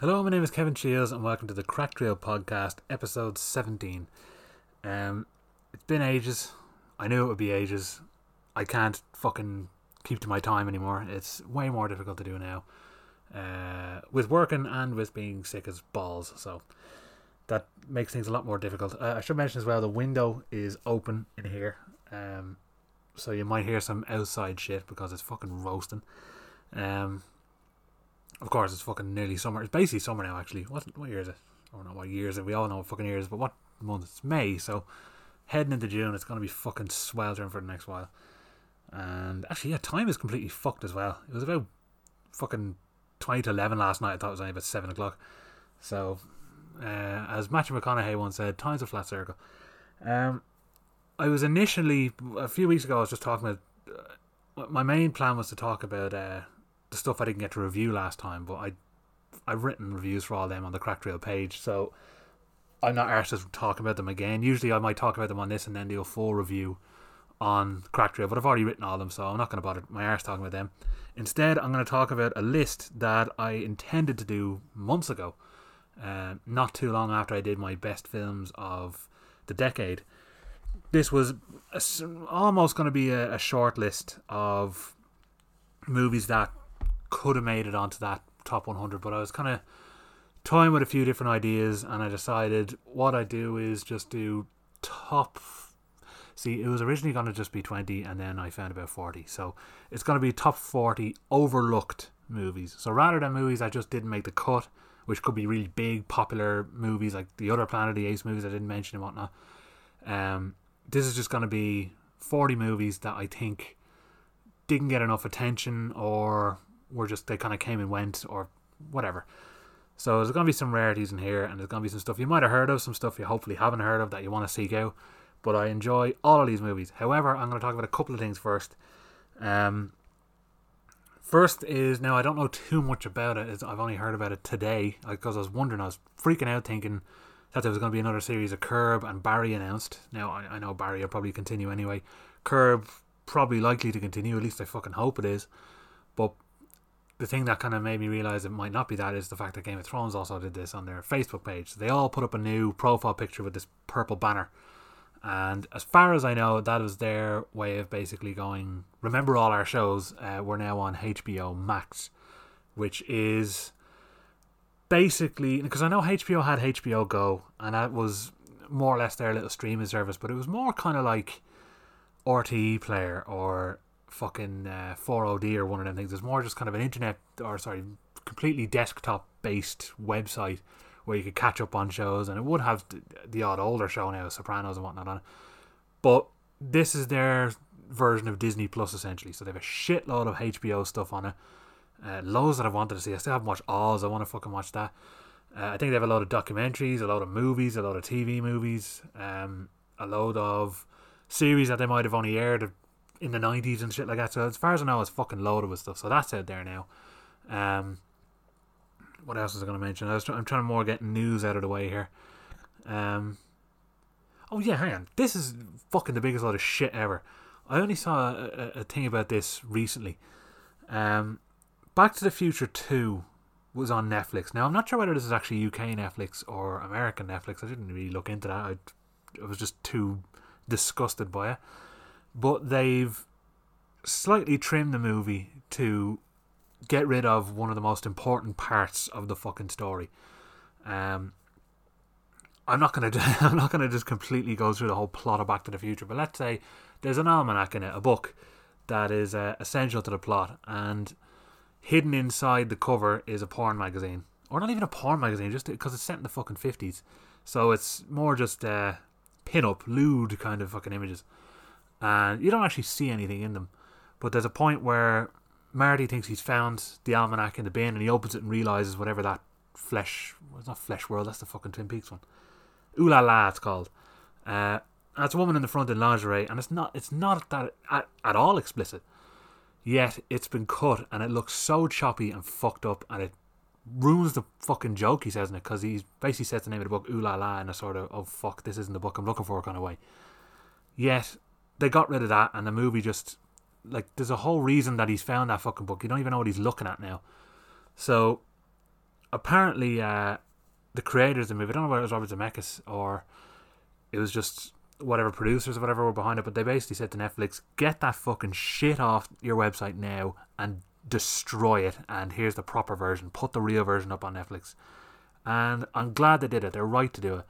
[0.00, 4.06] Hello, my name is Kevin Shields, and welcome to the Crack Trail Podcast, episode 17.
[4.84, 5.26] Um,
[5.74, 6.52] it's been ages.
[7.00, 8.00] I knew it would be ages.
[8.54, 9.68] I can't fucking
[10.04, 11.04] keep to my time anymore.
[11.10, 12.62] It's way more difficult to do now.
[13.34, 16.62] Uh, with working and with being sick as balls, so
[17.48, 18.94] that makes things a lot more difficult.
[19.00, 21.74] Uh, I should mention as well the window is open in here,
[22.12, 22.56] um,
[23.16, 26.02] so you might hear some outside shit because it's fucking roasting.
[26.72, 27.24] Um,
[28.40, 29.62] of course, it's fucking nearly summer.
[29.62, 30.62] It's basically summer now, actually.
[30.62, 31.36] What what year is it?
[31.72, 32.44] I don't know what year is it.
[32.44, 34.04] We all know what fucking year is, but what month?
[34.04, 34.84] It's May, so
[35.46, 38.08] heading into June, it's going to be fucking sweltering for the next while.
[38.92, 41.18] And actually, yeah, time is completely fucked as well.
[41.28, 41.66] It was about
[42.32, 42.76] fucking
[43.20, 44.14] 20 to 11 last night.
[44.14, 45.18] I thought it was only about 7 o'clock.
[45.80, 46.18] So,
[46.80, 49.36] uh, as Matthew McConaughey once said, time's a flat circle.
[50.04, 50.42] Um,
[51.18, 53.60] I was initially, a few weeks ago, I was just talking about.
[53.88, 56.40] Uh, my main plan was to talk about uh,
[56.90, 58.72] the stuff I didn't get to review last time, but I
[59.46, 61.92] I've written reviews for all them on the Crack Trail page, so
[62.82, 64.42] I'm not arsed to talk about them again.
[64.42, 66.78] Usually I might talk about them on this and then do a full review
[67.40, 69.62] on Crack Trail, but I've already written all of them, so I'm not going to
[69.62, 70.70] bother my arse talking about them.
[71.16, 75.34] Instead, I'm going to talk about a list that I intended to do months ago,
[76.02, 79.08] uh, not too long after I did my best films of
[79.46, 80.02] the decade.
[80.90, 81.34] This was
[81.72, 81.80] a,
[82.28, 84.96] almost going to be a, a short list of
[85.86, 86.50] movies that
[87.10, 89.60] could have made it onto that top 100, but I was kind of
[90.44, 94.46] toying with a few different ideas, and I decided what I do is just do
[94.82, 95.38] top.
[96.34, 99.24] See, it was originally going to just be 20, and then I found about 40.
[99.26, 99.54] So
[99.90, 102.76] it's going to be top 40 overlooked movies.
[102.78, 104.68] So rather than movies that just didn't make the cut,
[105.06, 108.44] which could be really big, popular movies like the other Planet of the Apes movies
[108.44, 109.32] I didn't mention and whatnot,
[110.06, 110.54] um,
[110.88, 113.76] this is just going to be 40 movies that I think
[114.66, 116.58] didn't get enough attention or
[116.90, 118.48] were just they kind of came and went or
[118.90, 119.24] whatever.
[119.96, 122.26] So there's to be some rarities in here, and there's to be some stuff you
[122.26, 124.52] might have heard of, some stuff you hopefully haven't heard of that you want to
[124.52, 124.94] seek out.
[125.42, 126.92] But I enjoy all of these movies.
[126.96, 128.76] However, I'm to talk about a couple of things first.
[129.40, 129.92] Um,
[131.20, 133.62] first is now I don't know too much about it.
[133.62, 135.80] I've only heard about it today because I was wondering.
[135.80, 137.00] I was freaking out thinking
[137.52, 139.98] that there was going to be another series of Curb and Barry announced.
[140.12, 142.02] Now I, I know Barry will probably continue anyway.
[142.44, 142.86] Curb
[143.26, 144.36] probably likely to continue.
[144.36, 145.48] At least I fucking hope it is.
[146.14, 146.32] But
[147.18, 149.36] the thing that kind of made me realize it might not be that is the
[149.36, 151.74] fact that Game of Thrones also did this on their Facebook page.
[151.74, 154.50] They all put up a new profile picture with this purple banner.
[155.22, 158.84] And as far as I know, that was their way of basically going.
[159.00, 162.10] Remember, all our shows uh, we're now on HBO Max,
[162.76, 163.72] which is
[164.88, 168.30] basically because I know HBO had HBO Go, and that was
[168.68, 171.42] more or less their little streaming service, but it was more kind of like
[172.26, 173.80] RTE player or
[174.10, 176.12] fucking uh, 4OD or one of them things.
[176.12, 177.84] It's more just kind of an internet or sorry,
[178.24, 180.60] completely desktop based website
[181.04, 182.84] where you could catch up on shows, and it would have
[183.26, 185.22] the odd older show now, Sopranos and whatnot on it.
[186.02, 186.26] But
[186.60, 187.52] this is their
[187.88, 189.32] version of Disney Plus essentially.
[189.32, 191.34] So they have a shitload of HBO stuff on it.
[192.04, 193.14] Uh, loads that I've wanted to see.
[193.14, 194.04] I still haven't watched Oz.
[194.04, 194.92] I want to fucking watch that.
[195.56, 197.96] Uh, I think they have a lot of documentaries, a lot of movies, a lot
[197.96, 199.68] of TV movies, um,
[199.98, 200.86] a load of
[201.28, 202.70] series that they might have only aired
[203.20, 204.32] in the 90s and shit like that.
[204.32, 205.98] So as far as I know, it's fucking loaded with stuff.
[205.98, 206.86] So that's out there now.
[207.48, 207.98] Um,
[209.24, 210.08] what else was I going to mention?
[210.08, 212.08] I was I'm trying to more get news out of the way here.
[212.86, 213.38] Um,
[214.50, 215.08] oh yeah, hang on.
[215.16, 215.54] This is
[215.90, 217.22] fucking the biggest load of shit ever.
[217.68, 220.18] I only saw a, a, a thing about this recently.
[220.88, 221.40] Um,
[221.94, 223.24] Back to the Future 2
[223.74, 224.54] was on Netflix.
[224.54, 227.62] Now I'm not sure whether this is actually UK Netflix or American Netflix.
[227.62, 228.54] I didn't really look into that.
[228.54, 228.76] I,
[229.42, 230.22] I was just too
[230.68, 231.58] disgusted by it
[232.38, 233.26] but they've
[234.04, 236.20] slightly trimmed the movie to
[236.86, 240.08] get rid of one of the most important parts of the fucking story.
[240.86, 241.32] Um,
[242.66, 243.10] I'm not gonna
[243.40, 246.06] I'm not gonna just completely go through the whole plot of Back to the Future,
[246.06, 246.60] but let's say
[247.00, 248.34] there's an almanac in it, a book
[248.86, 251.14] that is uh, essential to the plot, and
[251.80, 255.66] hidden inside the cover is a porn magazine, or not even a porn magazine, just
[255.66, 257.02] because it's set in the fucking fifties,
[257.44, 258.94] so it's more just uh,
[259.44, 261.24] pin-up, lewd kind of fucking images
[262.00, 263.68] and you don't actually see anything in them.
[264.20, 265.30] But there's a point where
[265.72, 268.96] Marty thinks he's found the almanac in the bin, and he opens it and realizes
[268.96, 269.40] whatever that
[269.74, 270.34] flesh.
[270.50, 271.26] Well, it's not flesh world.
[271.26, 272.20] That's the fucking Twin Peaks one.
[273.00, 273.90] Ooh la la, it's called.
[274.46, 274.80] Uh,
[275.16, 276.90] it's a woman in the front in lingerie, and it's not.
[276.94, 279.02] It's not that at, at all explicit.
[279.84, 283.32] Yet it's been cut, and it looks so choppy and fucked up, and it
[283.96, 286.84] ruins the fucking joke he says in it because he basically says the name of
[286.84, 289.16] the book ooh la la in a sort of oh fuck this isn't the book
[289.16, 289.96] I'm looking for kind of way.
[290.94, 291.36] Yet
[291.78, 293.36] they got rid of that, and the movie just
[293.84, 296.02] like there's a whole reason that he's found that fucking book.
[296.02, 297.20] You don't even know what he's looking at now.
[297.96, 298.40] So
[299.32, 300.38] apparently, uh,
[300.94, 303.24] the creators of the movie, I don't know whether it was Robert Zemeckis or
[304.12, 307.18] it was just whatever producers or whatever were behind it, but they basically said to
[307.18, 311.98] Netflix, get that fucking shit off your website now and destroy it.
[312.08, 313.30] And here's the proper version.
[313.30, 314.74] Put the real version up on Netflix.
[315.46, 316.72] And I'm glad they did it.
[316.72, 317.44] They're right to do it.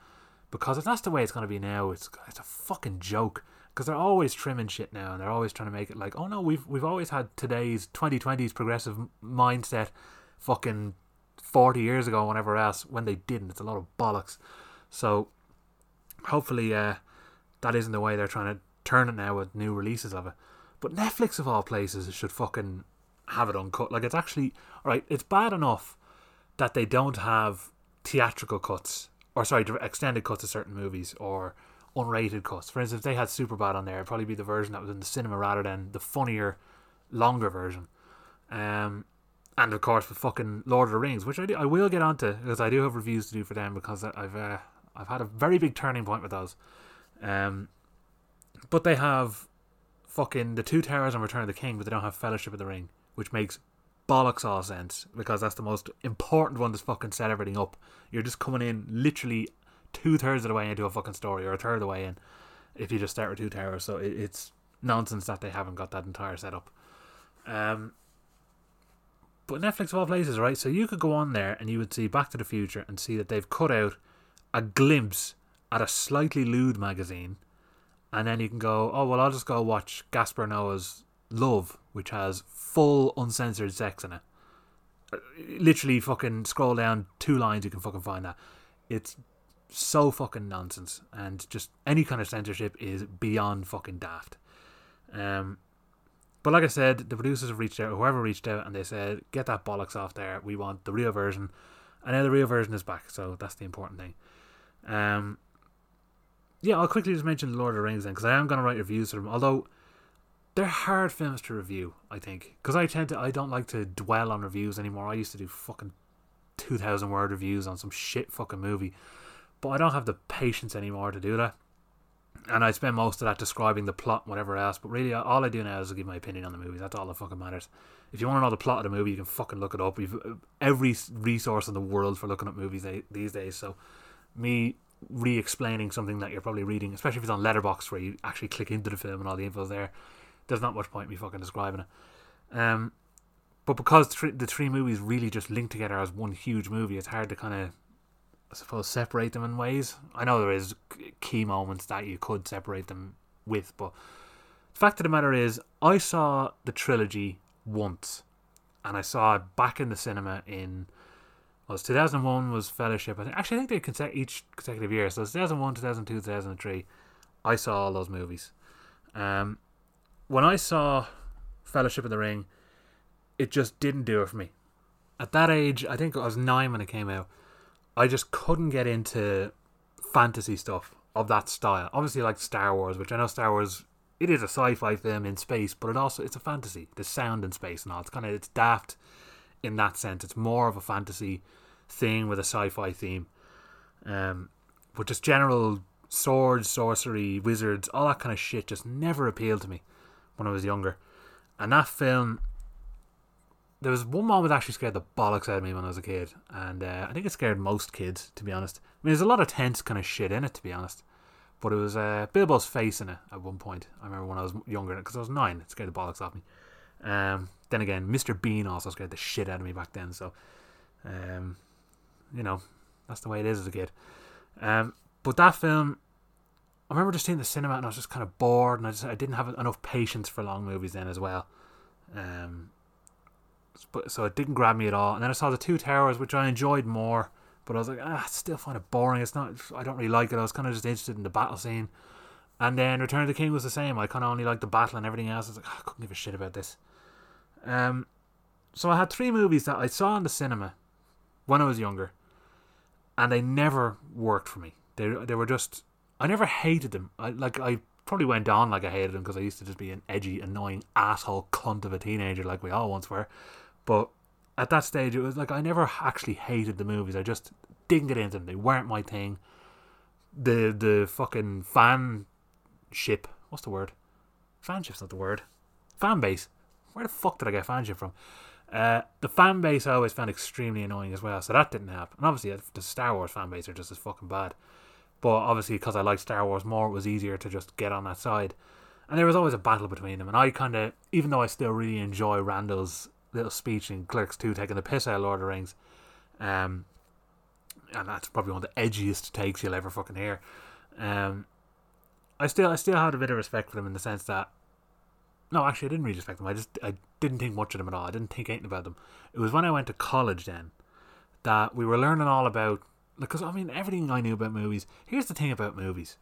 [0.50, 3.44] Because if that's the way it's going to be now, it's, it's a fucking joke.
[3.78, 6.26] Because they're always trimming shit now, and they're always trying to make it like, oh
[6.26, 9.90] no, we've we've always had today's 2020s progressive mindset,
[10.36, 10.94] fucking
[11.40, 13.50] 40 years ago, whenever else, when they didn't.
[13.50, 14.36] It's a lot of bollocks.
[14.90, 15.28] So
[16.24, 16.94] hopefully, uh,
[17.60, 20.32] that isn't the way they're trying to turn it now with new releases of it.
[20.80, 22.82] But Netflix of all places should fucking
[23.28, 23.92] have it uncut.
[23.92, 25.04] Like it's actually right.
[25.06, 25.96] It's bad enough
[26.56, 27.70] that they don't have
[28.02, 31.54] theatrical cuts or sorry, extended cuts of certain movies or
[31.96, 32.70] unrated cuts.
[32.70, 34.90] For instance, if they had Superbad on there, it'd probably be the version that was
[34.90, 36.58] in the cinema rather than the funnier,
[37.10, 37.88] longer version.
[38.50, 39.04] Um,
[39.56, 42.02] and of course, with fucking Lord of the Rings, which I do, I will get
[42.02, 44.58] onto because I do have reviews to do for them because I've uh,
[44.94, 46.54] I've had a very big turning point with those.
[47.20, 47.68] Um,
[48.70, 49.48] but they have
[50.06, 52.58] fucking the Two Towers and Return of the King, but they don't have Fellowship of
[52.58, 53.58] the Ring, which makes
[54.08, 57.76] bollocks all sense because that's the most important one to fucking set everything up.
[58.10, 59.48] You're just coming in literally
[59.92, 62.04] two thirds of the way into a fucking story or a third of the way
[62.04, 62.18] in
[62.74, 63.84] if you just start with Two Towers.
[63.84, 64.52] So it, it's
[64.82, 66.70] nonsense that they haven't got that entire setup.
[67.46, 67.92] Um,
[69.46, 70.56] but Netflix of all places, right?
[70.56, 73.00] So you could go on there and you would see Back to the Future and
[73.00, 73.96] see that they've cut out
[74.52, 75.34] a glimpse
[75.70, 77.36] at a slightly lewd magazine,
[78.12, 82.10] and then you can go, oh well, I'll just go watch Gaspar Noé's Love, which
[82.10, 84.20] has full uncensored sex in it.
[85.12, 85.18] Uh,
[85.58, 88.36] literally, fucking scroll down two lines, you can fucking find that.
[88.88, 89.16] It's
[89.70, 94.38] so fucking nonsense, and just any kind of censorship is beyond fucking daft.
[95.12, 95.58] Um,
[96.42, 99.22] but like I said, the producers have reached out, whoever reached out, and they said,
[99.32, 100.40] "Get that bollocks off there.
[100.42, 101.50] We want the real version."
[102.04, 104.14] And now the real version is back, so that's the important thing.
[104.86, 105.38] Um,
[106.62, 108.64] yeah, I'll quickly just mention Lord of the Rings then, because I am going to
[108.64, 109.28] write reviews for them.
[109.28, 109.66] Although
[110.54, 113.84] they're hard films to review, I think, because I tend to I don't like to
[113.84, 115.08] dwell on reviews anymore.
[115.08, 115.92] I used to do fucking
[116.56, 118.94] two thousand word reviews on some shit fucking movie,
[119.60, 121.54] but I don't have the patience anymore to do that.
[122.48, 124.78] And I spend most of that describing the plot, and whatever else.
[124.78, 126.78] But really, all I do now is give my opinion on the movie.
[126.78, 127.68] That's all that fucking matters.
[128.12, 129.80] If you want to know the plot of the movie, you can fucking look it
[129.80, 129.98] up.
[129.98, 130.16] We've
[130.60, 133.56] every resource in the world for looking at movies these days.
[133.56, 133.74] So
[134.34, 134.76] me
[135.10, 138.70] re-explaining something that you're probably reading, especially if it's on Letterboxd where you actually click
[138.70, 139.92] into the film and all the info's there.
[140.46, 142.58] There's not much point me fucking describing it.
[142.58, 142.92] Um,
[143.66, 147.28] but because the three movies really just link together as one huge movie, it's hard
[147.28, 147.70] to kind of,
[148.50, 149.96] I suppose, separate them in ways.
[150.14, 150.74] I know there is
[151.20, 153.14] key moments that you could separate them
[153.46, 153.92] with, but
[154.74, 158.22] the fact of the matter is, I saw the trilogy once,
[158.84, 160.86] and I saw it back in the cinema in
[161.68, 163.18] was 2001 was Fellowship.
[163.18, 165.10] I think actually I think they conse- each consecutive year.
[165.10, 166.86] So 2001, 2002, 2003.
[167.44, 168.52] I saw all those movies.
[169.14, 169.58] Um,
[170.28, 171.06] when I saw
[171.64, 172.46] Fellowship of the Ring,
[173.38, 174.50] it just didn't do it for me.
[175.20, 177.28] At that age, I think I was nine when it came out.
[177.98, 179.52] I just couldn't get into
[180.12, 181.90] fantasy stuff of that style.
[181.92, 183.84] Obviously, like Star Wars, which I know Star Wars
[184.20, 186.88] it is a sci-fi film in space, but it also it's a fantasy.
[186.96, 188.00] The sound in space and all.
[188.00, 188.96] It's kind of it's daft
[189.62, 190.22] in that sense.
[190.24, 191.42] It's more of a fantasy
[191.88, 193.26] thing with a sci-fi theme.
[194.06, 194.50] Um,
[194.94, 199.70] but just general swords, sorcery, wizards, all that kind of shit just never appealed to
[199.70, 199.82] me
[200.36, 200.98] when I was younger.
[201.58, 202.40] And that film,
[203.80, 205.98] there was one moment that actually scared the bollocks out of me when I was
[205.98, 208.80] a kid, and uh, I think it scared most kids, to be honest.
[208.84, 211.04] I mean, there's a lot of tense kind of shit in it, to be honest.
[211.60, 213.88] But it was uh, Bilbo's face in it at one point.
[214.02, 215.60] I remember when I was younger, because I was nine.
[215.60, 216.42] It scared the bollocks off me.
[217.02, 218.40] Um, then again, Mr.
[218.40, 220.12] Bean also scared the shit out of me back then.
[220.12, 220.32] So,
[221.04, 221.56] um,
[222.34, 222.60] you know,
[223.06, 223.90] that's the way it is as a kid.
[224.60, 225.98] Um, but that film,
[226.90, 228.90] I remember just seeing the cinema and I was just kind of bored, and I
[228.90, 231.46] just I didn't have enough patience for long movies then as well.
[232.16, 232.70] Um,
[233.92, 235.14] but so it didn't grab me at all.
[235.14, 237.30] And then I saw the Two Towers, which I enjoyed more,
[237.64, 239.22] but I was like, ah, I still find it boring.
[239.22, 239.54] It's not.
[239.74, 240.38] I don't really like it.
[240.38, 241.88] I was kind of just interested in the battle scene.
[242.60, 243.98] And then Return of the King was the same.
[243.98, 245.46] I kind of only liked the battle and everything else.
[245.46, 246.76] I was like, oh, I couldn't give a shit about this.
[247.64, 248.06] Um,
[248.74, 250.74] so I had three movies that I saw in the cinema
[251.46, 252.12] when I was younger,
[253.16, 254.74] and they never worked for me.
[254.96, 255.84] They they were just
[256.20, 257.10] I never hated them.
[257.18, 259.78] I like I probably went on like I hated them because I used to just
[259.78, 263.28] be an edgy, annoying asshole cunt of a teenager like we all once were.
[263.88, 264.10] But
[264.58, 267.16] at that stage, it was like I never actually hated the movies.
[267.16, 267.52] I just
[267.88, 268.44] didn't get into them.
[268.44, 269.38] They weren't my thing.
[270.36, 272.26] The the fucking fan
[272.92, 273.26] ship.
[273.48, 273.92] What's the word?
[274.62, 275.40] Fanship's not the word.
[275.96, 276.48] Fan base
[276.98, 278.12] where the fuck did I get fanship from?
[278.72, 282.12] Uh, the fan base I always found extremely annoying as well, so that didn't help.
[282.16, 284.54] And obviously, uh, the Star Wars fan base are just as fucking bad.
[285.20, 288.02] But obviously, because I liked Star Wars more, it was easier to just get on
[288.04, 288.54] that side.
[289.08, 290.28] And there was always a battle between them.
[290.28, 294.36] And I kind of, even though I still really enjoy Randall's little speech in Clerks
[294.36, 295.74] 2 taking the piss out of Lord of the Rings,
[296.40, 296.84] um,
[297.94, 300.40] and that's probably one of the edgiest takes you'll ever fucking hear.
[300.98, 301.46] Um,
[302.38, 304.48] I still, I still had a bit of respect for them in the sense that
[305.50, 306.46] no, actually, I didn't really respect them.
[306.46, 308.06] I just I didn't think much of them at all.
[308.06, 308.96] I didn't think anything about them.
[309.32, 310.72] It was when I went to college then
[311.42, 312.82] that we were learning all about
[313.18, 314.86] because I mean everything I knew about movies.
[315.06, 316.16] Here's the thing about movies.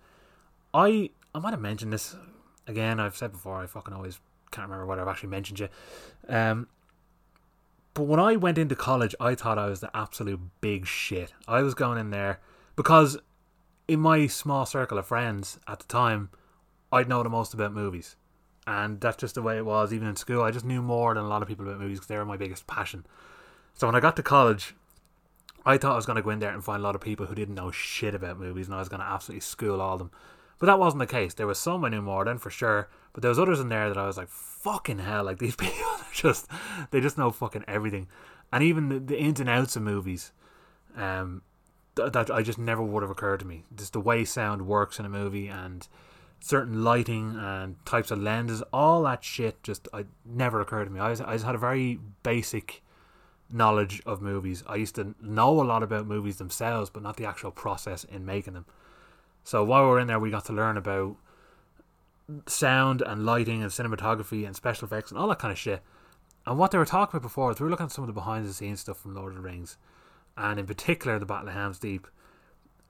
[0.73, 2.15] I I might have mentioned this
[2.69, 3.01] again.
[3.01, 3.57] I've said before.
[3.57, 4.21] I fucking always
[4.53, 5.69] can't remember what I've actually mentioned you.
[6.29, 6.69] Um,
[7.97, 11.33] but when I went into college, I thought I was the absolute big shit.
[11.49, 12.41] I was going in there
[12.77, 13.17] because
[13.89, 16.29] in my small circle of friends at the time,
[16.93, 18.15] I'd know the most about movies
[18.67, 19.95] and that's just the way it was.
[19.95, 22.09] Even in school, I just knew more than a lot of people about movies because
[22.09, 23.07] they were my biggest passion.
[23.73, 24.75] So when I got to college,
[25.65, 27.25] I thought I was going to go in there and find a lot of people
[27.25, 30.01] who didn't know shit about movies, and I was going to absolutely school all of
[30.01, 30.11] them.
[30.59, 31.33] But that wasn't the case.
[31.33, 33.89] There was some I knew more than for sure, but there was others in there
[33.89, 36.47] that I was like, "Fucking hell!" Like these people are just
[36.91, 38.09] they just know fucking everything,
[38.53, 40.33] and even the, the ins and outs of movies.
[40.95, 41.41] Um,
[41.95, 43.65] th- that I just never would have occurred to me.
[43.75, 45.89] Just the way sound works in a movie and
[46.41, 51.01] certain lighting and types of lenses, all that shit just I never occurred to me.
[51.01, 52.83] I, was, I just had a very basic
[53.51, 54.63] knowledge of movies.
[54.67, 58.27] I used to know a lot about movies themselves, but not the actual process in
[58.27, 58.67] making them.
[59.43, 61.17] So while we were in there, we got to learn about
[62.47, 65.83] sound and lighting and cinematography and special effects and all that kind of shit.
[66.47, 68.13] And what they were talking about before is we were looking at some of the
[68.13, 69.77] behind the scenes stuff from Lord of the Rings,
[70.37, 72.07] and in particular the Battle of Helm's Deep.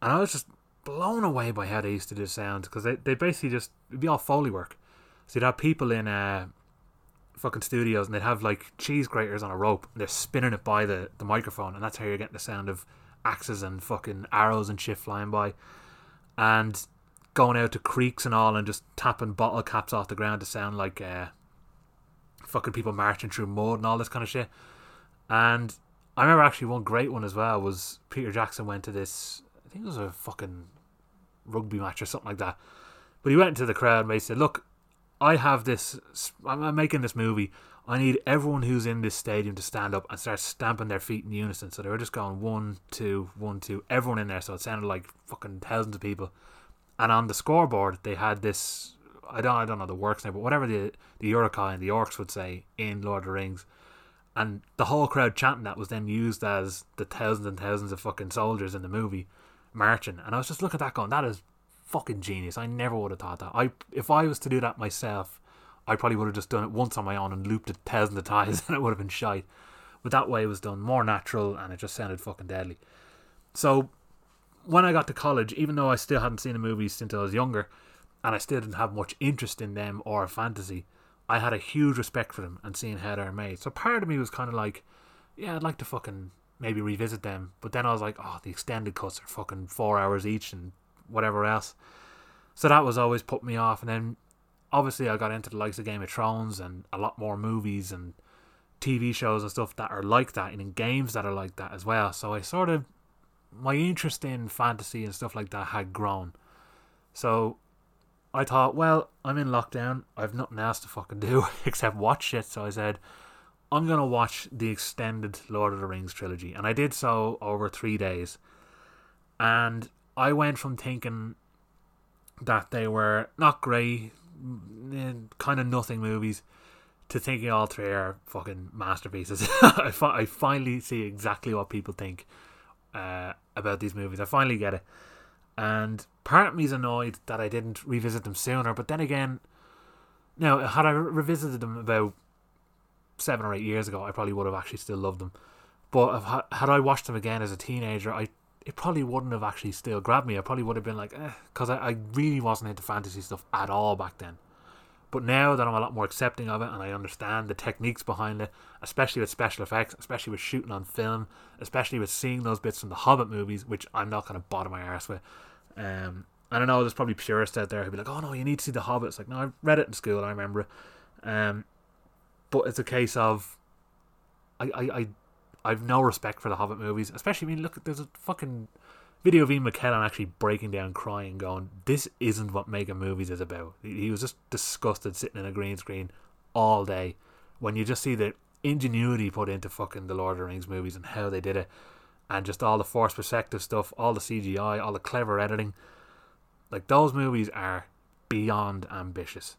[0.02, 0.46] And I was just
[0.84, 4.00] blown away by how they used to do sound because they, they basically just it'd
[4.00, 4.78] be all foley work.
[5.26, 6.46] So you'd have people in uh,
[7.36, 10.62] fucking studios and they'd have like cheese graters on a rope and they're spinning it
[10.62, 12.86] by the, the microphone and that's how you're getting the sound of
[13.24, 15.54] axes and fucking arrows and shit flying by.
[16.38, 16.86] And
[17.36, 20.46] going out to creeks and all and just tapping bottle caps off the ground to
[20.46, 21.26] sound like uh,
[22.44, 24.48] fucking people marching through mud and all this kind of shit.
[25.28, 25.74] And
[26.16, 29.68] I remember actually one great one as well was Peter Jackson went to this I
[29.68, 30.64] think it was a fucking
[31.44, 32.58] rugby match or something like that.
[33.22, 34.64] But he went into the crowd and basically said, "Look,
[35.20, 36.00] I have this.
[36.46, 37.50] I'm making this movie.
[37.88, 41.24] I need everyone who's in this stadium to stand up and start stamping their feet
[41.24, 44.40] in unison." So they were just going one, two, one, two, everyone in there.
[44.40, 46.32] So it sounded like fucking thousands of people.
[46.98, 48.94] And on the scoreboard, they had this.
[49.28, 51.88] I don't, I don't know the works now, but whatever the the Uruk-hai and the
[51.88, 53.66] orcs would say in Lord of the Rings,
[54.34, 58.00] and the whole crowd chanting that was then used as the thousands and thousands of
[58.00, 59.26] fucking soldiers in the movie
[59.72, 60.20] marching.
[60.24, 61.42] And I was just looking at that going, that is
[61.86, 62.58] fucking genius.
[62.58, 63.52] I never would have thought that.
[63.54, 65.40] I if I was to do that myself,
[65.86, 68.18] I probably would have just done it once on my own and looped it thousands
[68.18, 69.44] of times and it would have been shite.
[70.02, 72.78] But that way it was done more natural and it just sounded fucking deadly.
[73.54, 73.88] So
[74.66, 77.18] when I got to college, even though I still hadn't seen the movies since I
[77.18, 77.68] was younger,
[78.22, 80.86] and I still didn't have much interest in them or fantasy,
[81.28, 83.60] I had a huge respect for them and seeing how they're made.
[83.60, 84.84] So part of me was kind of like,
[85.36, 87.52] yeah, I'd like to fucking maybe revisit them.
[87.60, 90.72] But then I was like, oh, the extended cuts are fucking four hours each and
[91.08, 91.74] whatever else.
[92.54, 93.82] So that was always put me off.
[93.82, 94.16] And then
[94.72, 97.92] obviously I got into the likes of Game of Thrones and a lot more movies
[97.92, 98.14] and
[98.80, 101.72] TV shows and stuff that are like that and in games that are like that
[101.72, 102.12] as well.
[102.12, 102.84] So I sort of
[103.52, 106.32] my interest in fantasy and stuff like that had grown.
[107.12, 107.56] So
[108.34, 110.04] I thought, well, I'm in lockdown.
[110.16, 112.44] I've nothing else to fucking do except watch shit.
[112.44, 112.98] So I said,
[113.72, 116.52] I'm going to watch the extended Lord of the Rings trilogy.
[116.52, 118.38] And I did so over three days.
[119.40, 121.34] And I went from thinking
[122.40, 124.12] that they were not great,
[124.42, 126.42] mm, kind of nothing movies,
[127.08, 129.48] to thinking all three are fucking masterpieces.
[129.62, 132.26] I, fi- I finally see exactly what people think
[132.96, 134.20] uh, about these movies.
[134.20, 134.82] I finally get it.
[135.58, 138.74] And part of me's annoyed that I didn't revisit them sooner.
[138.74, 139.40] But then again,
[140.38, 142.12] now, had I revisited them about
[143.18, 145.32] seven or eight years ago, I probably would have actually still loved them.
[145.90, 146.20] But
[146.52, 148.28] had I watched them again as a teenager, I
[148.66, 150.36] it probably wouldn't have actually still grabbed me.
[150.36, 151.14] I probably would have been like,
[151.52, 154.38] because eh, I, I really wasn't into fantasy stuff at all back then.
[155.16, 158.02] But now that I'm a lot more accepting of it and I understand the techniques
[158.02, 158.50] behind it,
[158.82, 161.26] especially with special effects, especially with shooting on film,
[161.58, 164.68] especially with seeing those bits from the Hobbit movies, which I'm not going to bother
[164.68, 165.22] my arse with.
[165.74, 168.44] Um, and I know there's probably purists out there who'd be like, oh no, you
[168.44, 169.08] need to see the Hobbit.
[169.08, 170.66] It's like, no, I read it in school, I remember it.
[171.22, 171.64] Um,
[172.50, 173.56] but it's a case of
[174.60, 175.06] I, I, I
[175.64, 177.46] I've no respect for the Hobbit movies, especially.
[177.46, 178.68] I mean, look, there's a fucking
[179.26, 183.40] video of Ian McKellen actually breaking down, crying, going, "This isn't what making movies is
[183.40, 186.12] about." He was just disgusted sitting in a green screen
[186.54, 187.16] all day
[187.58, 190.94] when you just see the ingenuity put into fucking the Lord of the Rings movies
[190.94, 191.68] and how they did it,
[192.30, 195.74] and just all the force perspective stuff, all the CGI, all the clever editing.
[196.70, 197.86] Like those movies are
[198.28, 199.56] beyond ambitious.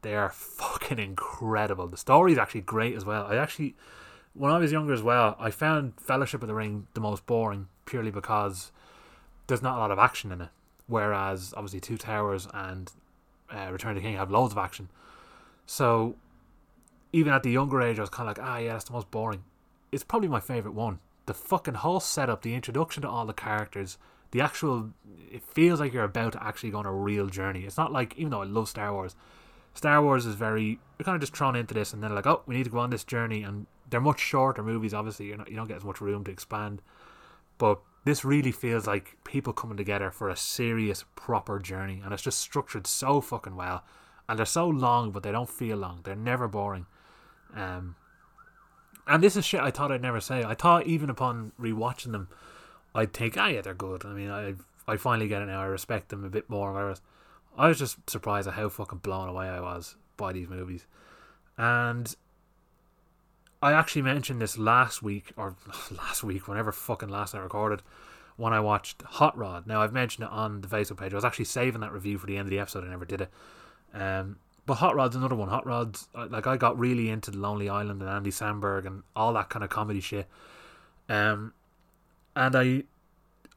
[0.00, 1.88] They are fucking incredible.
[1.88, 3.26] The story is actually great as well.
[3.26, 3.76] I actually,
[4.32, 7.68] when I was younger as well, I found Fellowship of the Ring the most boring
[7.84, 8.72] purely because
[9.50, 10.48] there's not a lot of action in it.
[10.86, 12.90] Whereas obviously Two Towers and
[13.48, 14.88] uh, Return the King have loads of action.
[15.66, 16.16] So
[17.12, 19.10] even at the younger age, I was kind of like, ah, yeah, that's the most
[19.10, 19.44] boring.
[19.92, 20.98] It's probably my favorite one.
[21.26, 23.98] The fucking whole setup, the introduction to all the characters,
[24.32, 24.90] the actual,
[25.30, 27.64] it feels like you're about to actually go on a real journey.
[27.64, 29.14] It's not like, even though I love Star Wars,
[29.74, 32.42] Star Wars is very, you're kind of just thrown into this and then like, oh,
[32.46, 33.42] we need to go on this journey.
[33.42, 35.26] And they're much shorter movies, obviously.
[35.26, 36.82] You're not, you don't get as much room to expand.
[37.58, 42.22] But this really feels like people coming together for a serious, proper journey, and it's
[42.22, 43.84] just structured so fucking well.
[44.28, 46.00] And they're so long, but they don't feel long.
[46.04, 46.86] They're never boring.
[47.54, 47.96] Um,
[49.06, 50.44] and this is shit I thought I'd never say.
[50.44, 52.28] I thought even upon rewatching them,
[52.94, 54.04] I'd think, ah, yeah, they're good.
[54.06, 54.54] I mean, I
[54.86, 55.60] I finally get it now.
[55.60, 56.72] I respect them a bit more.
[56.72, 57.00] Whereas
[57.56, 60.86] I was just surprised at how fucking blown away I was by these movies.
[61.58, 62.14] And
[63.62, 65.56] I actually mentioned this last week or
[65.90, 67.82] last week, whenever fucking last I recorded,
[68.36, 69.66] when I watched Hot Rod.
[69.66, 71.12] Now I've mentioned it on the Facebook page.
[71.12, 72.84] I was actually saving that review for the end of the episode.
[72.84, 73.30] I never did it.
[73.92, 74.36] Um,
[74.66, 75.48] but Hot Rod's another one.
[75.48, 79.32] Hot Rod's like I got really into the Lonely Island and Andy Samberg and all
[79.34, 80.26] that kind of comedy shit.
[81.08, 81.52] Um,
[82.36, 82.84] and I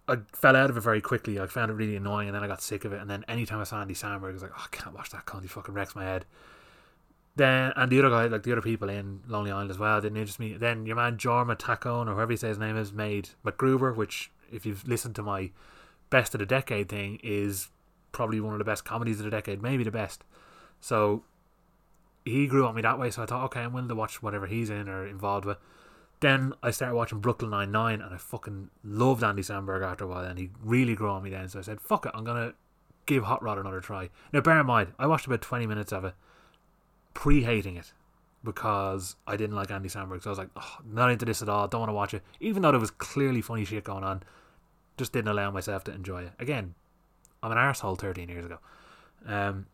[0.07, 1.39] I fell out of it very quickly.
[1.39, 2.99] I found it really annoying, and then I got sick of it.
[2.99, 5.25] And then anytime I saw Andy Samberg, I was like, oh, I can't watch that
[5.25, 5.47] cunt.
[5.49, 6.25] Fucking wrecks my head.
[7.35, 10.17] Then and the other guy, like the other people in Lonely Island as well, didn't
[10.17, 10.53] interest me.
[10.53, 14.31] Then your man Jorma Taccone or whoever you say his name is made MacGruber, which
[14.51, 15.49] if you've listened to my
[16.11, 17.69] best of the decade thing, is
[18.11, 20.23] probably one of the best comedies of the decade, maybe the best.
[20.79, 21.23] So
[22.23, 23.09] he grew on me that way.
[23.09, 25.57] So I thought, okay, I'm willing to watch whatever he's in or involved with.
[26.19, 30.07] Then I started watching Brooklyn Nine Nine, and I fucking loved Andy Samberg after a
[30.07, 31.49] while, and he really grew on me then.
[31.49, 32.53] So I said, fuck it, I'm gonna
[33.05, 34.09] give Hot Rod another try.
[34.31, 36.13] Now, bear in mind, I watched about 20 minutes of it
[37.13, 37.93] pre hating it
[38.43, 40.23] because I didn't like Andy Samberg.
[40.23, 41.67] So I was like, oh, not into this at all.
[41.67, 42.23] Don't want to watch it.
[42.39, 44.23] Even though there was clearly funny shit going on,
[44.97, 46.33] just didn't allow myself to enjoy it.
[46.39, 46.75] Again,
[47.41, 48.59] I'm an arsehole 13 years ago.
[49.25, 49.67] Um,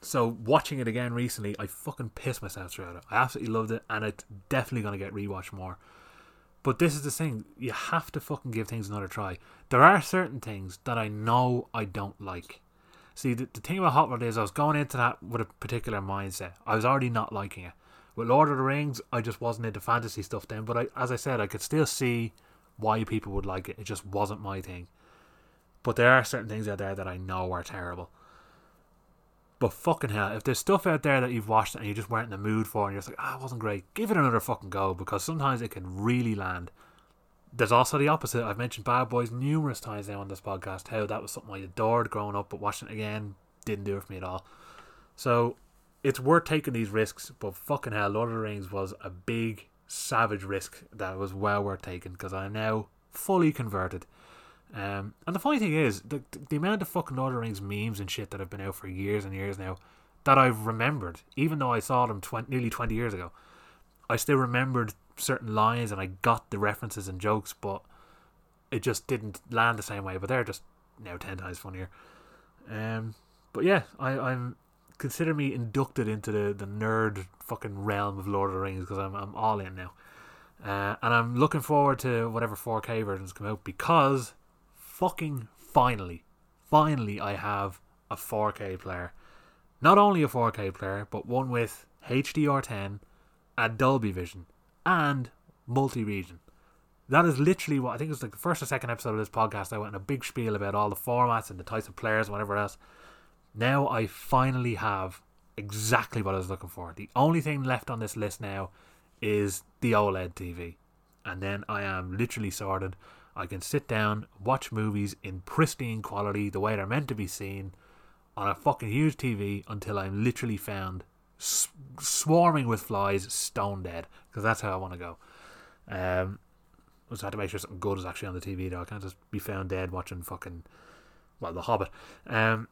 [0.00, 3.02] so watching it again recently, I fucking pissed myself throughout it.
[3.10, 5.78] I absolutely loved it, and it's definitely gonna get rewatched more.
[6.62, 9.38] But this is the thing: you have to fucking give things another try.
[9.70, 12.60] There are certain things that I know I don't like,
[13.18, 15.46] See, the, the thing about Hot Rod is I was going into that with a
[15.58, 16.52] particular mindset.
[16.64, 17.72] I was already not liking it.
[18.14, 20.64] With Lord of the Rings, I just wasn't into fantasy stuff then.
[20.64, 22.32] But I, as I said, I could still see
[22.76, 23.76] why people would like it.
[23.76, 24.86] It just wasn't my thing.
[25.82, 28.08] But there are certain things out there that I know are terrible.
[29.58, 32.32] But fucking hell, if there's stuff out there that you've watched and you just weren't
[32.32, 34.38] in the mood for and you're just like, ah, it wasn't great, give it another
[34.38, 36.70] fucking go because sometimes it can really land.
[37.52, 38.44] There's also the opposite.
[38.44, 40.88] I've mentioned Bad Boys numerous times now on this podcast.
[40.88, 43.34] How that was something I adored growing up, but watching it again
[43.64, 44.44] didn't do it for me at all.
[45.16, 45.56] So
[46.02, 49.66] it's worth taking these risks, but fucking hell, Lord of the Rings was a big,
[49.86, 54.06] savage risk that was well worth taking because I'm now fully converted.
[54.74, 57.60] Um, and the funny thing is, the, the amount of fucking Lord of the Rings
[57.60, 59.76] memes and shit that have been out for years and years now
[60.24, 63.32] that I've remembered, even though I saw them 20, nearly 20 years ago,
[64.10, 67.82] I still remembered certain lines and I got the references and jokes, but
[68.70, 70.16] it just didn't land the same way.
[70.16, 70.62] But they're just
[71.02, 71.88] now ten times funnier.
[72.70, 73.14] Um,
[73.52, 74.56] but yeah, I, I'm
[74.98, 78.98] consider me inducted into the, the nerd fucking realm of Lord of the Rings because
[78.98, 79.92] I'm I'm all in now,
[80.64, 84.34] uh, and I'm looking forward to whatever 4K versions come out because
[84.76, 86.24] fucking finally,
[86.68, 89.12] finally I have a 4K player.
[89.80, 92.98] Not only a 4K player, but one with HDR10
[93.56, 94.46] and Dolby Vision
[94.88, 95.30] and
[95.66, 96.40] multi region.
[97.10, 99.18] That is literally what I think it was like the first or second episode of
[99.18, 99.72] this podcast.
[99.72, 102.26] I went in a big spiel about all the formats and the types of players
[102.26, 102.78] and whatever else.
[103.54, 105.20] Now I finally have
[105.58, 106.92] exactly what I was looking for.
[106.96, 108.70] The only thing left on this list now
[109.20, 110.76] is the OLED TV.
[111.24, 112.96] And then I am literally sorted.
[113.36, 117.26] I can sit down, watch movies in pristine quality, the way they're meant to be
[117.26, 117.72] seen,
[118.36, 121.04] on a fucking huge TV until I'm literally found
[121.38, 125.16] swarming with flies, stone dead, because that's how I want to go.
[125.88, 126.38] Um,
[127.08, 128.82] I just had to make sure something good is actually on the TV though.
[128.82, 130.64] I can't just be found dead watching fucking
[131.40, 131.88] well The Hobbit.
[132.26, 132.68] Um,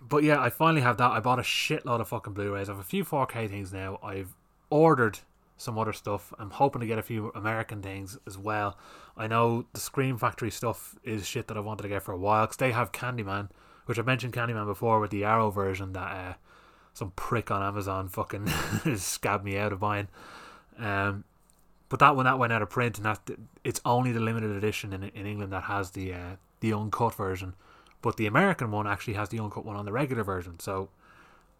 [0.00, 1.12] but yeah, I finally have that.
[1.12, 2.68] I bought a shitload of fucking Blu-rays.
[2.68, 3.98] I have a few 4K things now.
[4.02, 4.34] I've
[4.68, 5.20] ordered
[5.56, 6.32] some other stuff.
[6.38, 8.76] I'm hoping to get a few American things as well.
[9.16, 12.18] I know the Scream Factory stuff is shit that I wanted to get for a
[12.18, 13.50] while because they have Candyman,
[13.86, 16.34] which I've mentioned Candyman before with the Arrow version that uh,
[16.94, 18.46] some prick on Amazon fucking
[18.96, 20.08] scabbed me out of buying.
[20.78, 21.24] Um,
[21.88, 23.20] but that one that went out of print, and that
[23.64, 27.54] it's only the limited edition in in England that has the uh, the uncut version.
[28.00, 30.58] But the American one actually has the uncut one on the regular version.
[30.58, 30.88] So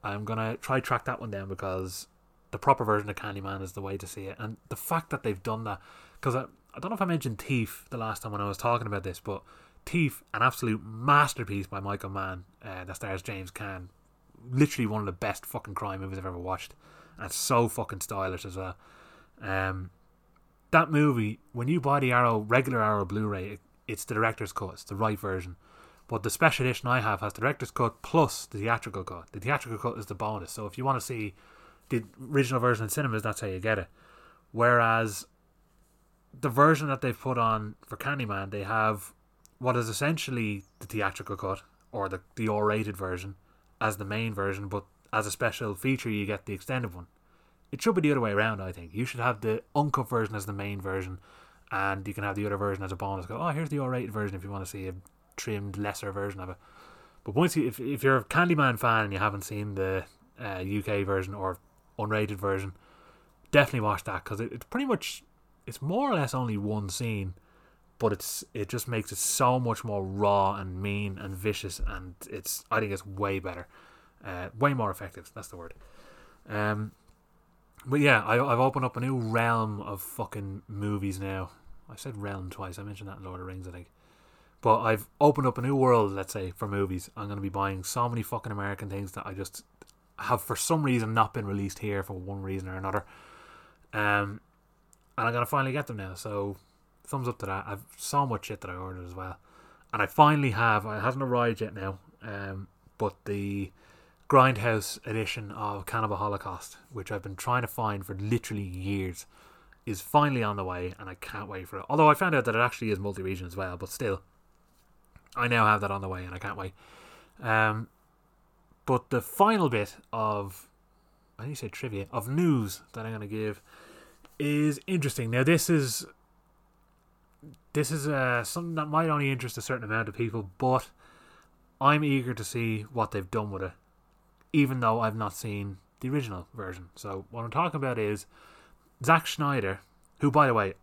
[0.03, 2.09] I'm gonna try track that one down because
[2.51, 4.37] the proper version of Candyman is the way to see it.
[4.39, 5.81] And the fact that they've done that,
[6.21, 8.59] because I, I don't know if I mentioned Thief the last time when I was
[8.59, 9.43] talking about this, but
[9.87, 13.89] Thief, an absolute masterpiece by Michael Mann uh, that stars James Caan.
[14.51, 16.75] Literally one of the best fucking crime movies I've ever watched.
[17.17, 18.77] And it's so fucking stylish as well.
[19.41, 19.91] Um,
[20.71, 24.75] that movie, when you buy the Arrow regular Arrow Blu-ray, it, it's the director's cut.
[24.75, 25.57] It's the right version.
[26.09, 29.31] But the special edition I have has the director's cut plus the theatrical cut.
[29.33, 30.51] The theatrical cut is the bonus.
[30.51, 31.35] So if you want to see
[31.89, 33.89] the original version in cinemas, that's how you get it.
[34.51, 35.27] Whereas
[36.39, 39.13] the version that they've put on for Candyman, they have
[39.59, 43.37] what is essentially the theatrical cut or the the R-rated version
[43.83, 47.09] as the main version, but as a special feature, you get the extended one.
[47.73, 48.63] It should be the other way around.
[48.63, 51.19] I think you should have the uncut version as the main version,
[51.73, 53.27] and you can have the other version as a bonus.
[53.27, 54.95] Go, oh, here's the R-rated version if you want to see a
[55.37, 56.57] trimmed, lesser version of it.
[57.25, 60.05] But once you, if if you're a Candyman fan and you haven't seen the
[60.41, 61.59] uh, UK version or
[61.99, 62.73] unrated version,
[63.51, 65.25] definitely watch that because it, it's pretty much
[65.67, 67.35] it's more or less only one scene,
[68.03, 72.17] but it's it just makes it so much more raw and mean and vicious, and
[72.29, 73.69] it's I think it's way better,
[74.25, 75.31] uh, way more effective.
[75.33, 75.75] That's the word.
[76.49, 76.91] Um,
[77.87, 81.51] but yeah, I, I've opened up a new realm of fucking movies now.
[81.89, 82.77] I said realm twice.
[82.77, 83.87] I mentioned that in Lord of the Rings, I think.
[84.63, 87.09] But I've opened up a new world, let's say, for movies.
[87.17, 89.65] I'm going to be buying so many fucking American things that I just
[90.19, 93.05] have, for some reason, not been released here for one reason or another.
[93.93, 94.41] Um,
[95.17, 96.15] and I'm going to finally get them now.
[96.15, 96.57] So,
[97.13, 97.65] thumbs up to that.
[97.67, 99.37] I've so much shit that I ordered as well.
[99.93, 103.71] And I finally have, it hasn't arrived yet now, um, but the
[104.31, 109.27] Grindhouse edition of Cannibal Holocaust, which I've been trying to find for literally years,
[109.85, 111.85] is finally on the way, and I can't wait for it.
[111.91, 114.23] Although I found out that it actually is multi region as well, but still,
[115.37, 116.73] I now have that on the way, and I can't wait.
[117.43, 117.89] Um,
[118.87, 120.69] but the final bit of,
[121.39, 123.61] I need to say trivia, of news that I'm going to give
[124.39, 125.31] is interesting.
[125.31, 126.07] Now, this is
[127.73, 130.91] this is uh, something that might only interest a certain amount of people, but
[131.81, 133.73] I'm eager to see what they've done with it,
[134.53, 136.91] even though I've not seen the original version.
[136.97, 138.27] So, what I'm talking about is
[139.05, 139.81] Zack Snyder,
[140.19, 140.75] who, by the way,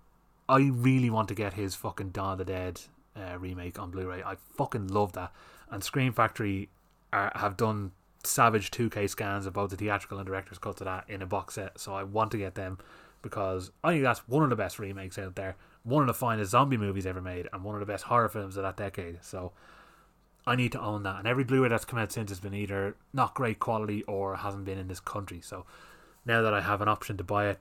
[0.48, 2.82] I really want to get his fucking Dawn of the Dead
[3.16, 4.24] uh, remake on Blu-ray.
[4.24, 5.32] I fucking love that.
[5.70, 6.70] And Scream Factory
[7.14, 7.92] are, have done
[8.24, 11.56] savage 2K scans of both the theatrical and director's cut of that in a box
[11.56, 11.80] set.
[11.80, 12.80] So I want to get them
[13.22, 15.56] because I think that's one of the best remakes out there.
[15.84, 18.58] One of the finest zombie movies ever made, and one of the best horror films
[18.58, 19.24] of that decade.
[19.24, 19.54] So
[20.46, 21.20] I need to own that.
[21.20, 24.66] And every Blu-ray that's come out since has been either not great quality or hasn't
[24.66, 25.42] been in this country.
[25.42, 25.66] So
[26.26, 27.60] now that I have an option to buy it,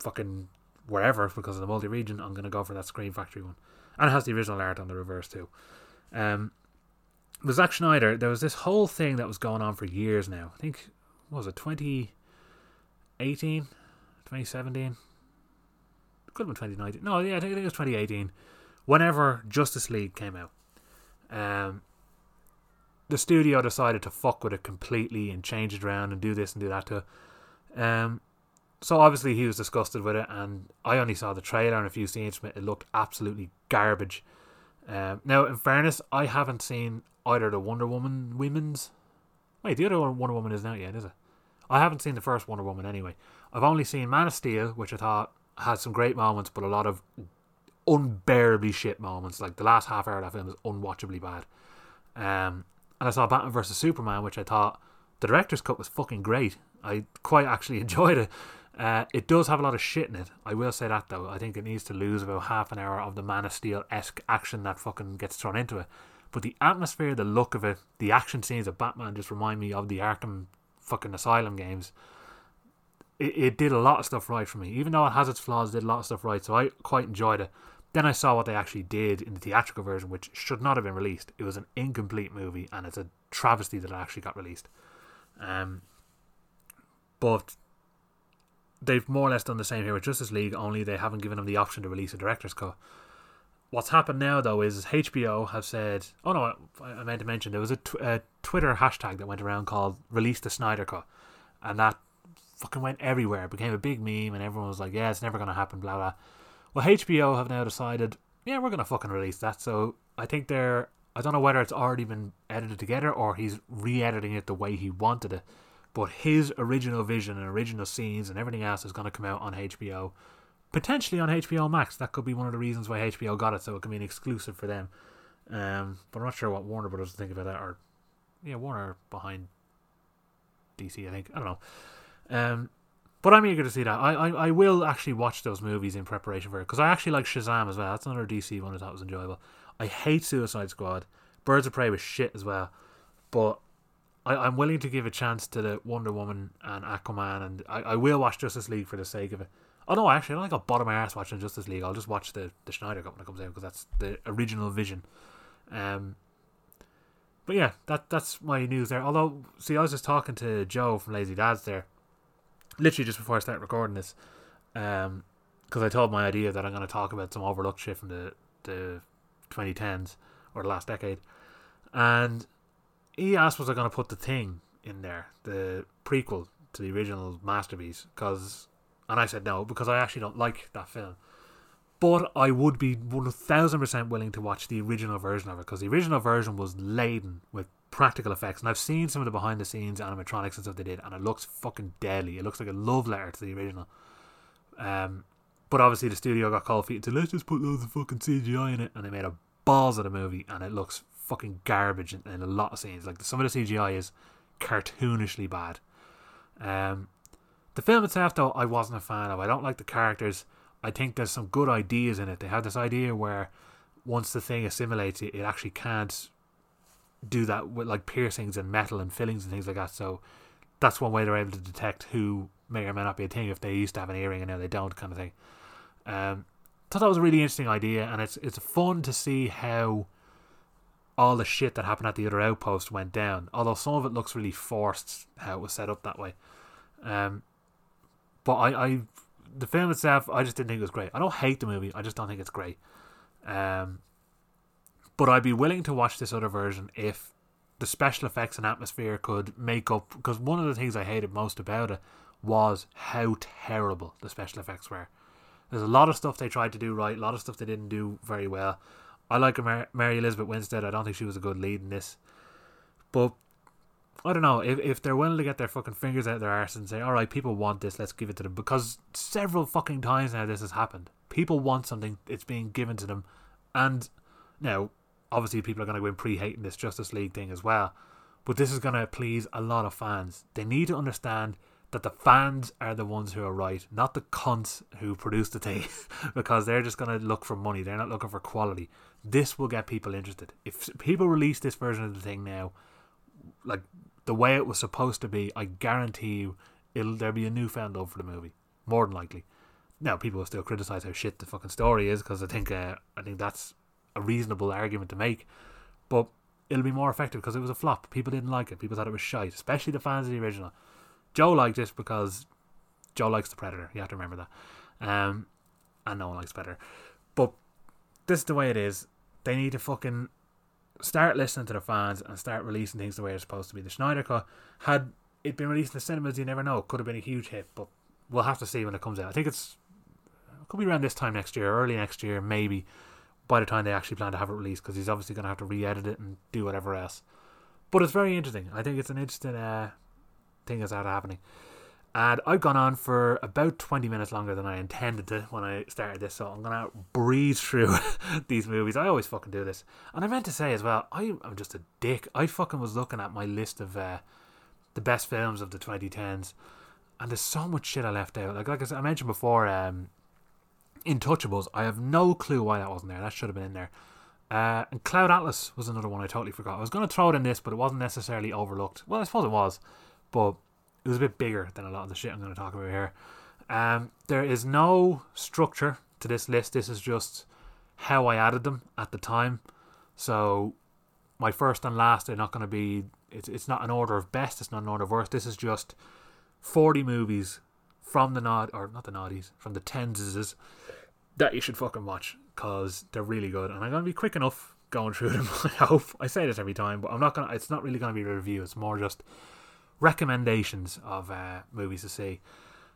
[0.00, 0.48] fucking
[0.88, 3.56] wherever because of the multi-region, I'm gonna go for that Scream Factory one
[3.98, 5.48] and it has the original art on the reverse too.
[6.12, 6.52] Um,
[7.44, 10.52] with Zack Snyder, there was this whole thing that was going on for years now.
[10.54, 10.90] I think
[11.30, 14.96] was it 2018, 2017?
[16.34, 17.04] Could have been 2019.
[17.04, 18.30] No, yeah, I think it was 2018.
[18.84, 20.50] Whenever Justice League came out,
[21.30, 21.82] um,
[23.08, 26.54] the studio decided to fuck with it completely and change it around and do this
[26.54, 27.04] and do that to.
[27.76, 28.20] Um,
[28.80, 31.90] so obviously he was disgusted with it, and I only saw the trailer and a
[31.90, 32.56] few scenes from it.
[32.56, 34.24] It looked absolutely garbage.
[34.88, 38.90] Um, now, in fairness, I haven't seen either the Wonder Woman women's.
[39.62, 41.12] Wait, the other Wonder Woman isn't out yet, is it?
[41.70, 43.14] I haven't seen the first Wonder Woman anyway.
[43.52, 46.68] I've only seen Man of Steel, which I thought had some great moments, but a
[46.68, 47.02] lot of
[47.86, 49.40] unbearably shit moments.
[49.40, 51.46] Like the last half hour of that film is unwatchably bad.
[52.14, 52.64] Um,
[53.00, 54.80] and I saw Batman vs Superman, which I thought
[55.20, 56.56] the director's cut was fucking great.
[56.84, 58.28] I quite actually enjoyed it.
[58.78, 60.30] Uh, it does have a lot of shit in it.
[60.46, 61.28] I will say that though.
[61.28, 63.84] I think it needs to lose about half an hour of the Man of Steel
[63.90, 65.86] esque action that fucking gets thrown into it.
[66.30, 69.72] But the atmosphere, the look of it, the action scenes of Batman just remind me
[69.72, 70.46] of the Arkham
[70.80, 71.92] fucking Asylum games.
[73.18, 74.70] It, it did a lot of stuff right for me.
[74.70, 76.44] Even though it has its flaws, it did a lot of stuff right.
[76.44, 77.50] So I quite enjoyed it.
[77.92, 80.84] Then I saw what they actually did in the theatrical version, which should not have
[80.84, 81.32] been released.
[81.36, 84.68] It was an incomplete movie, and it's a travesty that it actually got released.
[85.38, 85.82] Um,
[87.20, 87.56] but
[88.80, 91.36] they've more or less done the same here with Justice League, only they haven't given
[91.36, 92.76] them the option to release a director's cut.
[93.70, 97.60] What's happened now, though, is HBO have said, oh no, I meant to mention there
[97.60, 101.06] was a, tw- a Twitter hashtag that went around called "Release the Snyder Cut,"
[101.62, 101.96] and that
[102.62, 103.44] fucking went everywhere.
[103.44, 105.80] It became a big meme, and everyone was like, "Yeah, it's never going to happen."
[105.80, 106.12] Blah blah.
[106.74, 109.60] Well, HBO have now decided, yeah, we're going to fucking release that.
[109.60, 113.60] So I think they're, I don't know whether it's already been edited together or he's
[113.68, 115.42] re-editing it the way he wanted it
[115.94, 119.40] but his original vision and original scenes and everything else is going to come out
[119.40, 120.12] on HBO,
[120.72, 121.96] potentially on HBO Max.
[121.96, 123.96] That could be one of the reasons why HBO got it, so it can be
[123.96, 124.88] an exclusive for them.
[125.50, 127.76] Um, but I'm not sure what Warner Brothers think about that, or
[128.42, 129.48] yeah, Warner behind
[130.78, 131.30] DC, I think.
[131.34, 131.58] I don't know.
[132.32, 132.70] Um,
[133.20, 134.00] but I'm eager to see that.
[134.00, 137.12] I, I, I will actually watch those movies in preparation for it because I actually
[137.12, 137.92] like Shazam as well.
[137.92, 139.38] That's another DC one I thought was enjoyable.
[139.78, 141.04] I hate Suicide Squad.
[141.44, 142.70] Birds of Prey was shit as well.
[143.30, 143.60] But
[144.26, 147.82] I, I'm willing to give a chance to the Wonder Woman and Aquaman, and I,
[147.82, 149.48] I will watch Justice League for the sake of it.
[149.86, 151.82] Oh no, actually, I don't think I'll bottom my ass watching Justice League.
[151.82, 154.70] I'll just watch the, the Snyder Cut when it comes out because that's the original
[154.70, 155.04] vision.
[155.70, 156.16] Um,
[157.46, 159.02] but yeah, that that's my news there.
[159.02, 161.86] Although, see, I was just talking to Joe from Lazy Dads there,
[162.78, 164.14] literally just before I start recording this,
[164.74, 165.24] um,
[165.66, 168.08] because I told my idea that I'm going to talk about some overlooked shit from
[168.08, 168.32] the
[168.64, 169.00] the
[169.50, 170.16] 2010s
[170.54, 171.18] or the last decade,
[171.92, 172.46] and
[173.16, 176.90] he asked was I going to put the thing in there, the prequel to the
[176.90, 178.68] original masterpiece, because,
[179.08, 181.16] and I said no because I actually don't like that film.
[182.00, 185.66] But I would be one thousand percent willing to watch the original version of it
[185.66, 189.30] because the original version was laden with practical effects, and I've seen some of the
[189.30, 192.38] behind the scenes animatronics and stuff they did, and it looks fucking deadly.
[192.38, 193.86] It looks like a love letter to the original.
[194.78, 195.24] Um,
[195.70, 198.18] but obviously the studio got cold feet and said, let's just put loads of fucking
[198.18, 201.60] CGI in it, and they made a balls of the movie, and it looks fucking
[201.64, 203.06] garbage in, in a lot of scenes.
[203.06, 204.10] Like some of the CGI is
[204.58, 205.78] cartoonishly bad.
[206.60, 207.08] Um,
[207.74, 209.38] the film itself, though, I wasn't a fan of.
[209.38, 210.44] I don't like the characters.
[210.82, 212.40] I think there's some good ideas in it.
[212.40, 213.50] They have this idea where
[214.04, 216.28] once the thing assimilates it, it actually can't
[217.28, 219.90] do that with like piercings and metal and fillings and things like that.
[219.90, 220.20] So
[220.80, 223.48] that's one way they're able to detect who may or may not be a thing
[223.48, 225.32] if they used to have an earring and now they don't, kind of thing.
[226.06, 226.44] Um,
[226.90, 230.06] thought that was a really interesting idea, and it's it's fun to see how
[231.16, 233.48] all the shit that happened at the other outpost went down.
[233.52, 236.34] Although some of it looks really forced how it was set up that way.
[237.02, 237.42] Um,
[238.44, 239.00] but I, I
[239.56, 241.10] the film itself, I just didn't think it was great.
[241.14, 241.92] I don't hate the movie.
[241.94, 242.78] I just don't think it's great.
[243.46, 244.00] Um,
[245.16, 247.32] but I'd be willing to watch this other version if
[247.78, 250.14] the special effects and atmosphere could make up.
[250.16, 252.00] Because one of the things I hated most about it
[252.42, 255.08] was how terrible the special effects were.
[255.70, 257.64] There's a lot of stuff they tried to do right, a lot of stuff they
[257.64, 258.78] didn't do very well.
[259.30, 259.58] I like
[259.94, 260.84] Mary, Elizabeth Winstead.
[260.84, 262.16] I don't think she was a good lead in this.
[263.10, 263.32] But
[264.24, 266.76] I don't know if if they're willing to get their fucking fingers out their arse
[266.76, 270.02] and say, "All right, people want this, let's give it to them." Because several fucking
[270.02, 271.10] times now this has happened.
[271.28, 273.24] People want something, it's being given to them,
[273.74, 274.08] and
[274.60, 274.90] now
[275.32, 277.94] obviously people are going to go in pre-hating this Justice League thing as well.
[278.44, 280.44] But this is going to please a lot of fans.
[280.54, 281.56] They need to understand
[281.92, 285.58] that the fans are the ones who are right, not the cunts who produce the
[285.58, 285.84] thing,
[286.34, 287.82] because they're just going to look for money.
[287.82, 288.90] They're not looking for quality.
[289.24, 290.52] This will get people interested.
[290.64, 292.72] If people release this version of the thing now,
[293.64, 293.82] like
[294.24, 296.56] the way it was supposed to be, I guarantee you,
[296.94, 298.52] it'll there'll be a newfound love for the movie,
[298.86, 299.44] more than likely.
[300.00, 302.96] Now, people will still criticize how shit the fucking story is because I think uh,
[303.16, 303.74] I think that's
[304.14, 305.46] a reasonable argument to make,
[306.08, 306.28] but
[306.68, 308.10] it'll be more effective because it was a flop.
[308.10, 308.78] People didn't like it.
[308.78, 310.72] People thought it was shite, especially the fans of the original.
[311.34, 312.46] Joe liked it because
[313.14, 313.90] Joe likes the Predator.
[313.94, 314.36] You have to remember
[315.00, 315.06] that.
[315.06, 315.46] Um,
[316.06, 316.78] and no one likes Predator.
[317.34, 317.52] But
[318.26, 319.06] this is the way it is.
[319.44, 320.28] They need to fucking
[321.00, 323.80] start listening to the fans and start releasing things the way it's supposed to be.
[323.80, 324.46] The Snyder Cut
[324.80, 325.12] had
[325.44, 326.78] it been released in the cinemas, you never know.
[326.78, 327.88] It could have been a huge hit, but
[328.30, 329.26] we'll have to see when it comes out.
[329.26, 329.76] I think it's
[330.60, 332.86] it could be around this time next year, early next year, maybe.
[333.52, 335.50] By the time they actually plan to have it released, because he's obviously going to
[335.50, 337.22] have to re-edit it and do whatever else.
[337.90, 338.70] But it's very interesting.
[338.72, 339.90] I think it's an interesting uh,
[340.64, 341.36] thing that's out happening.
[342.14, 345.84] And I've gone on for about 20 minutes longer than I intended to when I
[345.88, 347.94] started this, so I'm going to breeze through
[348.48, 348.96] these movies.
[348.96, 349.84] I always fucking do this.
[350.14, 352.28] And I meant to say as well, I, am just a dick.
[352.34, 354.20] I fucking was looking at my list of uh,
[354.94, 356.54] the best films of the 2010s,
[357.20, 358.56] and there's so much shit I left out.
[358.56, 360.08] Like, like I, said, I mentioned before, um,
[361.02, 363.20] Intouchables, I have no clue why that wasn't there.
[363.20, 363.90] That should have been in there.
[364.50, 366.76] Uh, and Cloud Atlas was another one I totally forgot.
[366.76, 369.02] I was going to throw it in this, but it wasn't necessarily overlooked.
[369.06, 369.80] Well, I suppose it was,
[370.30, 370.54] but
[371.04, 372.74] it was a bit bigger than a lot of the shit I'm going to talk
[372.74, 373.12] about here.
[373.70, 376.74] Um, there is no structure to this list.
[376.74, 377.46] This is just
[377.96, 379.60] how I added them at the time.
[380.16, 380.74] So
[381.38, 383.04] my first and last are not going to be.
[383.30, 384.60] It's it's not an order of best.
[384.60, 385.32] It's not an order of worst.
[385.32, 385.94] This is just
[386.60, 387.60] forty movies
[388.12, 390.54] from the nod or not the noddies from the tenses
[391.38, 393.70] that you should fucking watch because they're really good.
[393.70, 395.48] And I'm going to be quick enough going through them.
[395.64, 397.52] I hope I say this every time, but I'm not gonna.
[397.54, 398.62] It's not really going to be a review.
[398.62, 399.22] It's more just
[399.98, 402.40] recommendations of uh, movies to see.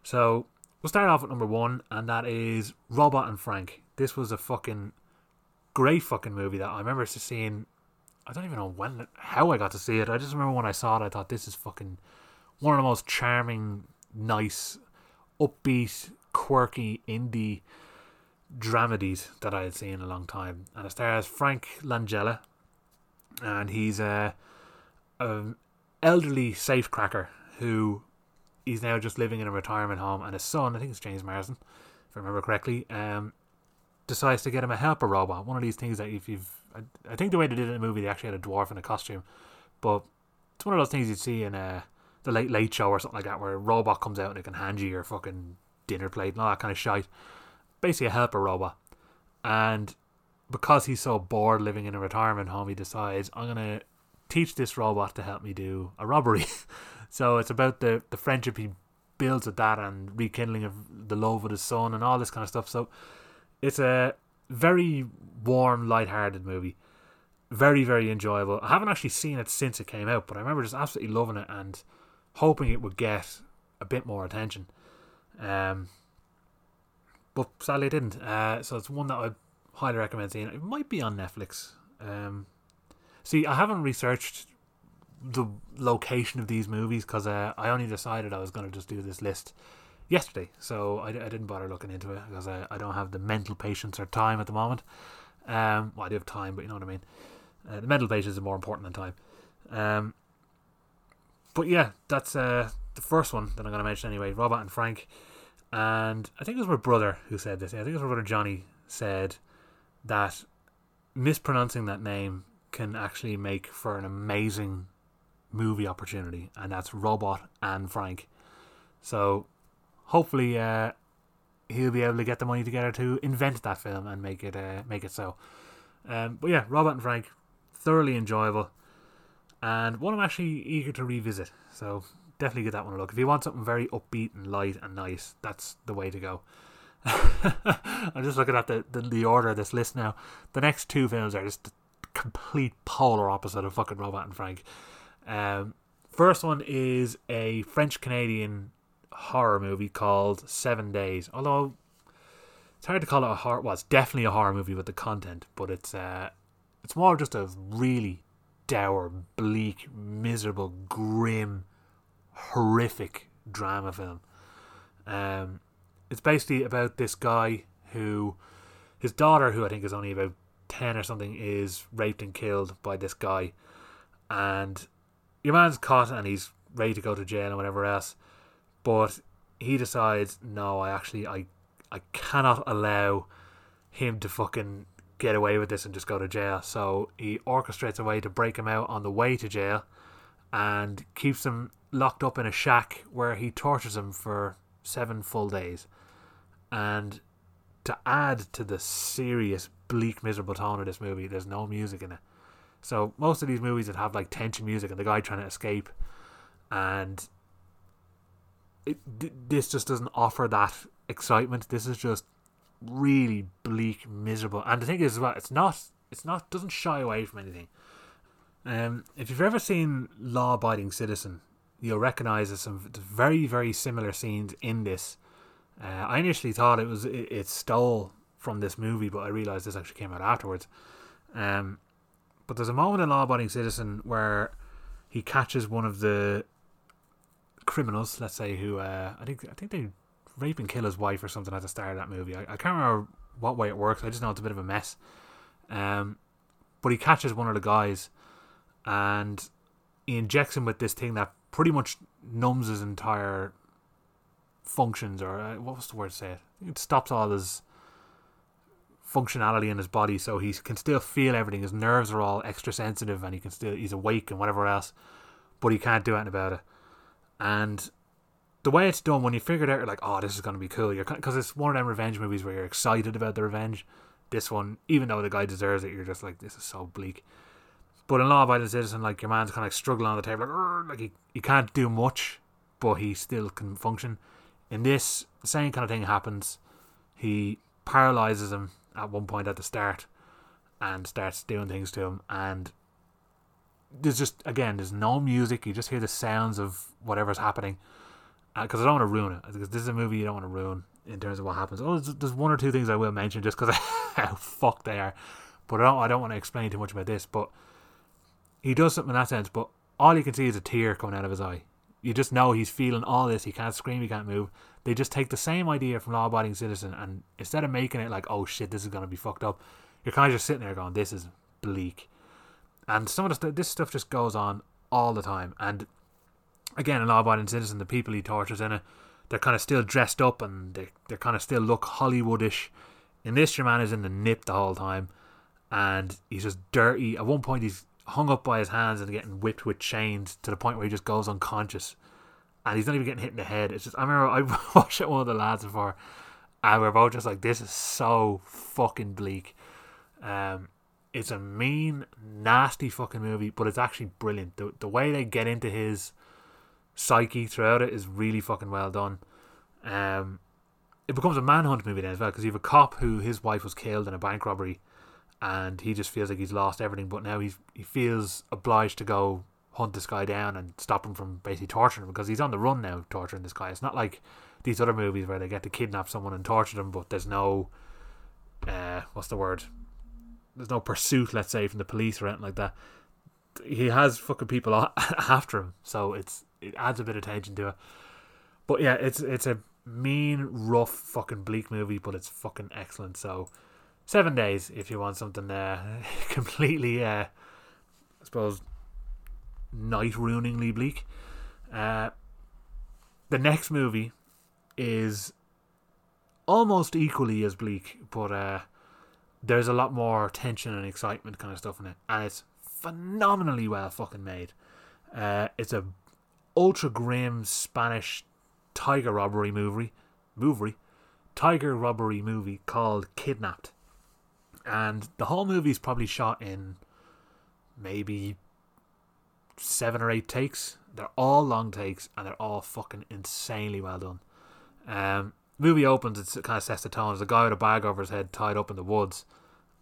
[0.03, 0.47] So
[0.83, 3.83] we'll start off with number one, and that is Robot and Frank.
[3.97, 4.93] This was a fucking
[5.75, 7.67] great fucking movie that I remember seeing.
[8.27, 10.09] I don't even know when, how I got to see it.
[10.09, 11.99] I just remember when I saw it, I thought this is fucking
[12.59, 14.79] one of the most charming, nice,
[15.41, 17.63] upbeat, quirky indie
[18.59, 20.67] dramedies that I had seen in a long time.
[20.75, 22.41] And it stars Frank Langella,
[23.43, 24.35] and he's a,
[25.21, 25.43] a
[26.03, 28.03] elderly safecracker who
[28.65, 31.23] he's now just living in a retirement home, and his son, I think it's James
[31.23, 31.57] Marsden,
[32.11, 33.33] if I remember correctly, um,
[34.07, 35.47] decides to get him a helper robot.
[35.47, 37.73] One of these things that if you've, I, I think the way they did it
[37.73, 39.23] in the movie, they actually had a dwarf in a costume,
[39.81, 40.03] but
[40.57, 41.85] it's one of those things you'd see in a
[42.27, 44.43] the Late Late Show or something like that, where a robot comes out and it
[44.43, 47.07] can hand you your fucking dinner plate and all that kind of shit.
[47.81, 48.77] Basically, a helper robot.
[49.45, 49.95] And
[50.51, 53.85] because he's so bored living in a retirement home, he decides, I'm going to
[54.29, 56.47] teach this robot to help me do a robbery.
[57.11, 58.71] so it's about the, the friendship he
[59.19, 62.43] builds with that and rekindling of the love with his son and all this kind
[62.43, 62.69] of stuff.
[62.69, 62.89] So
[63.63, 64.15] it's a
[64.51, 65.07] very
[65.45, 66.77] warm, light-hearted movie.
[67.53, 68.59] Very, very enjoyable.
[68.63, 71.37] I haven't actually seen it since it came out, but I remember just absolutely loving
[71.37, 71.81] it and
[72.37, 73.41] hoping it would get
[73.81, 74.67] a bit more attention.
[75.41, 75.89] Um,
[77.35, 78.17] but sadly, it didn't.
[78.17, 79.31] Uh, so it's one that I
[79.75, 80.49] highly recommend seeing.
[80.49, 81.73] It might be on Netflix.
[82.01, 82.47] Um,
[83.23, 84.47] see, I haven't researched
[85.23, 85.47] the
[85.79, 89.01] location of these movies because uh, I only decided I was going to just do
[89.03, 89.53] this list
[90.09, 90.51] yesterday.
[90.59, 93.55] So I, I didn't bother looking into it because I, I don't have the mental
[93.55, 94.83] patience or time at the moment.
[95.47, 97.03] Um, well, I do have time, but you know what I mean.
[97.69, 99.15] Uh, the mental patience is more important than time.
[99.71, 100.15] Um,
[101.57, 104.33] but yeah, that's uh, the first one that I'm going to mention anyway.
[104.33, 105.09] Robot and Frank,
[105.73, 107.73] and I think it was my brother who said this.
[107.73, 109.37] I think it was my brother Johnny said
[110.05, 110.45] that
[111.15, 114.87] mispronouncing that name can actually make for an amazing
[115.51, 118.29] movie opportunity, and that's Robot and Frank.
[119.01, 119.47] So
[120.05, 120.93] hopefully, uh,
[121.71, 124.55] he'll be able to get the money together to invent that film and make it
[124.55, 125.37] uh, make it so.
[126.07, 127.31] Um, but yeah, Robot and Frank,
[127.73, 128.69] thoroughly enjoyable
[129.63, 131.51] and one I'm actually eager to revisit.
[131.73, 132.05] So
[132.39, 133.13] definitely give that one a look.
[133.13, 136.41] If you want something very upbeat and light and nice, that's the way to go.
[137.05, 140.17] I'm just looking at the, the, the order of this list now.
[140.53, 141.71] The next two films are just the
[142.15, 144.63] complete polar opposite of fucking Robot and Frank.
[145.27, 145.75] Um,
[146.11, 148.73] first one is a French Canadian
[149.13, 151.31] horror movie called Seven Days.
[151.33, 151.75] Although
[152.79, 153.61] it's hard to call it a horror.
[153.61, 156.31] Well, it's definitely a horror movie with the content, but it's uh,
[156.85, 158.23] it's more just a really
[158.67, 161.65] dour, bleak, miserable, grim,
[162.33, 164.21] horrific drama film.
[165.07, 165.61] Um,
[166.11, 168.37] it's basically about this guy who,
[168.99, 170.33] his daughter, who I think is only about
[170.69, 173.53] 10 or something, is raped and killed by this guy.
[174.31, 174.87] And
[175.43, 178.17] your man's caught and he's ready to go to jail and whatever else.
[178.83, 179.21] But
[179.59, 181.47] he decides, no, I actually, I,
[181.91, 183.27] I cannot allow
[183.91, 184.87] him to fucking
[185.19, 186.63] get away with this and just go to jail.
[186.63, 189.85] So he orchestrates a way to break him out on the way to jail
[190.53, 195.49] and keeps him locked up in a shack where he tortures him for seven full
[195.49, 195.87] days.
[196.71, 197.21] And
[197.85, 202.13] to add to the serious, bleak, miserable tone of this movie, there's no music in
[202.13, 202.19] it.
[202.83, 205.47] So most of these movies that have like tension music and the guy trying to
[205.47, 205.89] escape,
[206.71, 207.27] and
[208.85, 208.99] it,
[209.49, 210.75] this just doesn't offer that
[211.09, 211.69] excitement.
[211.69, 212.25] This is just
[212.81, 214.63] really bleak, miserable.
[214.67, 215.81] And the thing is, well, it's not.
[216.11, 216.51] It's not.
[216.51, 217.69] Doesn't shy away from anything.
[218.65, 221.41] Um, if you've ever seen Law Abiding Citizen,
[221.81, 225.17] you'll recognize some very, very similar scenes in this.
[225.81, 229.67] Uh, I initially thought it was it, it, stole from this movie, but I realized
[229.67, 230.67] this actually came out afterwards.
[231.35, 231.79] Um,
[232.47, 234.53] but there's a moment in Law Abiding Citizen where
[235.09, 236.45] he catches one of the
[237.67, 239.89] criminals, let's say, who uh, I think I think they
[240.39, 242.37] rape and kill his wife or something at the start of that movie.
[242.37, 243.09] I, I can't remember
[243.41, 244.05] what way it works.
[244.05, 244.97] I just know it's a bit of a mess.
[245.71, 246.17] Um,
[246.83, 248.11] but he catches one of the guys
[248.85, 249.49] and
[250.07, 253.53] he injects him with this thing that pretty much numbs his entire
[254.63, 256.39] functions, or uh, what was the word to say it?
[256.69, 257.63] It stops all his
[259.13, 261.63] functionality in his body, so he can still feel everything.
[261.63, 264.93] His nerves are all extra sensitive, and he can still he's awake and whatever else,
[265.61, 266.61] but he can't do anything about it.
[267.41, 267.91] And
[268.67, 270.53] the way it's done, when you figure it out, you're like, oh, this is to
[270.55, 270.93] be cool.
[270.93, 273.87] You're because it's one of them revenge movies where you're excited about the revenge.
[274.31, 277.25] This one, even though the guy deserves it, you're just like, this is so bleak.
[278.09, 280.49] But in Law Abiding Citizen, like your man's kind of like struggling on the table,
[280.49, 282.41] like, like he, he can't do much,
[282.81, 284.19] but he still can function.
[284.69, 286.59] In this, the same kind of thing happens.
[287.15, 290.07] He paralyzes him at one point at the start,
[290.81, 292.21] and starts doing things to him.
[292.29, 292.73] And
[294.03, 295.67] there's just again, there's no music.
[295.67, 297.79] You just hear the sounds of whatever's happening
[298.63, 299.53] because I don't want to ruin it.
[299.53, 301.81] Because this is a movie you don't want to ruin in terms of what happens.
[301.81, 303.75] Oh, there's, there's one or two things I will mention just because
[304.15, 305.15] how fucked they are,
[305.69, 305.99] but I don't.
[305.99, 307.27] I don't want to explain too much about this.
[307.27, 307.51] But
[308.63, 309.49] he does something in that sense.
[309.49, 311.63] But all you can see is a tear coming out of his eye.
[312.03, 313.45] you just know he's feeling all this.
[313.45, 314.51] He can't scream, he can't move.
[314.85, 318.11] They just take the same idea from Law Abiding Citizen, and instead of making it
[318.11, 319.61] like, oh shit, this is gonna be fucked up,
[320.05, 321.27] you're kind of just sitting there going, this is
[321.61, 322.09] bleak.
[322.87, 325.55] And some of the this stuff just goes on all the time.
[325.59, 325.87] And
[326.77, 328.83] again, in Law Abiding Citizen, the people he tortures in it,
[329.29, 332.69] they're kind of still dressed up and they they kind of still look Hollywoodish.
[333.25, 335.09] In this, your man is in the nip the whole time,
[335.73, 337.17] and he's just dirty.
[337.17, 340.51] At one point, he's hung up by his hands and getting whipped with chains to
[340.53, 341.97] the point where he just goes unconscious,
[342.65, 343.73] and he's not even getting hit in the head.
[343.73, 345.97] It's just I remember I watched it one of the lads before,
[346.63, 349.57] and we are both just like, "This is so fucking bleak."
[350.23, 350.69] Um,
[351.13, 354.57] it's a mean, nasty fucking movie, but it's actually brilliant.
[354.57, 356.13] The the way they get into his
[356.97, 359.19] psyche throughout it is really fucking well done.
[359.85, 360.41] Um,
[361.07, 363.45] it becomes a manhunt movie then as well because you have a cop who his
[363.45, 364.81] wife was killed in a bank robbery,
[365.41, 367.09] and he just feels like he's lost everything.
[367.09, 371.15] But now he's he feels obliged to go hunt this guy down and stop him
[371.15, 373.69] from basically torturing him because he's on the run now, torturing this guy.
[373.69, 374.23] It's not like
[374.63, 377.69] these other movies where they get to kidnap someone and torture them, but there's no,
[378.67, 379.65] uh, what's the word?
[380.57, 382.75] There's no pursuit, let's say, from the police or anything like that.
[383.65, 387.69] He has fucking people after him, so it's it adds a bit of tension to
[387.69, 387.75] it.
[388.67, 393.17] But yeah, it's it's a mean, rough, fucking bleak movie, but it's fucking excellent.
[393.17, 393.49] So
[394.05, 398.61] seven days if you want something uh, completely, uh, I suppose,
[399.73, 401.05] night ruiningly bleak.
[401.73, 402.11] Uh,
[403.29, 404.13] the next movie
[404.77, 405.33] is
[406.47, 408.61] almost equally as bleak, but uh,
[409.43, 413.69] there's a lot more tension and excitement kind of stuff in it, and it's phenomenally
[413.69, 414.53] well fucking made.
[415.15, 415.85] Uh, it's a
[416.57, 418.25] ultra grim Spanish
[418.75, 419.93] tiger robbery movie,
[420.35, 420.75] movie,
[421.35, 423.73] tiger robbery movie called Kidnapped,
[424.65, 426.77] and the whole movie is probably shot in
[427.77, 428.37] maybe
[429.57, 430.79] seven or eight takes.
[430.95, 434.21] They're all long takes, and they're all fucking insanely well done.
[434.89, 437.11] Um, movie opens, it kind of sets the tone.
[437.11, 439.25] There's a guy with a bag over his head, tied up in the woods,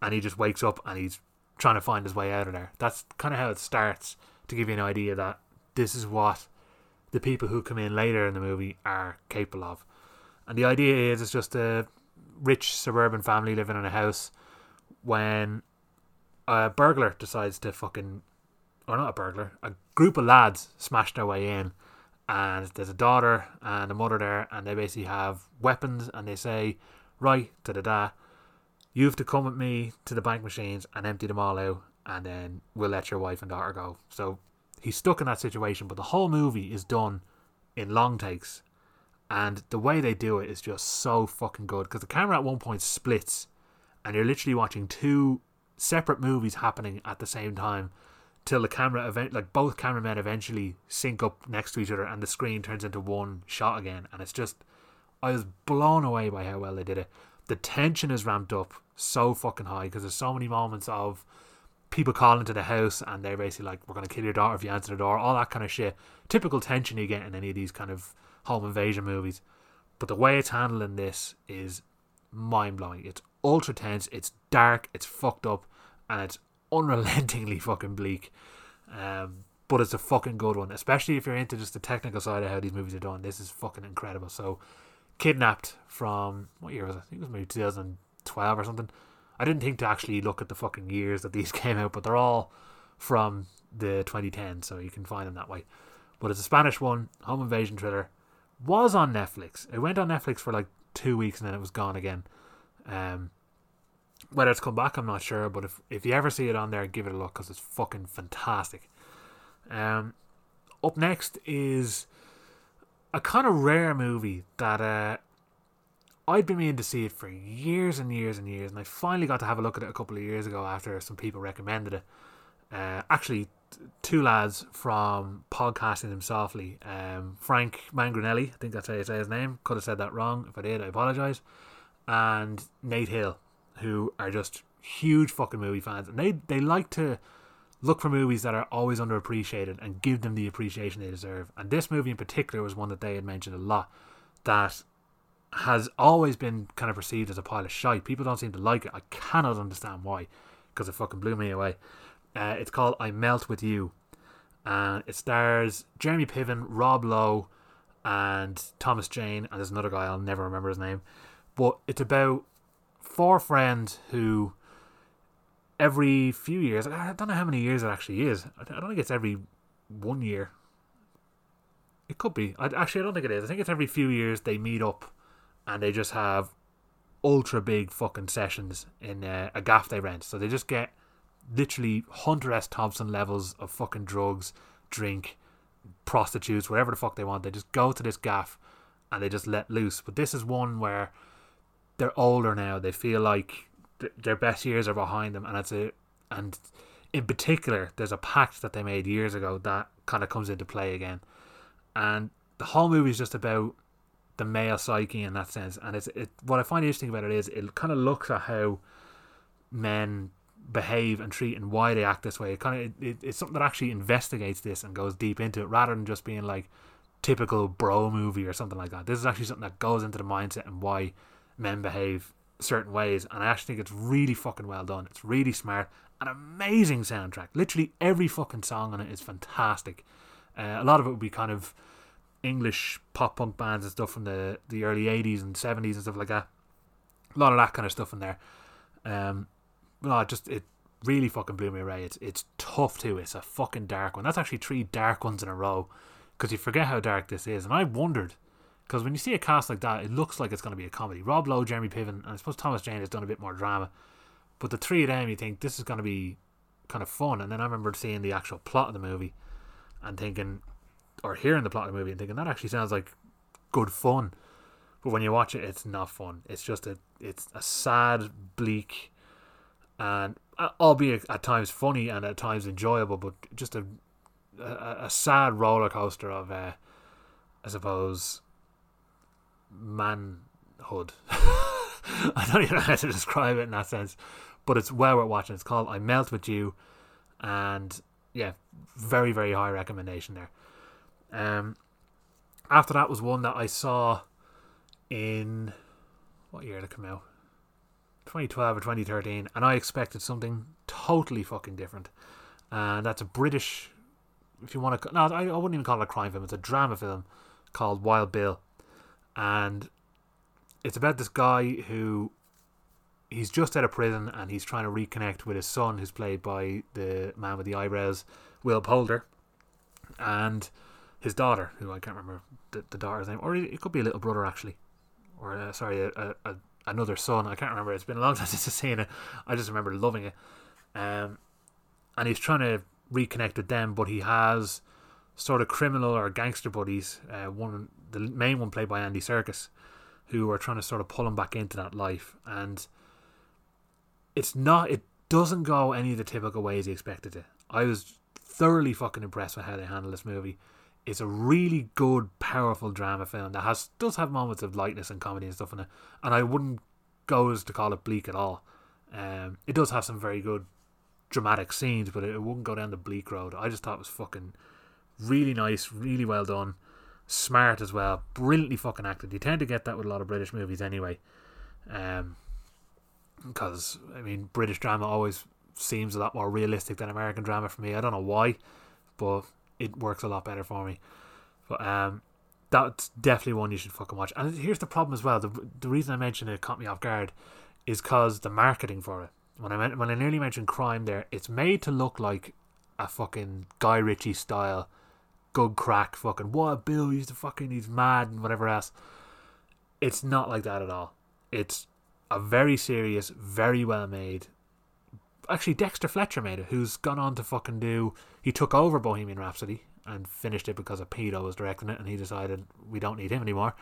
[0.01, 1.19] and he just wakes up and he's
[1.57, 2.71] trying to find his way out of there.
[2.79, 4.17] That's kind of how it starts
[4.47, 5.39] to give you an idea that
[5.75, 6.47] this is what
[7.11, 9.85] the people who come in later in the movie are capable of.
[10.47, 11.87] And the idea is it's just a
[12.41, 14.31] rich suburban family living in a house
[15.03, 15.61] when
[16.47, 18.21] a burglar decides to fucking
[18.87, 21.71] or not a burglar, a group of lads smash their way in
[22.29, 26.35] and there's a daughter and a mother there and they basically have weapons and they
[26.35, 26.77] say,
[27.19, 28.09] Right, da da da,
[28.93, 31.81] you have to come with me to the bank machines and empty them all out
[32.05, 33.97] and then we'll let your wife and daughter go.
[34.09, 34.37] So
[34.85, 37.21] he's stuck in that situation, but the whole movie is done
[37.75, 38.61] in long takes,
[39.31, 42.43] and the way they do it is just so fucking good because the camera at
[42.43, 43.47] one point splits,
[44.05, 45.41] and you're literally watching two
[45.75, 47.89] separate movies happening at the same time
[48.45, 52.21] till the camera event like both cameramen eventually sync up next to each other and
[52.21, 54.63] the screen turns into one shot again and it's just
[55.21, 57.09] I was blown away by how well they did it.
[57.47, 61.25] The tension is ramped up so fucking high because there's so many moments of
[61.95, 64.63] people call into the house and they're basically like, "We're gonna kill your daughter if
[64.65, 65.95] you answer the door," all that kind of shit.
[66.27, 69.41] Typical tension you get in any of these kind of home invasion movies.
[69.97, 71.81] But the way it's handling this is
[72.33, 73.05] mind blowing.
[73.05, 74.09] It's ultra tense.
[74.11, 74.89] It's dark.
[74.93, 75.65] It's fucked up,
[76.09, 76.37] and it's
[76.69, 78.33] unrelentingly fucking bleak.
[78.91, 82.43] Um, but it's a fucking good one, especially if you're into just the technical side
[82.43, 83.21] of how these movies are done.
[83.21, 84.27] This is fucking incredible.
[84.27, 84.59] So,
[85.17, 86.99] kidnapped from what year was it?
[86.99, 88.89] I think it was maybe 2012 or something.
[89.39, 92.03] I didn't think to actually look at the fucking years that these came out, but
[92.03, 92.51] they're all
[92.97, 95.65] from the 2010, so you can find them that way.
[96.19, 98.09] But it's a Spanish one, home invasion thriller.
[98.65, 99.71] Was on Netflix.
[99.73, 102.23] It went on Netflix for like two weeks and then it was gone again.
[102.87, 103.31] Um,
[104.31, 105.49] whether it's come back, I'm not sure.
[105.49, 107.59] But if if you ever see it on there, give it a look because it's
[107.59, 108.89] fucking fantastic.
[109.69, 110.13] Um,
[110.83, 112.07] up next is
[113.13, 115.17] a kind of rare movie that uh,
[116.27, 119.27] I'd been meaning to see it for years and years and years, and I finally
[119.27, 121.39] got to have a look at it a couple of years ago after some people
[121.39, 122.03] recommended it.
[122.71, 123.47] Uh, actually,
[124.01, 129.17] two lads from podcasting them softly, um, Frank Mangranelli, I think that's how you say
[129.17, 129.59] his name.
[129.63, 130.47] Could have said that wrong.
[130.49, 131.41] If I did, I apologise.
[132.07, 133.37] And Nate Hill,
[133.77, 137.19] who are just huge fucking movie fans, and they they like to
[137.81, 141.51] look for movies that are always underappreciated and give them the appreciation they deserve.
[141.55, 143.91] And this movie in particular was one that they had mentioned a lot.
[144.43, 144.83] That
[145.55, 148.03] has always been kind of perceived as a pile of shite.
[148.03, 148.91] People don't seem to like it.
[148.93, 150.27] I cannot understand why,
[150.73, 151.75] because it fucking blew me away.
[152.35, 153.91] Uh, it's called I Melt with You,
[154.65, 157.47] and it stars Jeremy Piven, Rob Lowe,
[158.03, 161.01] and Thomas Jane, and there's another guy I'll never remember his name.
[161.55, 162.43] But it's about
[162.99, 164.51] four friends who
[165.79, 168.45] every few years, I don't know how many years it actually is.
[168.59, 169.37] I don't think it's every
[169.87, 170.51] one year.
[172.09, 172.55] It could be.
[172.59, 173.45] I, actually, I don't think it is.
[173.45, 175.11] I think it's every few years they meet up
[175.67, 176.53] and they just have
[177.23, 180.23] ultra big fucking sessions in uh, a gaff they rent.
[180.23, 180.91] So they just get
[181.53, 182.67] literally Hunter S.
[182.67, 184.53] Thompson levels of fucking drugs,
[184.89, 185.37] drink,
[186.05, 187.43] prostitutes, whatever the fuck they want.
[187.43, 188.57] They just go to this gaff
[189.11, 190.01] and they just let loose.
[190.01, 191.11] But this is one where
[191.97, 192.79] they're older now.
[192.79, 195.91] They feel like th- their best years are behind them, and it's a
[196.31, 196.57] and
[197.13, 200.65] in particular, there's a pact that they made years ago that kind of comes into
[200.65, 201.21] play again,
[201.95, 203.75] and the whole movie is just about
[204.37, 205.77] the male psyche in that sense.
[205.81, 206.29] And it's it.
[206.43, 208.79] What I find interesting about it is it kind of looks at how
[209.71, 210.31] men
[210.71, 212.53] behave and treat and why they act this way.
[212.53, 215.65] It kind of it, it's something that actually investigates this and goes deep into it
[215.65, 216.69] rather than just being like
[217.21, 219.05] typical bro movie or something like that.
[219.05, 221.13] This is actually something that goes into the mindset and why
[221.57, 223.25] men behave certain ways.
[223.31, 225.07] And I actually think it's really fucking well done.
[225.09, 225.89] It's really smart
[226.21, 227.49] an amazing soundtrack.
[227.53, 230.05] Literally every fucking song on it is fantastic.
[230.57, 231.73] Uh, a lot of it would be kind of
[232.45, 236.17] English pop punk bands and stuff from the, the early 80s and 70s and stuff
[236.17, 236.47] like that.
[237.35, 238.37] A lot of that kind of stuff in there.
[239.03, 239.47] Um,
[240.01, 240.63] no, just it
[241.03, 242.03] really fucking blew me away.
[242.03, 243.17] It's it's tough too.
[243.17, 244.23] It's a fucking dark one.
[244.23, 245.89] That's actually three dark ones in a row
[246.37, 247.65] because you forget how dark this is.
[247.65, 248.35] And I wondered
[248.87, 250.85] because when you see a cast like that, it looks like it's going to be
[250.85, 251.21] a comedy.
[251.21, 253.89] Rob Lowe, Jeremy Piven, and I suppose Thomas Jane has done a bit more drama.
[254.59, 256.37] But the three of them, you think this is going to be
[256.87, 257.41] kind of fun.
[257.41, 259.33] And then I remember seeing the actual plot of the movie
[260.03, 260.61] and thinking,
[261.25, 263.11] or hearing the plot of the movie and thinking that actually sounds like
[263.71, 264.33] good fun.
[265.03, 266.41] But when you watch it, it's not fun.
[266.47, 269.11] It's just a, it's a sad, bleak,
[269.99, 273.85] and uh, albeit at times funny and at times enjoyable, but just a,
[274.59, 276.73] a, a sad roller coaster of, uh,
[277.63, 278.41] I suppose,
[279.71, 281.13] manhood.
[281.29, 284.15] I don't even know how to describe it in that sense,
[284.65, 285.53] but it's well worth watching.
[285.53, 286.73] It's called I Melt with You,
[287.41, 287.99] and
[288.33, 288.53] yeah,
[288.95, 290.49] very very high recommendation there.
[291.31, 291.75] Um,
[292.69, 294.21] after that was one that I saw
[295.09, 295.73] in
[296.51, 297.21] what year did it come out?
[298.25, 302.09] 2012 or 2013, and I expected something totally fucking different.
[302.71, 303.91] And that's a British,
[304.63, 306.43] if you want to, no, I, I wouldn't even call it a crime film.
[306.43, 307.25] It's a drama film
[307.73, 308.59] called Wild Bill,
[309.35, 309.89] and
[310.83, 312.31] it's about this guy who
[313.29, 316.41] he's just out of prison and he's trying to reconnect with his son, who's played
[316.41, 318.23] by the man with the eyebrows,
[318.63, 319.25] Will Poulter,
[320.17, 320.69] and
[321.25, 324.03] his daughter, who I can't remember the, the daughter's name, or it could be a
[324.03, 324.75] little brother actually,
[325.41, 326.55] or uh, sorry, a, a,
[326.85, 327.47] another son.
[327.47, 327.93] I can't remember.
[327.93, 329.09] It's been a long time since I've seen it.
[329.47, 330.33] I just remember loving it.
[330.93, 331.39] Um,
[332.15, 334.81] and he's trying to reconnect with them, but he has
[335.35, 337.19] sort of criminal or gangster buddies.
[337.29, 339.69] Uh, one, the main one played by Andy Serkis,
[340.27, 342.35] who are trying to sort of pull him back into that life.
[342.45, 342.85] And
[344.35, 347.45] it's not, it doesn't go any of the typical ways he expected it.
[347.67, 350.59] I was thoroughly fucking impressed with how they handled this movie.
[351.05, 355.21] It's a really good, powerful drama film that has does have moments of lightness and
[355.21, 355.87] comedy and stuff in it.
[356.23, 356.79] And I wouldn't
[357.27, 358.63] go as to call it bleak at all.
[359.13, 360.65] Um, it does have some very good
[361.29, 363.53] dramatic scenes, but it, it wouldn't go down the bleak road.
[363.55, 364.53] I just thought it was fucking
[365.19, 366.75] really nice, really well done
[367.27, 369.33] smart as well, brilliantly fucking acted.
[369.33, 371.19] You tend to get that with a lot of British movies anyway,
[371.89, 372.35] um,
[373.47, 375.45] because I mean British drama always
[375.75, 377.95] seems a lot more realistic than American drama for me.
[377.95, 378.55] I don't know why,
[379.17, 379.43] but
[379.79, 380.99] it works a lot better for me.
[381.67, 382.21] But um,
[382.69, 384.33] that's definitely one you should fucking watch.
[384.35, 385.39] And here's the problem as well.
[385.39, 387.31] The the reason I mentioned it caught me off guard
[387.85, 389.29] is because the marketing for it.
[389.57, 392.53] When I meant, when I nearly mentioned crime there, it's made to look like
[392.99, 394.89] a fucking Guy Ritchie style
[395.55, 398.91] good crack, fucking what Bill used to fucking he's mad and whatever else.
[400.01, 401.13] It's not like that at all.
[401.49, 401.87] It's
[402.29, 404.47] a very serious, very well made.
[405.49, 408.13] Actually, Dexter Fletcher made it, who's gone on to fucking do.
[408.41, 412.07] He took over Bohemian Rhapsody and finished it because a pedo was directing it, and
[412.07, 413.75] he decided we don't need him anymore.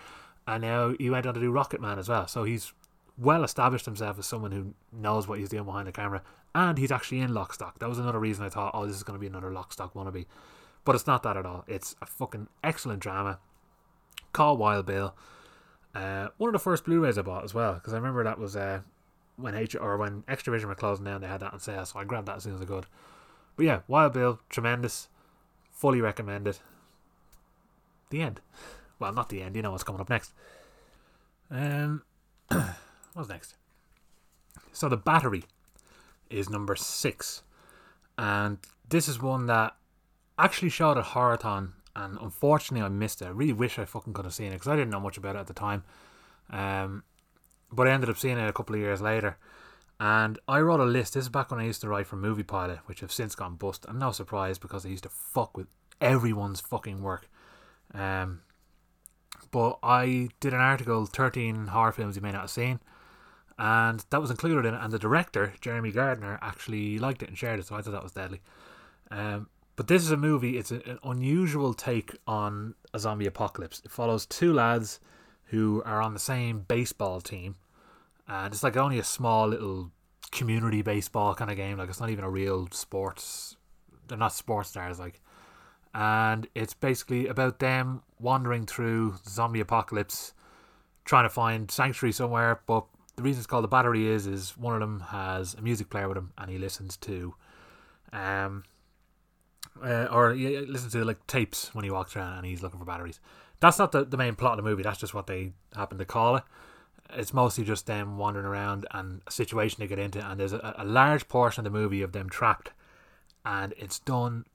[0.47, 2.27] And now he went on to do Rocket Man as well.
[2.27, 2.73] So he's
[3.17, 6.21] well established himself as someone who knows what he's doing behind the camera,
[6.55, 7.79] and he's actually in Lock Stock.
[7.79, 9.93] That was another reason I thought, oh, this is going to be another Lock Stock
[9.93, 10.25] wannabe.
[10.85, 11.63] But it's not that at all.
[11.67, 13.39] It's a fucking excellent drama.
[14.33, 15.15] Call Wild Bill.
[15.95, 18.55] Uh, one of the first Blu-rays I bought as well because I remember that was
[18.55, 18.81] uh,
[19.35, 21.21] when H or when Xtra-vision were closing down.
[21.21, 22.85] They had that on sale, so I grabbed that as soon as I could.
[23.55, 25.09] But yeah, Wild Bill, tremendous,
[25.71, 26.59] fully recommended.
[28.09, 28.41] The end.
[28.99, 29.55] Well, not the end.
[29.55, 30.33] You know what's coming up next.
[31.49, 32.03] Um,
[33.13, 33.55] what's next?
[34.71, 35.43] So the battery
[36.29, 37.43] is number six,
[38.17, 38.57] and
[38.87, 39.75] this is one that
[40.37, 43.25] actually showed at Horrorthon, and unfortunately I missed it.
[43.25, 45.35] I really wish I fucking could have seen it because I didn't know much about
[45.35, 45.83] it at the time.
[46.49, 47.03] Um,
[47.73, 49.37] but I ended up seeing it a couple of years later.
[49.99, 51.13] And I wrote a list.
[51.13, 53.55] This is back when I used to write for Movie Pilot, which have since gone
[53.55, 53.85] bust.
[53.87, 55.67] And no surprise because I used to fuck with
[56.01, 57.29] everyone's fucking work.
[57.93, 58.41] Um,
[59.51, 62.79] but I did an article, 13 horror films you may not have seen,
[63.57, 64.81] and that was included in it.
[64.81, 68.03] And the director, Jeremy Gardner, actually liked it and shared it, so I thought that
[68.03, 68.41] was deadly.
[69.11, 73.81] Um, but this is a movie, it's an unusual take on a zombie apocalypse.
[73.85, 74.99] It follows two lads
[75.45, 77.55] who are on the same baseball team,
[78.27, 79.91] and it's like only a small little
[80.31, 81.77] community baseball kind of game.
[81.77, 83.55] Like, it's not even a real sports,
[84.07, 85.21] they're not sports stars, like
[85.93, 90.33] and it's basically about them wandering through zombie apocalypse,
[91.05, 92.61] trying to find sanctuary somewhere.
[92.65, 95.89] But the reason it's called the battery is is one of them has a music
[95.89, 97.35] player with him, and he listens to,
[98.11, 98.63] um,
[99.83, 102.85] uh, or he listens to like tapes when he walks around, and he's looking for
[102.85, 103.19] batteries.
[103.59, 104.83] That's not the, the main plot of the movie.
[104.83, 106.43] That's just what they happen to call it.
[107.15, 110.75] It's mostly just them wandering around and a situation they get into, and there's a,
[110.77, 112.71] a large portion of the movie of them trapped,
[113.45, 114.45] and it's done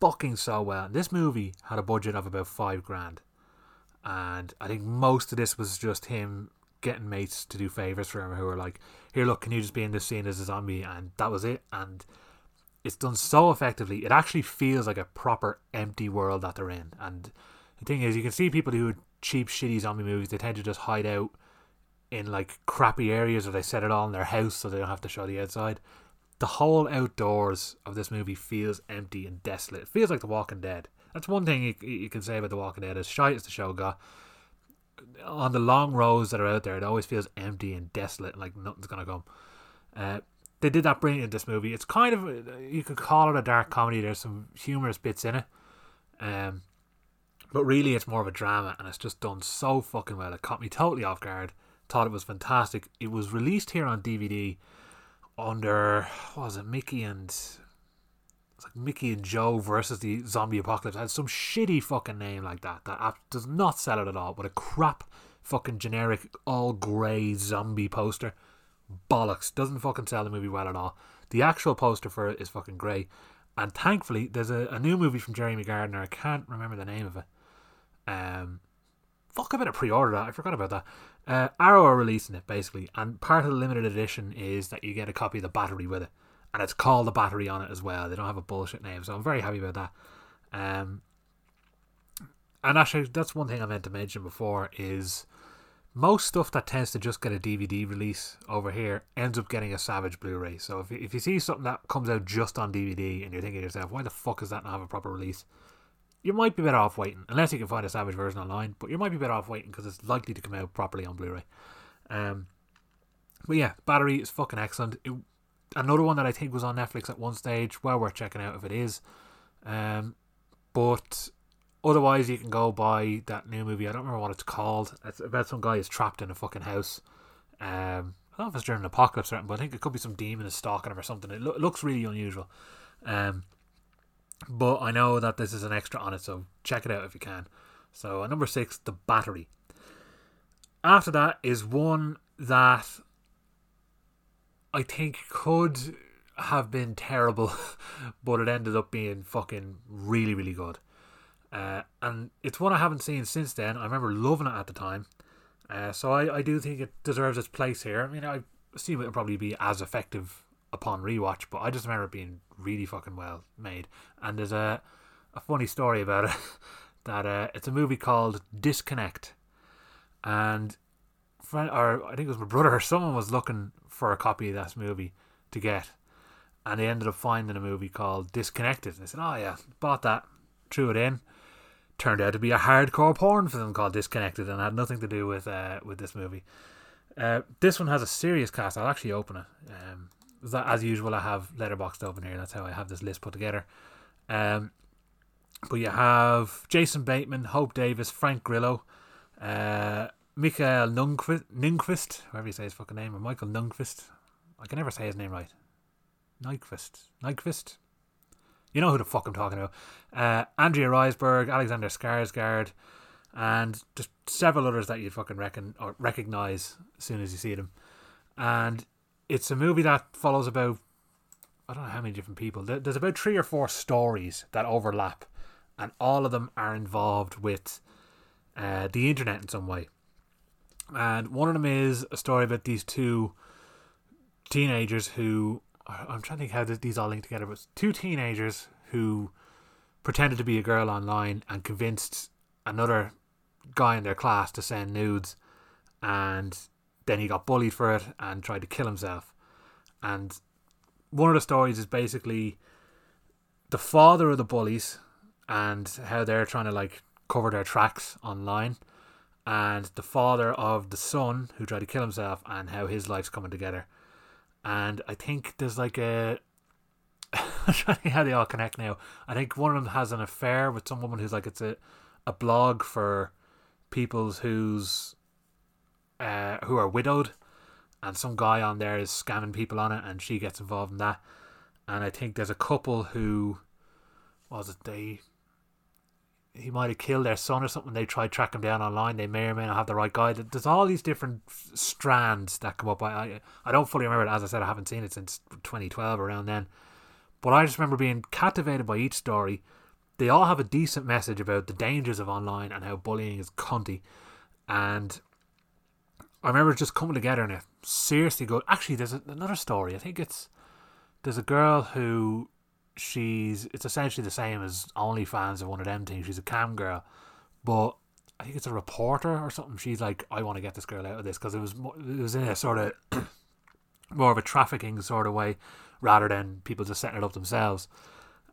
[0.00, 0.88] fucking so well.
[0.90, 3.22] This movie had a budget of about five grand,
[4.04, 6.50] and I think most of this was just him
[6.80, 8.80] getting mates to do favors for him who were like,
[9.12, 11.44] "Here, look, can you just be in this scene as a zombie?" And that was
[11.44, 11.62] it.
[11.72, 12.04] And
[12.84, 14.04] it's done so effectively.
[14.04, 16.92] It actually feels like a proper empty world that they're in.
[17.00, 17.32] And
[17.78, 20.28] the thing is, you can see people who cheap, shitty zombie movies.
[20.28, 21.30] They tend to just hide out
[22.16, 24.88] in like crappy areas, or they set it all in their house so they don't
[24.88, 25.80] have to show the outside
[26.38, 29.82] the whole outdoors of this movie feels empty and desolate.
[29.82, 30.88] It feels like The Walking Dead.
[31.14, 32.98] That's one thing you, you can say about The Walking Dead.
[32.98, 33.98] As shy as the show got,
[35.24, 38.56] on the long rows that are out there, it always feels empty and desolate, like
[38.56, 39.24] nothing's gonna come.
[39.94, 40.20] Uh,
[40.60, 41.72] they did that brilliant in this movie.
[41.72, 44.00] It's kind of you could call it a dark comedy.
[44.00, 45.44] There's some humorous bits in it,
[46.20, 46.62] um,
[47.52, 50.34] but really it's more of a drama, and it's just done so fucking well.
[50.34, 51.52] It caught me totally off guard.
[51.88, 52.88] Thought it was fantastic.
[53.00, 54.56] It was released here on DVD
[55.38, 60.96] under what was it Mickey and it's like Mickey and Joe versus the zombie apocalypse.
[60.96, 64.16] It had some shitty fucking name like that that app does not sell it at
[64.16, 64.34] all.
[64.34, 65.04] What a crap
[65.42, 68.34] fucking generic all grey zombie poster.
[69.10, 70.96] Bollocks doesn't fucking sell the movie well at all.
[71.30, 73.08] The actual poster for it is fucking grey.
[73.58, 76.00] And thankfully, there's a, a new movie from Jeremy Gardner.
[76.00, 77.24] I can't remember the name of it.
[78.06, 78.60] Um,
[79.34, 80.28] fuck, I better pre-order that.
[80.28, 80.84] I forgot about that.
[81.26, 84.94] Uh, Arrow are releasing it basically, and part of the limited edition is that you
[84.94, 86.08] get a copy of the battery with it,
[86.54, 88.08] and it's called the battery on it as well.
[88.08, 89.92] They don't have a bullshit name, so I'm very happy about that.
[90.52, 91.02] Um,
[92.62, 95.26] and actually, that's one thing I meant to mention before is
[95.94, 99.72] most stuff that tends to just get a DVD release over here ends up getting
[99.72, 100.58] a Savage Blu-ray.
[100.58, 103.60] So if if you see something that comes out just on DVD and you're thinking
[103.60, 105.44] to yourself, why the fuck does that not have a proper release?
[106.22, 108.74] You might be better off waiting, unless you can find a Savage version online.
[108.78, 111.16] But you might be better off waiting because it's likely to come out properly on
[111.16, 111.44] Blu-ray.
[112.10, 112.46] Um,
[113.46, 114.96] but yeah, Battery is fucking excellent.
[115.04, 115.12] It,
[115.76, 117.82] another one that I think was on Netflix at one stage.
[117.82, 119.00] Well worth checking out if it is.
[119.64, 120.14] Um,
[120.72, 121.28] but
[121.84, 123.88] otherwise, you can go buy that new movie.
[123.88, 124.94] I don't remember what it's called.
[125.04, 127.00] It's about some guy who's trapped in a fucking house.
[127.60, 129.80] Um, I don't know if it's during an apocalypse or anything, but I think it
[129.80, 131.30] could be some demon is stalking him or something.
[131.30, 132.50] It, lo- looks really unusual.
[133.04, 133.44] Um,
[134.48, 137.14] but I know that this is an extra on it, so check it out if
[137.14, 137.46] you can.
[137.92, 139.48] So, uh, number six, The Battery.
[140.84, 143.00] After that is one that
[144.72, 145.96] I think could
[146.36, 147.52] have been terrible,
[148.24, 150.78] but it ended up being fucking really, really good.
[151.50, 153.76] Uh, and it's one I haven't seen since then.
[153.76, 155.06] I remember loving it at the time.
[155.70, 158.02] Uh, so I, I do think it deserves its place here.
[158.02, 158.40] I mean, I
[158.74, 162.86] assume it'll probably be as effective upon rewatch, but I just remember it being really
[162.86, 163.88] fucking well made.
[164.22, 164.82] And there's a
[165.34, 166.30] a funny story about it
[167.04, 169.34] that uh, it's a movie called Disconnect,
[170.24, 170.76] and
[171.42, 174.48] friend or I think it was my brother or someone was looking for a copy
[174.48, 175.12] of that movie
[175.52, 175.90] to get,
[176.64, 178.94] and they ended up finding a movie called Disconnected.
[178.94, 180.24] And they said, "Oh yeah, bought that,
[180.70, 181.20] threw it in."
[181.98, 185.26] Turned out to be a hardcore porn film called Disconnected, and had nothing to do
[185.26, 186.44] with uh, with this movie.
[187.16, 188.76] Uh, this one has a serious cast.
[188.76, 189.44] I'll actually open it.
[189.70, 190.10] Um,
[190.54, 192.36] as usual, I have Letterboxd open here.
[192.36, 193.66] That's how I have this list put together.
[194.28, 194.70] Um,
[195.68, 198.82] but you have Jason Bateman, Hope Davis, Frank Grillo,
[199.40, 204.04] uh, Mikael Nunquist, whoever you say his fucking name, or Michael Nunquist.
[204.58, 205.50] I can never say his name right.
[206.42, 207.08] Nyquist.
[207.22, 207.76] Nyquist?
[208.72, 209.72] You know who the fuck I'm talking about.
[210.12, 212.72] Uh, Andrea Riseborough, Alexander Skarsgård,
[213.32, 217.54] and just several others that you'd fucking reckon or recognize as soon as you see
[217.54, 217.70] them.
[218.36, 218.84] And
[219.28, 220.78] it's a movie that follows about
[221.68, 222.62] I don't know how many different people.
[222.62, 225.24] There's about three or four stories that overlap,
[225.76, 227.80] and all of them are involved with
[228.56, 229.88] uh, the internet in some way.
[230.94, 233.32] And one of them is a story about these two
[234.48, 239.30] teenagers who I'm trying to think how these all link together, but two teenagers who
[240.04, 242.30] pretended to be a girl online and convinced
[242.64, 243.12] another
[243.74, 245.34] guy in their class to send nudes,
[246.00, 246.56] and
[247.06, 249.32] then he got bullied for it and tried to kill himself.
[250.02, 250.38] And
[251.10, 252.58] one of the stories is basically
[253.70, 254.98] the father of the bullies
[255.48, 258.76] and how they're trying to like cover their tracks online
[259.46, 263.28] and the father of the son who tried to kill himself and how his life's
[263.28, 263.86] coming together.
[264.64, 266.38] And I think there's like a
[267.32, 268.98] I'm trying to think how they all connect now.
[269.26, 271.76] I think one of them has an affair with some woman who's like it's a,
[272.26, 273.32] a blog for
[273.90, 275.15] people's who's
[276.20, 277.30] uh, who are widowed
[278.02, 280.98] and some guy on there is scamming people on it and she gets involved in
[280.98, 281.20] that.
[281.88, 283.58] And I think there's a couple who
[284.50, 285.20] was it they
[286.54, 287.92] he might have killed their son or something.
[287.92, 289.16] They tried track him down online.
[289.16, 290.32] They may or may not have the right guy.
[290.32, 293.02] There's all these different strands that come up.
[293.02, 294.34] I I, I don't fully remember it.
[294.34, 296.66] As I said, I haven't seen it since 2012 around then.
[297.42, 299.62] But I just remember being captivated by each story.
[300.18, 303.50] They all have a decent message about the dangers of online and how bullying is
[303.50, 304.00] cunty.
[304.66, 305.20] And
[306.46, 308.62] I remember just coming together in a seriously good.
[308.68, 309.96] Actually, there's a, another story.
[309.96, 310.48] I think it's
[311.24, 312.48] there's a girl who
[312.96, 316.24] she's it's essentially the same as OnlyFans or one of them things.
[316.26, 317.04] She's a cam girl,
[317.64, 317.96] but
[318.38, 319.76] I think it's a reporter or something.
[319.76, 322.22] She's like, I want to get this girl out of this because it was it
[322.22, 322.92] was in a sort of
[324.14, 325.56] more of a trafficking sort of way
[326.00, 327.88] rather than people just setting it up themselves.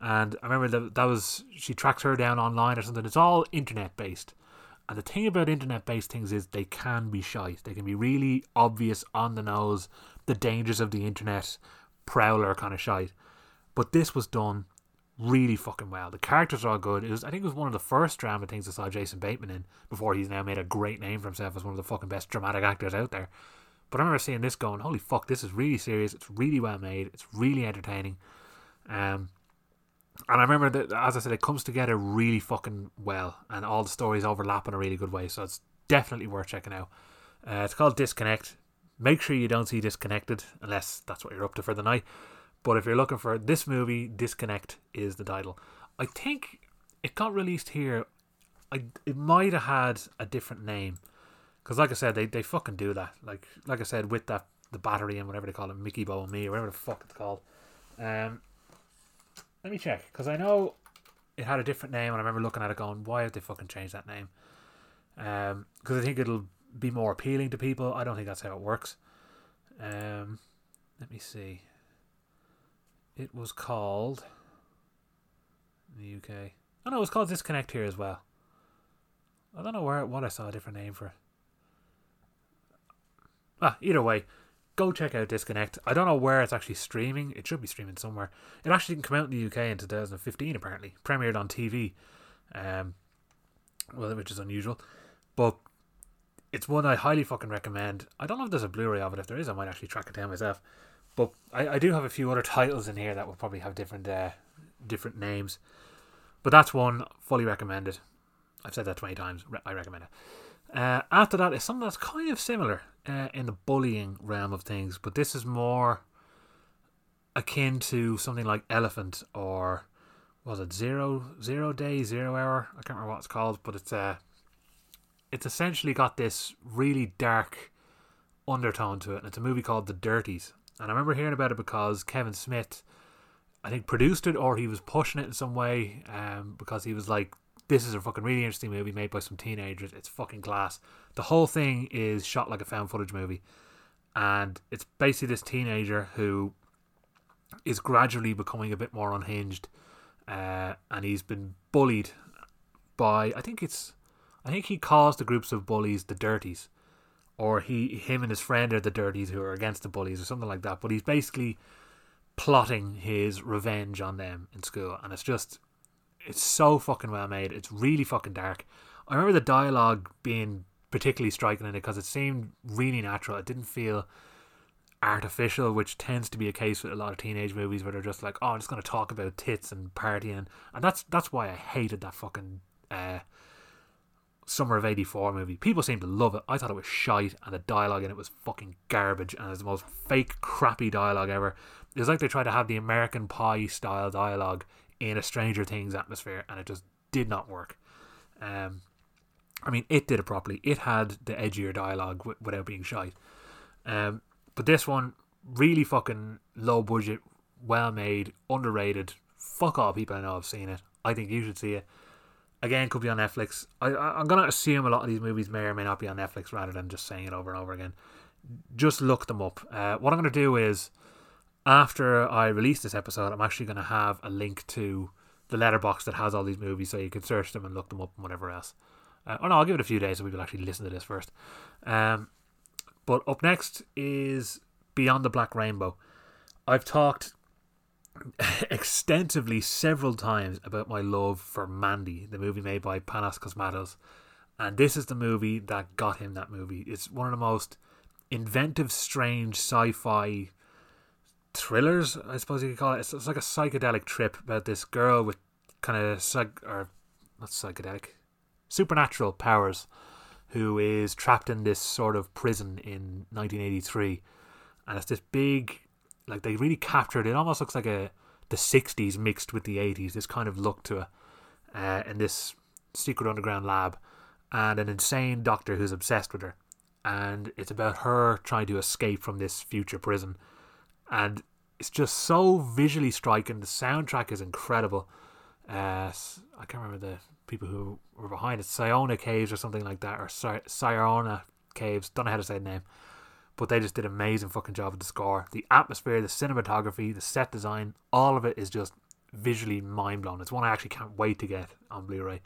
[0.01, 3.05] And I remember that that was she tracks her down online or something.
[3.05, 4.33] It's all internet based.
[4.89, 7.63] And the thing about internet based things is they can be shite.
[7.63, 9.87] They can be really obvious on the nose,
[10.25, 11.57] the dangers of the internet,
[12.05, 13.13] prowler kind of shite.
[13.75, 14.65] But this was done
[15.17, 16.11] really fucking well.
[16.11, 17.03] The characters are all good.
[17.03, 19.19] It was I think it was one of the first drama things I saw Jason
[19.19, 21.83] Bateman in before he's now made a great name for himself as one of the
[21.83, 23.29] fucking best dramatic actors out there.
[23.89, 26.13] But I remember seeing this going, holy fuck, this is really serious.
[26.13, 27.11] It's really well made.
[27.13, 28.17] It's really entertaining.
[28.89, 29.29] Um,
[30.29, 33.83] and I remember that, as I said, it comes together really fucking well, and all
[33.83, 35.27] the stories overlap in a really good way.
[35.27, 36.89] So it's definitely worth checking out.
[37.45, 38.55] Uh, it's called Disconnect.
[38.99, 42.03] Make sure you don't see Disconnected unless that's what you're up to for the night.
[42.61, 45.57] But if you're looking for this movie, Disconnect is the title.
[45.99, 46.59] I think
[47.01, 48.05] it got released here.
[48.71, 50.99] I it might have had a different name,
[51.63, 53.13] because like I said, they, they fucking do that.
[53.23, 56.23] Like like I said, with that the battery and whatever they call it, Mickey Bo
[56.23, 57.41] and me, or whatever the fuck it's called.
[57.99, 58.41] Um,
[59.63, 60.75] let me check because I know
[61.37, 63.39] it had a different name, and I remember looking at it going, "Why have they
[63.39, 64.29] fucking changed that name?"
[65.17, 66.45] Um, because I think it'll
[66.77, 67.93] be more appealing to people.
[67.93, 68.97] I don't think that's how it works.
[69.79, 70.39] Um,
[70.99, 71.61] let me see.
[73.15, 74.23] It was called
[75.97, 76.53] the UK.
[76.85, 78.21] Oh no, it was called Disconnect here as well.
[79.57, 81.13] I don't know where what I saw a different name for.
[83.61, 84.25] Ah, either way,
[84.75, 85.79] go check out Disconnect.
[85.85, 87.33] I don't know where it's actually streaming.
[87.35, 88.31] It should be streaming somewhere.
[88.63, 90.95] It actually didn't come out in the UK in 2015 apparently.
[91.03, 91.93] Premiered on TV.
[92.53, 92.95] Um
[93.95, 94.79] well, which is unusual.
[95.35, 95.57] But
[96.51, 98.07] it's one I highly fucking recommend.
[98.19, 99.19] I don't know if there's a Blu-ray of it.
[99.19, 100.61] If there is, I might actually track it down myself.
[101.15, 103.75] But I, I do have a few other titles in here that will probably have
[103.75, 104.31] different uh,
[104.85, 105.59] different names.
[106.41, 107.99] But that's one fully recommended.
[108.65, 109.43] I've said that twenty times.
[109.65, 110.77] I recommend it.
[110.77, 114.61] Uh, after that is something that's kind of similar uh, in the bullying realm of
[114.61, 116.01] things, but this is more
[117.35, 119.85] akin to something like Elephant or
[120.45, 122.67] was it Zero Zero Day Zero Hour?
[122.71, 124.17] I can't remember what it's called, but it's uh
[125.31, 127.71] it's essentially got this really dark
[128.47, 129.19] undertone to it.
[129.19, 132.33] And it's a movie called The Dirties, and I remember hearing about it because Kevin
[132.33, 132.83] Smith,
[133.63, 136.93] I think, produced it or he was pushing it in some way um, because he
[136.93, 137.33] was like,
[137.67, 139.93] this is a fucking really interesting movie made by some teenagers.
[139.93, 140.79] It's fucking class.
[141.15, 143.41] The whole thing is shot like a found footage movie.
[144.15, 146.53] And it's basically this teenager who
[147.65, 149.67] is gradually becoming a bit more unhinged.
[150.27, 152.11] Uh, and he's been bullied
[152.97, 153.93] by, I think it's,
[154.45, 156.69] I think he calls the groups of bullies the dirties
[157.37, 160.25] or he him and his friend are the dirties who are against the bullies or
[160.25, 160.81] something like that.
[160.81, 161.57] But he's basically
[162.35, 165.59] plotting his revenge on them in school, and it's just
[166.25, 167.51] it's so fucking well made.
[167.51, 168.65] It's really fucking dark.
[169.07, 173.35] I remember the dialogue being particularly striking in it because it seemed really natural.
[173.35, 174.07] It didn't feel
[175.01, 178.03] artificial, which tends to be a case with a lot of teenage movies where they're
[178.03, 181.49] just like, "Oh, I'm just to talk about tits and partying," and that's that's why
[181.49, 183.19] I hated that fucking uh,
[184.45, 185.57] Summer of 84 movie.
[185.57, 186.43] People seem to love it.
[186.47, 189.61] I thought it was shite, and the dialogue in it was fucking garbage, and it's
[189.61, 191.55] the most fake, crappy dialogue ever.
[191.95, 194.63] It was like they tried to have the American Pie style dialogue
[194.99, 197.79] in a Stranger Things atmosphere, and it just did not work.
[198.39, 198.81] Um,
[199.65, 200.59] I mean, it did it properly.
[200.63, 203.13] It had the edgier dialogue w- without being shite.
[203.85, 204.21] Um,
[204.55, 205.13] but this one,
[205.45, 207.19] really fucking low budget,
[207.65, 209.13] well made, underrated.
[209.37, 210.81] Fuck all people I know have seen it.
[211.05, 211.85] I think you should see it.
[212.61, 213.67] Again, could be on Netflix.
[213.81, 215.99] I, I, I'm going to assume a lot of these movies may or may not
[215.99, 217.93] be on Netflix rather than just saying it over and over again.
[218.75, 219.65] Just look them up.
[219.71, 220.89] Uh, what I'm to do is,
[221.65, 225.09] after I release this episode, I'm actually to have a link to
[225.49, 228.01] the Letterboxd that has all these movies so you can search them and look them
[228.01, 228.73] up and whatever else.
[229.25, 230.91] Uh, oh no, I'll give it a few days so we will actually listen to
[230.91, 231.31] this first.
[231.85, 232.29] Um,
[233.05, 234.59] but up next is
[234.95, 235.95] Beyond the Black Rainbow.
[236.67, 237.33] I've talked
[238.71, 243.95] extensively several times about my love for Mandy, the movie made by Panos Cosmatos.
[244.59, 246.83] And this is the movie that got him that movie.
[246.87, 247.77] It's one of the most
[248.29, 250.49] inventive, strange sci fi
[251.53, 252.99] thrillers, I suppose you could call it.
[252.99, 255.37] It's, it's like a psychedelic trip about this girl with
[255.81, 256.89] kind of psych or
[257.39, 258.15] not psychedelic,
[258.73, 259.87] supernatural powers,
[260.49, 264.21] who is trapped in this sort of prison in 1983,
[264.87, 265.81] and it's this big,
[266.27, 267.35] like they really captured it.
[267.35, 268.11] Almost looks like a
[268.49, 270.13] the 60s mixed with the 80s.
[270.13, 271.07] This kind of look to it,
[271.73, 272.55] uh, in this
[272.93, 273.97] secret underground lab,
[274.51, 276.55] and an insane doctor who's obsessed with her,
[277.03, 280.37] and it's about her trying to escape from this future prison
[281.11, 281.43] and
[281.79, 283.59] it's just so visually striking.
[283.59, 285.07] The soundtrack is incredible.
[285.69, 286.11] Uh,
[286.59, 287.17] I can't remember the
[287.47, 288.65] people who were behind it.
[288.65, 291.41] Sinoia Caves or something like that, or Sinoia
[291.73, 292.09] Caves.
[292.09, 292.81] Don't know how to say the name,
[293.55, 297.13] but they just did an amazing fucking job with the score, the atmosphere, the cinematography,
[297.13, 297.95] the set design.
[298.11, 298.93] All of it is just
[299.33, 300.41] visually mind blowing.
[300.41, 302.41] It's one I actually can't wait to get on Blu-ray.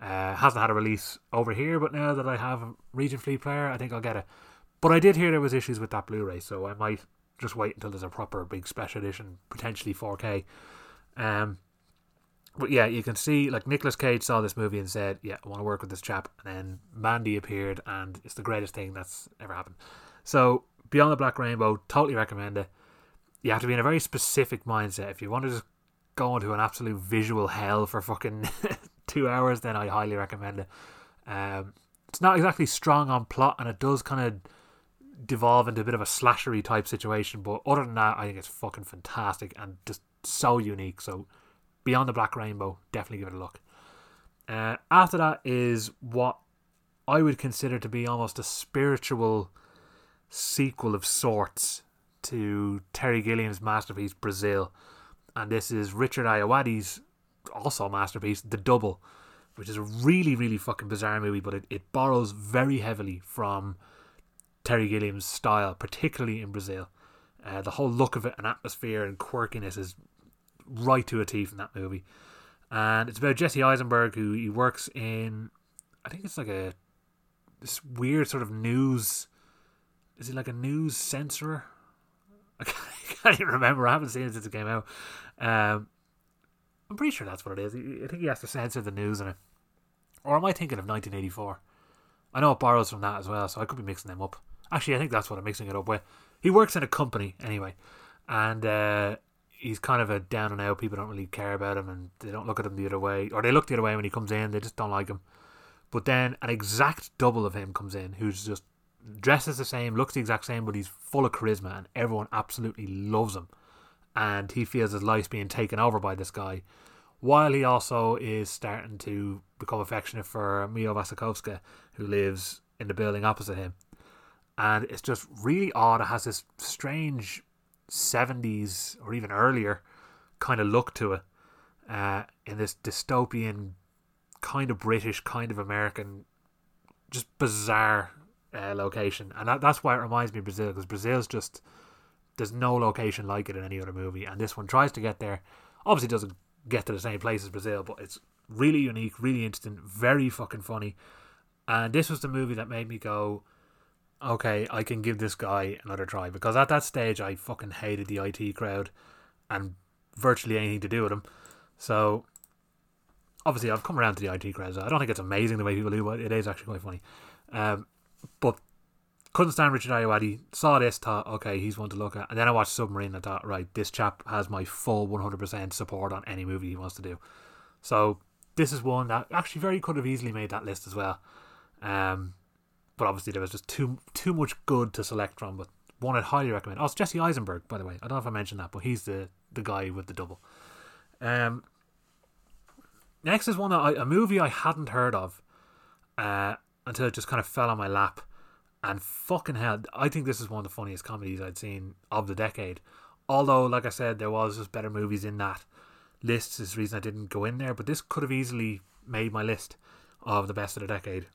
[0.00, 3.38] Uh, hasn't had a release over here, but now that I have a Region Free
[3.38, 4.26] player, I think I'll get it.
[4.80, 7.00] But I did hear there was issues with that Blu-ray, so I might
[7.38, 10.44] just wait until there's a proper big special edition, potentially 4K.
[11.16, 11.58] Um,
[12.58, 15.48] but yeah, you can see like Nicolas Cage saw this movie and said, "Yeah, I
[15.48, 18.92] want to work with this chap." And then Mandy appeared, and it's the greatest thing
[18.92, 19.76] that's ever happened.
[20.24, 22.68] So Beyond the Black Rainbow, totally recommend it.
[23.40, 25.10] You have to be in a very specific mindset.
[25.10, 25.64] If you want to just
[26.16, 28.50] go into an absolute visual hell for fucking
[29.06, 30.68] two hours, then I highly recommend it.
[31.26, 31.72] Um,
[32.10, 35.94] it's not exactly strong on plot, and it does kind of devolve into a bit
[35.94, 37.40] of a slashery type situation.
[37.40, 41.00] But other than that, I think it's fucking fantastic and just so unique.
[41.00, 41.26] So
[41.84, 43.60] Beyond the Black Rainbow, definitely give it a look.
[44.48, 46.38] Uh, after that is what
[47.06, 49.50] I would consider to be almost a spiritual
[50.28, 51.82] sequel of sorts
[52.22, 54.72] to Terry Gilliam's masterpiece Brazil,
[55.34, 57.00] and this is Richard Ayoade's
[57.52, 59.00] also masterpiece The Double,
[59.56, 63.76] which is a really really fucking bizarre movie, but it, it borrows very heavily from
[64.64, 66.88] Terry Gilliam's style, particularly in Brazil.
[67.44, 69.96] Uh, the whole look of it and atmosphere and quirkiness is
[70.66, 72.04] right to a T from that movie.
[72.70, 75.50] And it's about Jesse Eisenberg, who he works in,
[76.04, 76.72] I think it's like a
[77.60, 79.28] this weird sort of news.
[80.18, 81.64] Is he like a news censorer?
[82.60, 83.86] I can't even remember.
[83.86, 84.86] I haven't seen it since it came out.
[85.38, 85.88] Um,
[86.90, 87.74] I'm pretty sure that's what it is.
[87.74, 89.36] I think he has to censor the news in it.
[90.24, 91.60] Or am I thinking of 1984?
[92.34, 94.36] I know it borrows from that as well, so I could be mixing them up.
[94.70, 96.02] Actually, I think that's what I'm mixing it up with.
[96.40, 97.74] He works in a company anyway,
[98.28, 99.16] and uh,
[99.62, 100.78] he's kind of a down and out.
[100.78, 103.30] People don't really care about him, and they don't look at him the other way,
[103.30, 104.50] or they look the other way when he comes in.
[104.50, 105.20] They just don't like him.
[105.90, 108.64] But then an exact double of him comes in, who's just
[109.20, 112.86] dresses the same, looks the exact same, but he's full of charisma, and everyone absolutely
[112.86, 113.48] loves him.
[114.16, 116.62] And he feels his life's being taken over by this guy,
[117.20, 121.60] while he also is starting to become affectionate for Mia Wasikowska,
[121.94, 123.74] who lives in the building opposite him
[124.58, 126.00] and it's just really odd.
[126.00, 127.42] It has this strange
[127.92, 129.82] 70s or even earlier
[130.38, 131.22] kind of look to it
[131.88, 133.72] uh, in this dystopian,
[134.40, 136.24] kind of British, kind of American,
[137.10, 138.12] just bizarre
[138.54, 139.32] uh, location.
[139.36, 141.60] And that, that's why it reminds me of Brazil because Brazil's just
[142.38, 145.18] there's no location like it in any other movie, and this one tries to get
[145.18, 145.42] there.
[145.84, 146.32] Obviously, doesn't
[146.68, 148.18] get to the same place as Brazil, but it's
[148.48, 150.96] really unique, really interesting, very fucking funny.
[151.68, 153.42] And this was the movie that made me go,
[154.24, 158.06] okay, I can give this guy another try because at that stage I fucking hated
[158.06, 158.90] the IT crowd
[159.50, 159.74] and
[160.16, 161.22] virtually anything to do with them.
[161.78, 162.24] So
[163.44, 164.74] obviously I've come around to the IT crowd.
[164.74, 166.82] So I don't think it's amazing the way people do, but it is actually quite
[166.82, 167.02] funny.
[167.52, 167.86] Um,
[168.40, 168.58] but
[169.32, 170.40] couldn't stand Richard Ayoade.
[170.52, 172.28] Saw this, thought, okay, he's one to look at.
[172.28, 176.12] And then I watched Submarine and thought, right, this chap has my full 100% support
[176.12, 177.18] on any movie he wants to do.
[177.80, 178.18] So
[178.56, 181.18] this is one that actually very could have easily made that list as well.
[181.80, 182.34] Um,
[182.96, 185.56] but obviously there was just too too much good to select from.
[185.56, 185.68] But
[186.00, 186.80] one I'd highly recommend.
[186.80, 187.98] Oh, it's Jesse Eisenberg, by the way.
[188.02, 190.40] I don't know if I mentioned that, but he's the the guy with the double.
[191.20, 191.64] Um,
[193.22, 195.42] next is one I, a movie I hadn't heard of
[196.18, 198.20] uh, until it just kind of fell on my lap.
[198.84, 202.26] And fucking hell, I think this is one of the funniest comedies I'd seen of
[202.26, 202.80] the decade.
[203.28, 205.64] Although, like I said, there was just better movies in that
[206.22, 206.58] list.
[206.58, 207.74] Is the reason I didn't go in there.
[207.74, 209.76] But this could have easily made my list
[210.22, 211.26] of the best of the decade.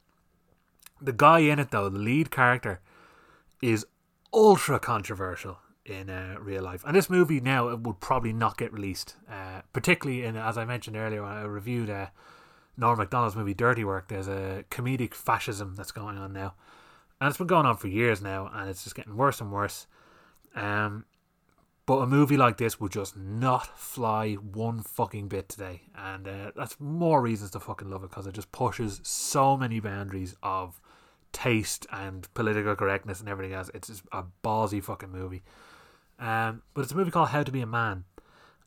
[1.02, 2.82] The guy in it, though, the lead character,
[3.62, 3.86] is
[4.34, 6.84] ultra controversial in uh, real life.
[6.86, 10.66] And this movie now it would probably not get released, uh, particularly in as I
[10.66, 11.24] mentioned earlier.
[11.24, 12.08] when I reviewed uh,
[12.78, 14.08] Norm Macdonald's movie Dirty Work.
[14.08, 16.54] There's a comedic fascism that's going on now,
[17.20, 19.88] and it's been going on for years now, and it's just getting worse and worse.
[20.56, 21.06] Um,
[21.86, 26.52] but a movie like this would just not fly one fucking bit today, and uh,
[26.56, 30.80] that's more reasons to fucking love it because it just pushes so many boundaries of
[31.32, 33.70] taste and political correctness and everything else.
[33.74, 35.44] It's a ballsy fucking movie.
[36.20, 38.06] Um, but it's a movie called How to Be a Man,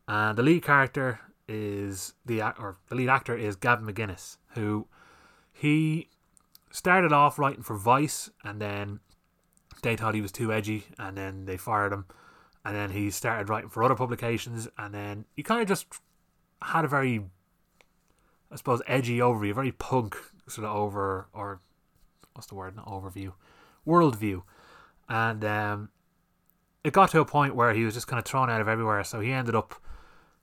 [0.07, 4.87] and the lead character is the or the lead actor is Gavin McInnes, who
[5.53, 6.09] he
[6.71, 9.01] started off writing for Vice, and then
[9.83, 12.07] they thought he was too edgy, and then they fired him,
[12.65, 15.87] and then he started writing for other publications, and then he kind of just
[16.63, 17.25] had a very,
[18.53, 21.61] I suppose, edgy overview, very punk sort of over or
[22.35, 22.75] what's the word?
[22.77, 23.33] An overview,
[23.87, 24.43] worldview,
[25.09, 25.89] and um,
[26.85, 29.03] it got to a point where he was just kind of thrown out of everywhere.
[29.05, 29.75] So he ended up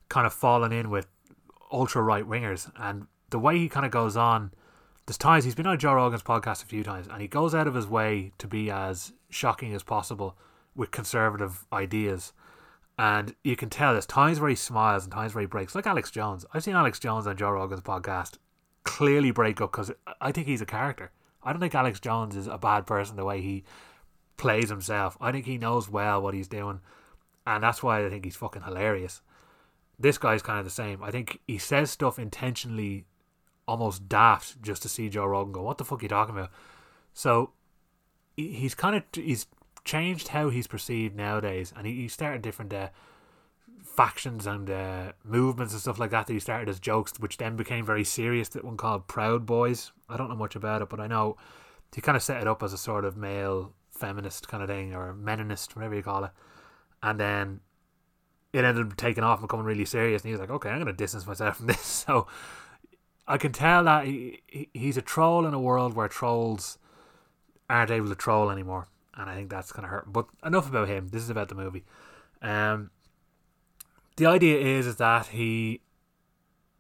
[0.09, 1.07] kind of falling in with
[1.71, 4.51] ultra right wingers, and the way he kind of goes on.
[5.05, 7.65] There's times he's been on Joe Rogan's podcast a few times, and he goes out
[7.65, 10.37] of his way to be as shocking as possible
[10.75, 12.33] with conservative ideas.
[12.99, 15.87] And you can tell there's times where he smiles and times where he breaks, like
[15.87, 16.45] Alex Jones.
[16.53, 18.37] I've seen Alex Jones on Joe Rogan's podcast
[18.83, 21.11] clearly break up because I think he's a character.
[21.43, 23.63] I don't think Alex Jones is a bad person the way he
[24.37, 25.17] plays himself.
[25.19, 26.81] I think he knows well what he's doing,
[27.45, 29.21] and that's why I think he's fucking hilarious.
[29.99, 31.03] This guy's kind of the same.
[31.03, 33.05] I think he says stuff intentionally,
[33.67, 36.51] almost daft, just to see Joe Rogan go, "What the fuck are you talking about?"
[37.13, 37.51] So
[38.35, 39.47] he's kind of he's
[39.83, 42.89] changed how he's perceived nowadays, and he, started different uh,
[43.97, 47.55] factions and uh, movements and stuff like that that he started as jokes, which then
[47.57, 48.47] became very serious.
[48.49, 49.91] That one called Proud Boys.
[50.07, 51.35] I don't know much about it, but I know
[51.93, 54.93] he kind of set it up as a sort of male feminist kind of thing
[54.93, 56.31] or meninist, whatever you call it.
[57.01, 57.59] And then
[58.53, 60.21] it ended up taking off and becoming really serious.
[60.21, 61.81] And he was like, okay, I'm going to distance myself from this.
[61.81, 62.27] So
[63.27, 66.77] I can tell that he, he, he's a troll in a world where trolls
[67.67, 68.87] aren't able to troll anymore.
[69.15, 70.13] And I think that's kind of hurt.
[70.13, 71.07] But enough about him.
[71.07, 71.83] This is about the movie.
[72.43, 72.91] Um,
[74.17, 75.81] the idea is, that he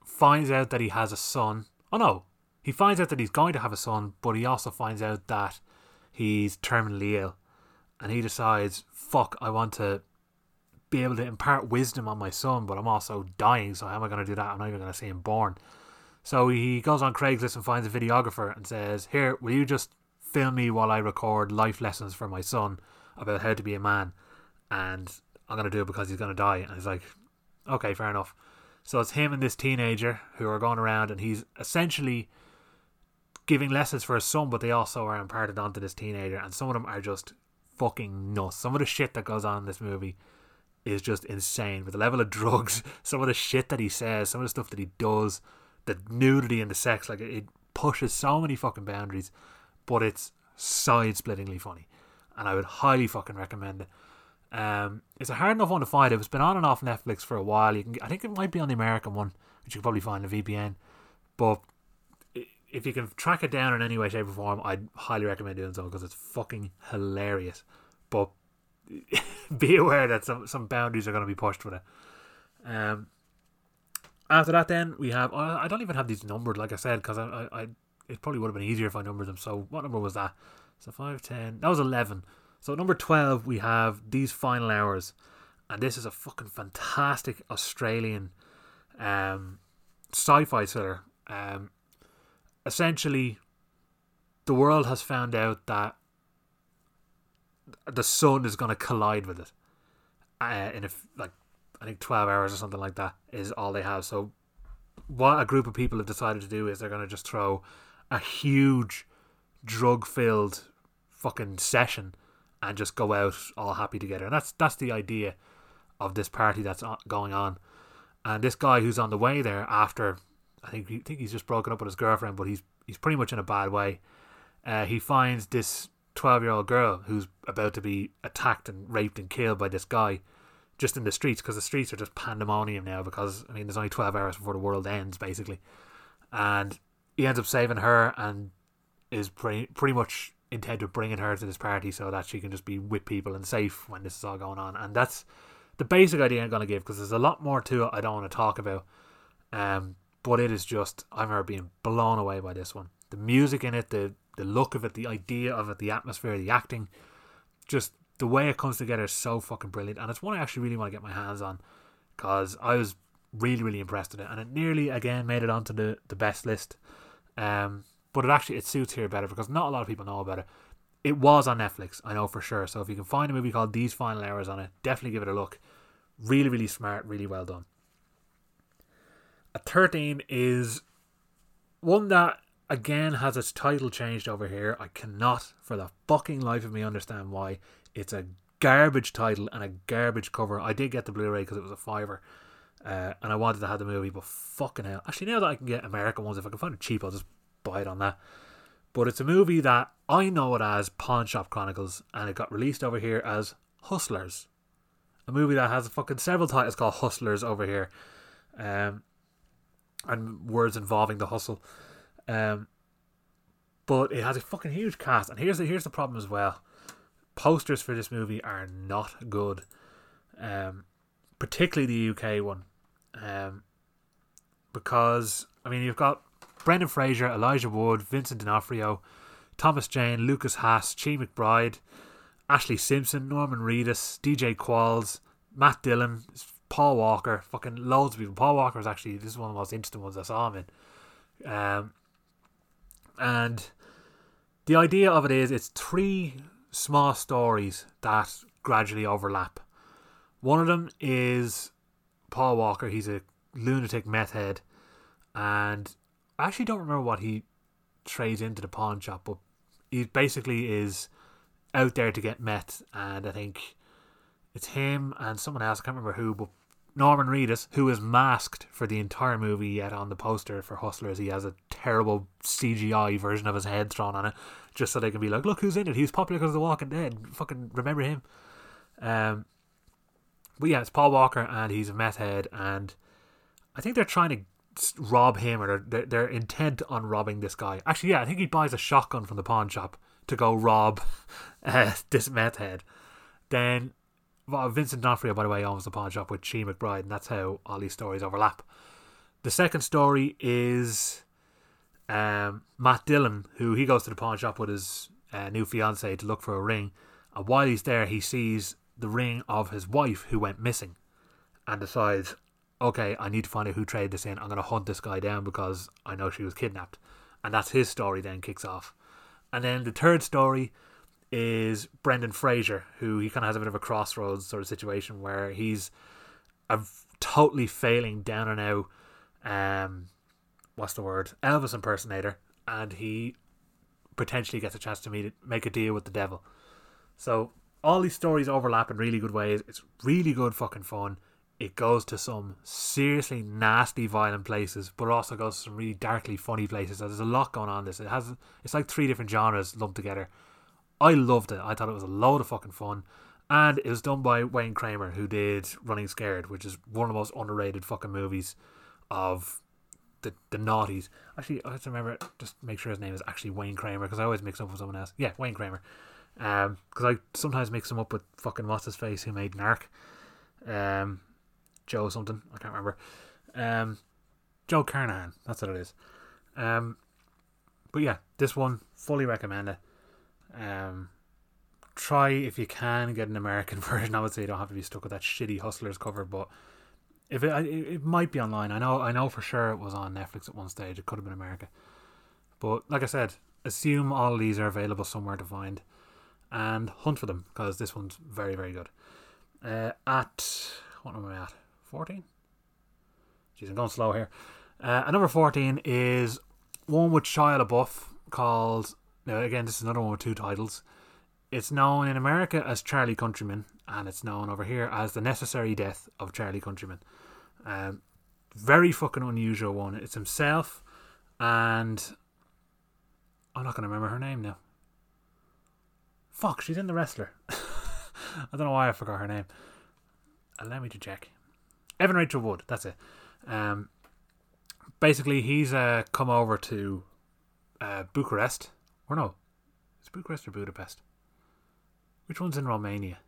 [0.03, 1.65] finds out that he has a son.
[1.91, 2.23] Oh no,
[2.61, 5.27] he finds out that he's going to have a son, but he also finds out
[5.27, 5.59] that
[6.11, 7.35] he's terminally ill,
[8.01, 10.01] and he decides, "Fuck, I want to
[10.89, 13.75] be able to impart wisdom on my son, but I'm also dying.
[13.75, 14.45] So how am I going to do that?
[14.45, 15.55] I'm not even going to see him born."
[16.23, 19.93] So he goes on Craigslist and finds a videographer and says, "Here, will you just
[20.19, 22.79] film me while I record life lessons for my son
[23.15, 24.13] about how to be a man?"
[24.71, 25.09] And
[25.47, 26.57] I'm going to do it because he's going to die.
[26.57, 27.03] And he's like,
[27.67, 28.33] "Okay, fair enough."
[28.83, 32.29] So it's him and this teenager who are going around, and he's essentially
[33.45, 36.69] giving lessons for his son, but they also are imparted onto this teenager, and some
[36.69, 37.33] of them are just
[37.77, 38.57] fucking nuts.
[38.57, 40.15] Some of the shit that goes on in this movie
[40.85, 41.83] is just insane.
[41.83, 44.49] With the level of drugs, some of the shit that he says, some of the
[44.49, 45.41] stuff that he does,
[45.85, 49.31] the nudity and the sex, like it pushes so many fucking boundaries,
[49.85, 51.87] but it's side-splittingly funny,
[52.35, 53.87] and I would highly fucking recommend it.
[54.51, 56.13] Um, it's a hard enough one to find.
[56.13, 57.75] It's been on and off Netflix for a while.
[57.75, 59.33] You can, I think it might be on the American one,
[59.65, 60.75] which you can probably find a VPN,
[61.35, 61.61] but
[62.71, 65.55] if you can track it down in any way, shape, or form, I'd highly recommend
[65.55, 67.63] doing so because it's fucking hilarious.
[68.09, 68.29] But
[69.57, 71.81] be aware that some some boundaries are going to be pushed with it.
[72.65, 73.07] Um,
[74.29, 77.17] after that, then we have I don't even have these numbered, like I said, because
[77.17, 77.67] I, I, I
[78.09, 79.37] it probably would have been easier if I numbered them.
[79.37, 80.33] So what number was that?
[80.79, 81.59] So five, ten.
[81.61, 82.23] That was eleven.
[82.59, 85.13] So number twelve, we have these final hours,
[85.69, 88.31] and this is a fucking fantastic Australian
[88.99, 89.59] um,
[90.11, 91.01] sci-fi thriller.
[91.27, 91.71] Um,
[92.65, 93.39] essentially
[94.45, 95.95] the world has found out that
[97.85, 99.51] the sun is going to collide with it
[100.39, 101.31] uh, in a, like
[101.81, 104.05] I think 12 hours or something like that is all they have.
[104.05, 104.31] So
[105.07, 107.61] what a group of people have decided to do is they're going to just throw
[108.09, 109.05] a huge
[109.65, 110.63] drug filled
[111.11, 112.15] fucking session
[112.61, 114.25] and just go out all happy together.
[114.25, 115.35] And that's that's the idea
[115.99, 117.57] of this party that's going on.
[118.25, 120.17] And this guy who's on the way there after
[120.63, 123.33] I think think he's just broken up with his girlfriend, but he's he's pretty much
[123.33, 123.99] in a bad way.
[124.65, 129.19] Uh, he finds this twelve year old girl who's about to be attacked and raped
[129.19, 130.19] and killed by this guy
[130.77, 133.77] just in the streets because the streets are just pandemonium now because I mean there's
[133.77, 135.59] only twelve hours before the world ends basically,
[136.31, 136.77] and
[137.15, 138.51] he ends up saving her and
[139.11, 142.51] is pretty pretty much intent of bringing her to this party so that she can
[142.51, 145.25] just be with people and safe when this is all going on and that's
[145.77, 148.01] the basic idea I'm going to give because there's a lot more to it I
[148.01, 148.85] don't want to talk about
[149.51, 149.95] um
[150.27, 152.89] but it is just I remember being blown away by this one.
[153.11, 156.37] The music in it, the the look of it, the idea of it, the atmosphere,
[156.37, 156.89] the acting,
[157.65, 159.97] just the way it comes together is so fucking brilliant.
[159.97, 161.61] And it's one I actually really want to get my hands on
[162.17, 162.95] because I was
[163.31, 166.45] really really impressed with it, and it nearly again made it onto the the best
[166.45, 166.75] list.
[167.37, 167.85] Um,
[168.17, 170.39] but it actually it suits here better because not a lot of people know about
[170.39, 170.45] it.
[171.03, 172.65] It was on Netflix, I know for sure.
[172.65, 175.21] So if you can find a movie called These Final Hours on it, definitely give
[175.21, 175.59] it a look.
[176.17, 177.65] Really, really smart, really well done.
[179.53, 180.81] A 13 is
[181.81, 182.39] one that
[182.71, 184.75] again has its title changed over here.
[184.79, 187.59] I cannot for the fucking life of me understand why.
[187.93, 188.25] It's a
[188.59, 190.59] garbage title and a garbage cover.
[190.59, 192.23] I did get the Blu-ray because it was a fiver.
[192.83, 195.03] Uh, and I wanted to have the movie, but fucking hell.
[195.07, 197.11] Actually, now that I can get American ones, if I can find it cheap, I'll
[197.11, 197.25] just
[197.75, 198.17] it on that.
[198.93, 202.51] But it's a movie that I know it as Pawn Shop Chronicles, and it got
[202.51, 204.47] released over here as Hustlers.
[205.27, 207.89] A movie that has fucking several titles called Hustlers over here.
[208.57, 209.03] Um,
[210.07, 211.61] and words involving the hustle.
[212.27, 212.67] Um,
[213.85, 216.61] but it has a fucking huge cast, and here's the here's the problem as well.
[217.35, 219.61] Posters for this movie are not good,
[220.39, 220.83] um,
[221.39, 222.63] particularly the UK one,
[223.21, 223.63] um,
[224.73, 226.21] because I mean you've got
[226.67, 228.99] Brendan Fraser, Elijah Wood, Vincent D'Onofrio,
[229.55, 231.79] Thomas Jane, Lukas Haas, Chi McBride,
[232.49, 235.21] Ashlee Simpson, Norman Reedus, DJ Qualls,
[235.55, 236.25] Matt Dillon,
[236.67, 238.35] Paul Walker, fucking loads of people.
[238.35, 240.65] Paul Walker was actually this is one of the most interesting ones I saw him
[241.45, 241.49] in.
[241.49, 241.93] Um,
[243.17, 243.69] and
[244.65, 246.33] the idea of it is it's three
[246.71, 249.61] small stories that gradually overlap.
[250.41, 251.71] One of them is
[252.29, 252.89] Paul Walker.
[252.89, 253.21] He's a
[253.55, 254.59] lunatic meth head,
[255.33, 255.95] and
[256.39, 257.43] I actually don't remember what he
[258.05, 259.37] trades into the pawn shop, but
[259.91, 261.09] he basically is
[261.73, 263.75] out there to get meth, and I think
[264.53, 265.79] it's him and someone else.
[265.79, 266.49] I can't remember who, but
[266.95, 271.19] Norman Reedus, who is masked for the entire movie, yet on the poster for Hustlers,
[271.19, 274.33] he has a terrible CGI version of his head thrown on it,
[274.73, 275.95] just so they can be like, look who's in it.
[275.95, 277.19] He was popular because of The Walking Dead.
[277.33, 278.23] Fucking remember him.
[278.99, 279.45] Um,
[280.59, 282.95] but yeah, it's Paul Walker, and he's a meth head, and
[283.75, 284.39] I think they're trying to
[284.97, 287.81] rob him, or they're, they're intent on robbing this guy.
[287.85, 289.97] Actually, yeah, I think he buys a shotgun from the pawn shop
[290.27, 291.01] to go rob
[291.63, 292.83] uh, this meth head.
[293.49, 293.93] Then
[294.47, 297.27] well, Vincent D'Onofrio, by the way, owns the pawn shop with Chi McBride, and that's
[297.27, 298.63] how all these stories overlap.
[299.43, 301.23] The second story is
[302.07, 306.15] um, Matt Dillon, who he goes to the pawn shop with his uh, new fiance
[306.15, 306.91] to look for a ring,
[307.35, 310.95] and while he's there, he sees the ring of his wife who went missing,
[311.67, 312.35] and decides,
[312.81, 314.37] okay, I need to find out who traded this in.
[314.39, 316.97] I'm going to hunt this guy down because I know she was kidnapped,
[317.43, 318.21] and that's his story.
[318.21, 318.93] Then kicks off,
[319.51, 320.71] and then the third story
[321.31, 324.67] is Brendan Fraser, who he kind of has a bit of a crossroads sort of
[324.67, 325.91] situation where he's
[326.69, 326.79] a
[327.19, 328.85] totally failing down and out,
[329.43, 330.07] um,
[330.75, 333.35] what's the word, Elvis impersonator, and he
[334.15, 336.43] potentially gets a chance to meet it, make a deal with the devil.
[337.17, 337.51] So
[337.83, 339.61] all these stories overlap in really good ways.
[339.67, 341.17] It's really good fucking fun.
[341.59, 346.37] It goes to some seriously nasty, violent places, but also goes to some really darkly
[346.37, 346.99] funny places.
[346.99, 347.85] So There's a lot going on.
[347.85, 348.33] This it has
[348.63, 350.29] it's like three different genres lumped together
[350.99, 351.59] I loved it.
[351.61, 353.03] I thought it was a load of fucking fun.
[353.49, 357.13] And it was done by Wayne Kramer, who did Running Scared, which is one of
[357.13, 358.55] the most underrated fucking movies
[359.09, 359.61] of
[360.21, 361.07] the the noughties.
[361.37, 364.19] Actually, I have to remember just make sure his name is actually Wayne Kramer because
[364.19, 365.13] I always mix up with someone else.
[365.17, 365.81] Yeah, Wayne Kramer.
[366.39, 369.83] Um, because I sometimes mix him up with fucking what's his face who made Narc.
[370.67, 371.21] Um,
[371.87, 372.97] Joe something I can't remember.
[373.55, 373.97] Um,
[374.67, 375.33] Joe Carnahan.
[375.45, 375.93] That's what it is.
[376.55, 376.97] Um,
[377.91, 379.77] but yeah, this one fully recommend it.
[380.53, 381.09] Um,
[381.95, 384.29] try if you can get an American version.
[384.29, 386.47] Say you don't have to be stuck with that shitty Hustlers cover, but
[387.29, 388.71] if it, it, it might be online.
[388.71, 390.99] I know, I know for sure it was on Netflix at one stage.
[390.99, 391.67] It could have been America,
[392.59, 393.35] but like I said,
[393.65, 395.81] assume all these are available somewhere to find,
[396.51, 398.89] and hunt for them because this one's very, very good.
[399.63, 400.71] Uh, at
[401.03, 401.53] what am I at?
[401.89, 402.23] Fourteen.
[403.59, 404.29] Jeez, I'm going slow here.
[404.81, 406.39] Uh, at number fourteen is
[406.85, 408.95] one with Shia LaBeouf called
[409.27, 410.83] now, again, this is another one with two titles.
[411.51, 415.75] It's known in America as Charlie Countryman, and it's known over here as The Necessary
[415.75, 416.99] Death of Charlie Countryman.
[417.65, 418.01] Um,
[418.55, 419.95] very fucking unusual one.
[419.95, 420.81] It's himself,
[421.41, 422.01] and
[423.53, 424.55] I'm not going to remember her name now.
[426.31, 427.31] Fuck, she's in The Wrestler.
[427.49, 429.45] I don't know why I forgot her name.
[430.59, 431.31] Allow me to check.
[431.99, 432.95] Evan Rachel Wood, that's it.
[433.47, 433.89] Um,
[434.99, 437.03] basically, he's uh, come over to
[437.81, 438.69] uh, Bucharest
[439.09, 439.35] or no,
[439.99, 441.01] it's Bucharest or Budapest?
[442.27, 443.19] Which one's in Romania?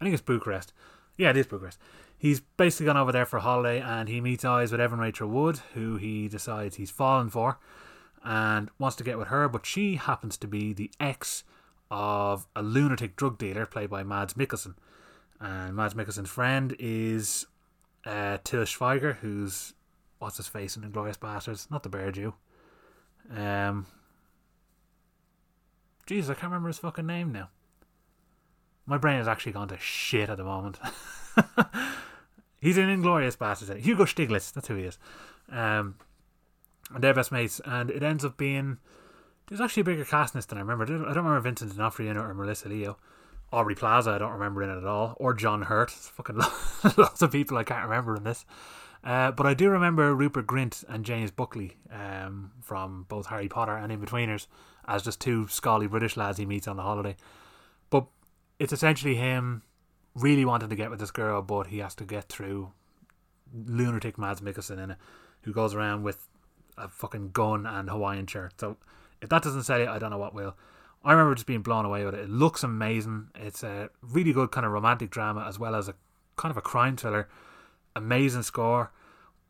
[0.00, 0.72] I think it's Bucharest.
[1.16, 1.78] Yeah, it is Bucharest.
[2.18, 5.28] He's basically gone over there for a holiday and he meets eyes with Evan Rachel
[5.28, 7.58] Wood, who he decides he's fallen for
[8.24, 11.44] and wants to get with her, but she happens to be the ex
[11.90, 14.74] of a lunatic drug dealer played by Mads Mikkelsen.
[15.44, 17.46] And Mads Mikkelsen's friend is
[18.06, 19.74] uh, Til Schweiger, who's
[20.18, 22.32] what's his face in Inglourious Basterds, not the Bear Jew.
[23.30, 23.84] Um,
[26.06, 27.50] Jesus, I can't remember his fucking name now.
[28.86, 30.78] My brain has actually gone to shit at the moment.
[32.60, 33.78] He's in Inglourious Basterds.
[33.80, 34.98] Hugo Stiglitz, that's who he is.
[35.50, 35.96] Um,
[36.94, 38.78] and they're best mates, and it ends up being
[39.48, 40.84] there's actually a bigger cast in this than I remember.
[40.84, 42.96] I don't remember Vincent D'Onofrio or Melissa Leo.
[43.52, 45.92] Aubrey Plaza, I don't remember in it at all, or John Hurt.
[45.92, 46.36] It's fucking
[46.96, 48.44] lots of people I can't remember in this.
[49.04, 53.76] Uh, but I do remember Rupert Grint and James Buckley um, from both Harry Potter
[53.76, 54.46] and Inbetweeners
[54.88, 57.16] as just two scally British lads he meets on the holiday.
[57.90, 58.06] But
[58.58, 59.62] it's essentially him
[60.14, 62.72] really wanting to get with this girl, but he has to get through
[63.52, 64.98] lunatic Mads Mikkelsen in it,
[65.42, 66.28] who goes around with
[66.78, 68.54] a fucking gun and Hawaiian shirt.
[68.58, 68.76] So
[69.20, 70.56] if that doesn't sell it, I don't know what will.
[71.04, 72.20] I remember just being blown away with it.
[72.20, 73.28] It looks amazing.
[73.34, 75.94] It's a really good kind of romantic drama as well as a
[76.36, 77.28] kind of a crime thriller.
[77.94, 78.90] Amazing score.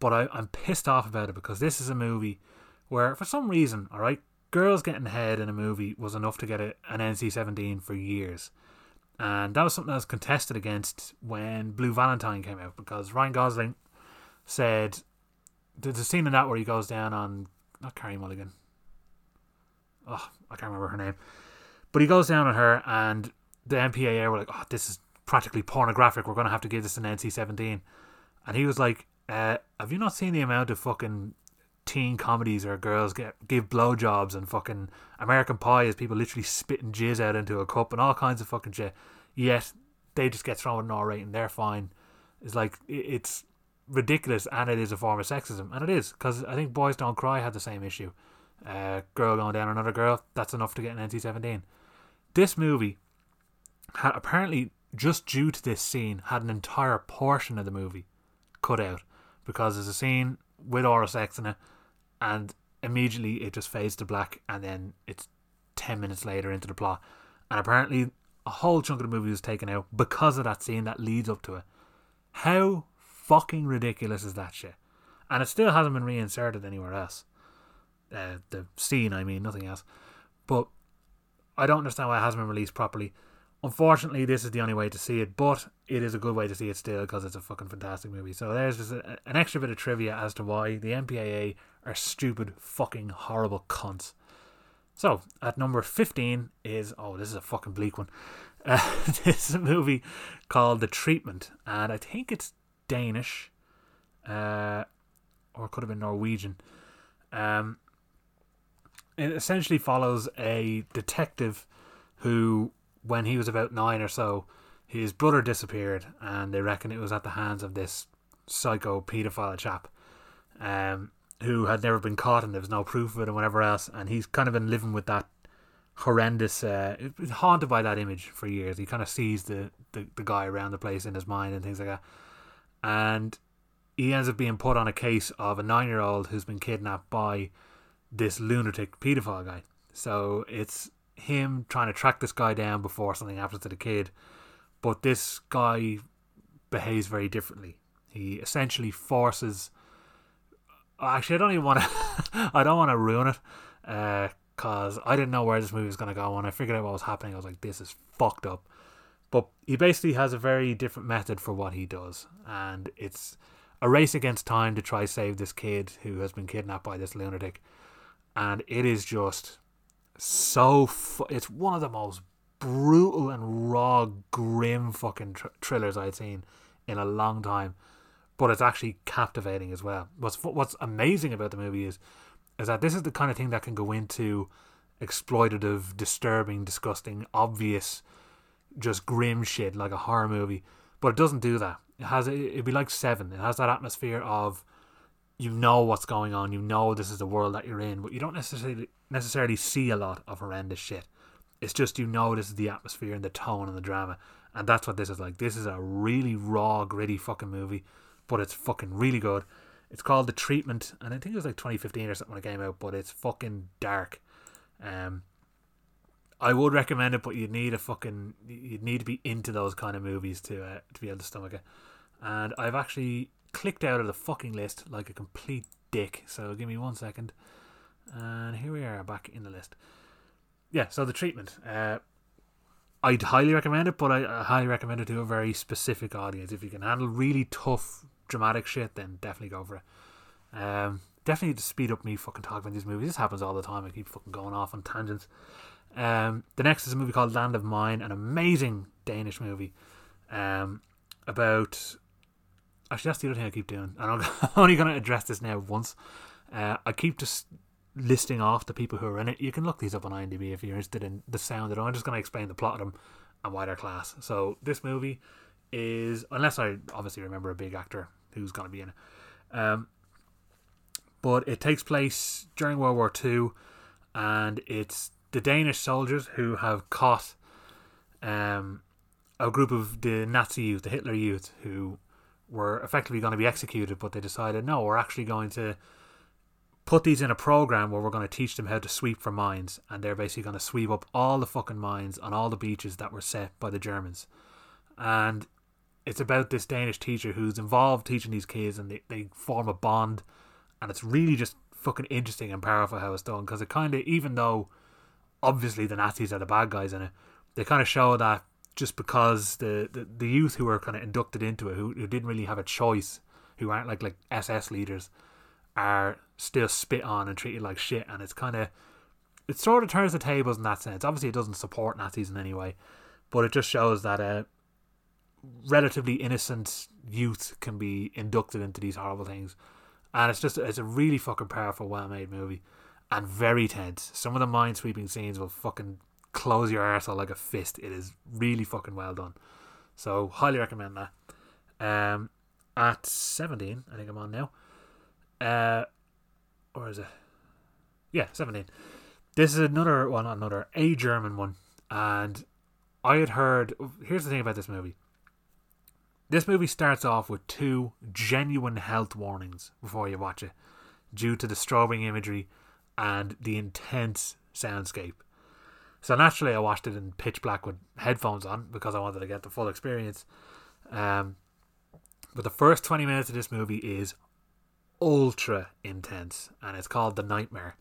[0.01, 2.41] But I, I'm pissed off about it because this is a movie
[2.89, 4.21] where, for some reason, all right,
[4.51, 7.95] girls getting head in a movie was enough to get it an NC 17 for
[7.95, 8.51] years.
[9.19, 13.33] And that was something that was contested against when Blue Valentine came out because Ryan
[13.33, 13.75] Gosling
[14.45, 14.99] said
[15.79, 17.47] there's a scene in that where he goes down on
[17.81, 18.53] not Carey Mulligan.
[20.09, 21.15] Oh, I can't remember her name.
[21.95, 23.33] But he goes down on her and
[23.65, 26.97] the MPAA were like, Oh, this is practically pornographic, we're gonna have to give this
[26.97, 27.83] an NC seventeen.
[28.47, 31.35] And he was like, uh, have you not seen the amount of fucking
[31.87, 34.89] teen comedies where girls get give blowjobs and fucking
[35.21, 38.49] American Pie is people literally spitting jizz out into a cup and all kinds of
[38.49, 38.93] fucking shit.
[39.37, 39.73] Yet
[40.17, 41.31] they just get thrown an R rating.
[41.31, 41.91] They're fine.
[42.43, 43.45] It's like it's
[43.87, 46.97] ridiculous and it is a form of sexism and it is because I think Boys
[46.97, 48.11] Don't Cry had the same issue.
[48.67, 50.25] Uh, girl going down another girl.
[50.35, 51.63] That's enough to get an NC seventeen.
[52.35, 52.99] This movie
[53.97, 58.07] had apparently just due to this scene had an entire portion of the movie
[58.63, 59.03] cut out
[59.45, 61.57] because there's a scene with oral sex in it
[62.21, 65.29] and immediately it just fades to black and then it's
[65.77, 67.01] 10 minutes later into the plot.
[67.51, 68.11] And apparently
[68.47, 71.29] a whole chunk of the movie was taken out because of that scene that leads
[71.29, 71.63] up to it.
[72.33, 74.75] How fucking ridiculous is that shit?
[75.31, 77.25] And it still hasn't been reinserted anywhere else.
[78.13, 79.83] Uh, the scene I mean nothing else.
[80.47, 80.69] But
[81.57, 83.13] I don't understand why it hasn't been released properly
[83.65, 86.47] Unfortunately, this is the only way to see it, but it is a good way
[86.47, 88.35] to see it still because it's a fucking fantastic movie.
[88.35, 91.55] So there's just a, an extra bit of trivia as to why the MPAA
[91.87, 94.13] are stupid, fucking horrible cunts.
[94.93, 98.11] So at number 15 is oh, this is a fucking bleak one.
[98.67, 98.81] Uh,
[99.25, 100.03] this is a movie
[100.49, 102.55] called The Treatment, and I think it's
[102.89, 103.53] Danish,
[104.27, 104.85] uh,
[105.55, 106.57] or it could have been Norwegian.
[107.31, 107.77] Um,
[109.17, 111.67] it essentially follows a detective
[112.17, 112.73] who
[113.07, 114.47] when he was about nine or so,
[114.87, 118.07] his brother disappeared, and they reckon it was at the hands of this
[118.47, 119.89] psycho paedophile chap,
[120.61, 121.11] um,
[121.43, 123.91] who had never been caught, and there was no proof of it, and whatever else.
[123.93, 125.27] And he's kind of been living with that
[125.97, 126.97] horrendous, uh,
[127.31, 128.79] haunted by that image for years.
[128.79, 131.63] He kind of sees the, the the guy around the place in his mind and
[131.63, 132.03] things like that,
[132.83, 133.39] and
[133.97, 136.59] he ends up being put on a case of a nine year old who's been
[136.59, 137.51] kidnapped by
[138.17, 139.63] this lunatic paedophile guy.
[139.93, 144.11] So it's him trying to track this guy down before something happens to the kid.
[144.83, 145.99] But this guy
[146.71, 147.79] behaves very differently.
[148.09, 149.71] He essentially forces.
[151.01, 151.89] Actually, I don't even want to.
[152.55, 153.39] I don't want to ruin it,
[153.83, 156.35] because uh, I didn't know where this movie was going to go.
[156.37, 158.69] When I figured out what was happening, I was like, "This is fucked up."
[159.31, 163.37] But he basically has a very different method for what he does, and it's
[163.83, 167.15] a race against time to try save this kid who has been kidnapped by this
[167.15, 167.61] lunatic,
[168.37, 169.59] and it is just
[170.19, 172.21] so fu- it's one of the most
[172.59, 176.45] brutal and raw, grim fucking tr- thrillers I've seen
[176.87, 177.75] in a long time.
[178.37, 180.09] But it's actually captivating as well.
[180.19, 181.99] What's what's amazing about the movie is
[182.59, 184.49] is that this is the kind of thing that can go into
[185.01, 188.03] exploitative, disturbing, disgusting, obvious,
[188.79, 190.63] just grim shit like a horror movie.
[191.01, 191.79] But it doesn't do that.
[191.99, 193.33] It has it'd be like Seven.
[193.33, 194.65] It has that atmosphere of
[195.39, 198.13] you know what's going on, you know this is the world that you're in, but
[198.13, 201.07] you don't necessarily necessarily see a lot of horrendous shit.
[201.61, 204.19] It's just you know this is the atmosphere and the tone and the drama,
[204.55, 205.39] and that's what this is like.
[205.39, 207.85] This is a really raw, gritty fucking movie,
[208.27, 209.45] but it's fucking really good.
[209.91, 212.43] It's called The Treatment, and I think it was like 2015 or something when it
[212.43, 214.21] came out, but it's fucking dark.
[214.83, 215.23] Um,
[216.41, 219.75] I would recommend it, but you need a fucking you'd need to be into those
[219.75, 221.61] kind of movies to uh, to be able to stomach it.
[222.21, 226.25] And I've actually clicked out of the fucking list like a complete dick.
[226.27, 227.33] So give me one second.
[228.13, 229.77] And here we are back in the list.
[230.71, 231.57] Yeah, so the treatment.
[231.67, 232.01] Uh,
[233.03, 236.53] I'd highly recommend it, but I, I highly recommend it to a very specific audience.
[236.53, 239.83] If you can handle really tough, dramatic shit, then definitely go for it.
[240.59, 243.11] Um, definitely to speed up me fucking talking about these movies.
[243.11, 243.85] This happens all the time.
[243.85, 245.29] I keep fucking going off on tangents.
[245.97, 249.73] Um, the next is a movie called Land of Mine, an amazing Danish movie
[250.31, 250.81] um,
[251.27, 251.97] about.
[252.91, 255.41] Actually, that's the other thing I keep doing, and I'm only going to address this
[255.41, 255.97] now once.
[256.53, 257.47] Uh, I keep just
[257.97, 259.41] listing off the people who are in it.
[259.41, 261.87] You can look these up on IMDb if you're interested in the sound of them.
[261.87, 262.95] I'm just going to explain the plot of them
[263.45, 264.15] and why they're class.
[264.21, 265.21] So this movie
[265.73, 268.95] is, unless I obviously remember a big actor who's going to be in it,
[269.57, 269.89] um,
[271.23, 273.51] but it takes place during World War II,
[274.15, 277.35] and it's the Danish soldiers who have caught
[278.23, 278.83] um,
[279.41, 281.99] a group of the Nazi youth, the Hitler youth, who
[282.49, 285.77] were effectively going to be executed, but they decided no, we're actually going to
[286.85, 289.33] put these in a program where we're going to teach them how to sweep for
[289.33, 292.57] mines, and they're basically going to sweep up all the fucking mines on all the
[292.57, 294.27] beaches that were set by the Germans.
[294.99, 295.47] And
[296.05, 299.75] it's about this Danish teacher who's involved teaching these kids, and they, they form a
[299.75, 300.23] bond,
[300.83, 304.01] and it's really just fucking interesting and powerful how it's done because it kind of,
[304.03, 304.69] even though
[305.43, 307.11] obviously the Nazis are the bad guys in it,
[307.55, 308.43] they kind of show that
[308.77, 312.07] just because the, the, the youth who were kind of inducted into it, who, who
[312.07, 313.21] didn't really have a choice,
[313.59, 315.11] who aren't like like SS leaders,
[315.77, 318.69] are still spit on and treated like shit, and it's kind of
[319.47, 321.05] it sort of turns the tables in that sense.
[321.05, 322.75] Obviously, it doesn't support Nazis in any way,
[323.31, 324.47] but it just shows that a
[325.67, 329.55] relatively innocent youth can be inducted into these horrible things,
[330.13, 332.63] and it's just it's a really fucking powerful, well made movie,
[333.13, 334.11] and very tense.
[334.15, 335.99] Some of the mind sweeping scenes will fucking
[336.35, 337.79] close your arsehole like a fist.
[337.79, 339.35] It is really fucking well done.
[339.97, 341.11] So highly recommend that.
[341.81, 342.29] Um,
[342.77, 344.51] at seventeen, I think I'm on now.
[345.41, 345.85] Uh,
[346.75, 347.07] or is it?
[348.13, 348.67] Yeah, 17.
[349.37, 351.57] This is another one, well, another a German one,
[351.91, 352.45] and
[353.03, 353.75] I had heard.
[354.05, 354.95] Here's the thing about this movie.
[356.31, 360.53] This movie starts off with two genuine health warnings before you watch it,
[361.13, 362.47] due to the strobing imagery
[362.97, 365.15] and the intense soundscape.
[366.05, 369.27] So naturally, I watched it in pitch black with headphones on because I wanted to
[369.27, 370.27] get the full experience.
[370.91, 371.37] Um,
[372.35, 374.15] but the first twenty minutes of this movie is
[375.01, 377.77] ultra intense, and it's called The Nightmare.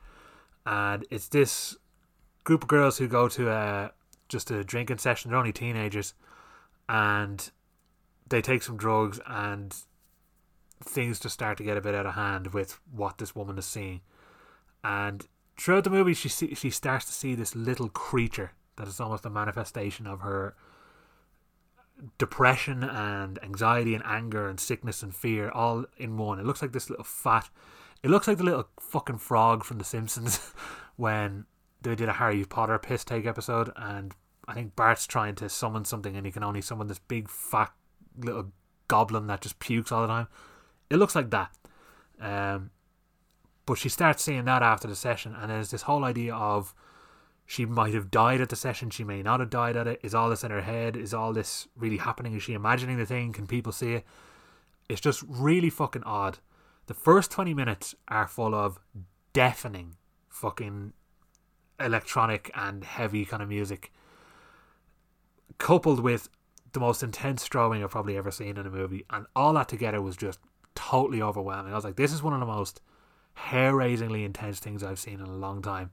[0.66, 1.76] And it's this
[2.45, 3.91] group of girls who go to a
[4.30, 5.30] just a drinking session.
[5.30, 6.14] They're only teenagers,
[6.88, 7.52] and
[8.30, 9.76] they take some drugs, and
[10.82, 13.66] things just start to get a bit out of hand with what this woman is
[13.66, 14.00] seeing.
[14.82, 15.28] And
[15.58, 19.26] throughout the movie, she see, she starts to see this little creature that is almost
[19.26, 20.56] a manifestation of her
[22.18, 26.40] depression and anxiety and anger and sickness and fear all in one.
[26.40, 27.50] It looks like this little fat.
[28.02, 30.40] It looks like the little fucking frog from The Simpsons
[30.96, 31.46] when
[31.82, 34.14] they did a Harry Potter piss take episode, and
[34.48, 37.72] I think Bart's trying to summon something, and he can only summon this big fat
[38.18, 38.52] little
[38.88, 40.28] goblin that just pukes all the time.
[40.90, 41.52] It looks like that.
[42.20, 42.72] Um,
[43.65, 46.73] but she starts seeing that after the session, and there's this whole idea of
[47.45, 49.99] she might have died at the session, she may not have died at it.
[50.03, 50.95] Is all this in her head?
[50.95, 52.34] Is all this really happening?
[52.34, 53.34] Is she imagining the thing?
[53.34, 54.06] Can people see it?
[54.90, 56.40] It's just really fucking odd.
[56.88, 58.80] The first 20 minutes are full of
[59.34, 59.95] deafening
[60.30, 60.94] fucking
[61.80, 63.91] electronic and heavy kind of music,
[65.57, 66.30] coupled with
[66.73, 69.06] the most intense strobing I've probably ever seen in a movie.
[69.10, 70.40] And all that together was just
[70.76, 71.72] totally overwhelming.
[71.72, 72.81] I was like, this is one of the most
[73.34, 75.92] hair raisingly intense things I've seen in a long time.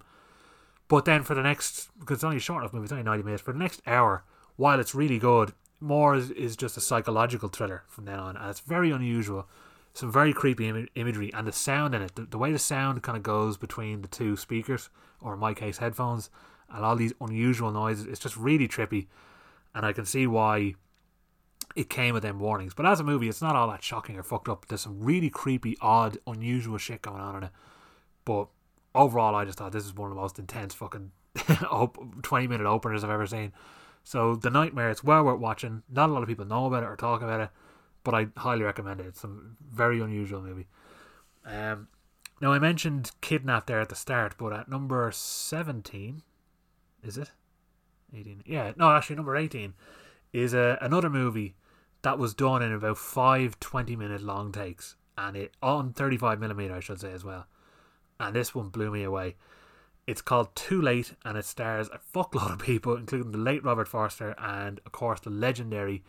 [0.89, 3.23] But then for the next, because it's only a short enough movie, it's only 90
[3.23, 4.25] minutes, for the next hour,
[4.57, 8.37] while it's really good, more is, is just a psychological thriller from then on.
[8.37, 9.49] And it's very unusual.
[9.95, 13.03] Some very creepy Im- imagery and the sound in it, the, the way the sound
[13.03, 14.91] kind of goes between the two speakers,
[15.21, 16.29] or in my case, headphones,
[16.69, 19.07] and all these unusual noises, it's just really trippy.
[19.75, 20.75] And I can see why
[21.77, 22.75] it came with them warnings.
[22.75, 24.67] But as a movie, it's not all that shocking or fucked up.
[24.67, 27.51] There's some really creepy, odd, unusual shit going on in it.
[28.25, 28.49] But
[28.95, 31.13] overall, I just thought this is one of the most intense fucking
[32.23, 33.53] 20 minute openers I've ever seen.
[34.03, 35.83] So, The Nightmare, it's well worth watching.
[35.91, 37.51] Not a lot of people know about it or talk about it,
[38.03, 39.07] but I highly recommend it.
[39.07, 39.31] It's a
[39.71, 40.67] very unusual movie.
[41.45, 41.89] Um,
[42.41, 46.23] now, I mentioned Kidnap there at the start, but at number 17,
[47.05, 47.31] is it?
[48.17, 48.43] 18.
[48.47, 49.75] Yeah, no, actually, number 18
[50.33, 51.55] is a, another movie
[52.03, 56.75] that was done in about five 20 minute long takes and it on 35 millimeter,
[56.75, 57.47] I should say, as well
[58.21, 59.35] and this one blew me away.
[60.07, 63.89] It's called Too Late, and it stars a fuckload of people, including the late Robert
[63.89, 66.05] Forster and, of course, the legendary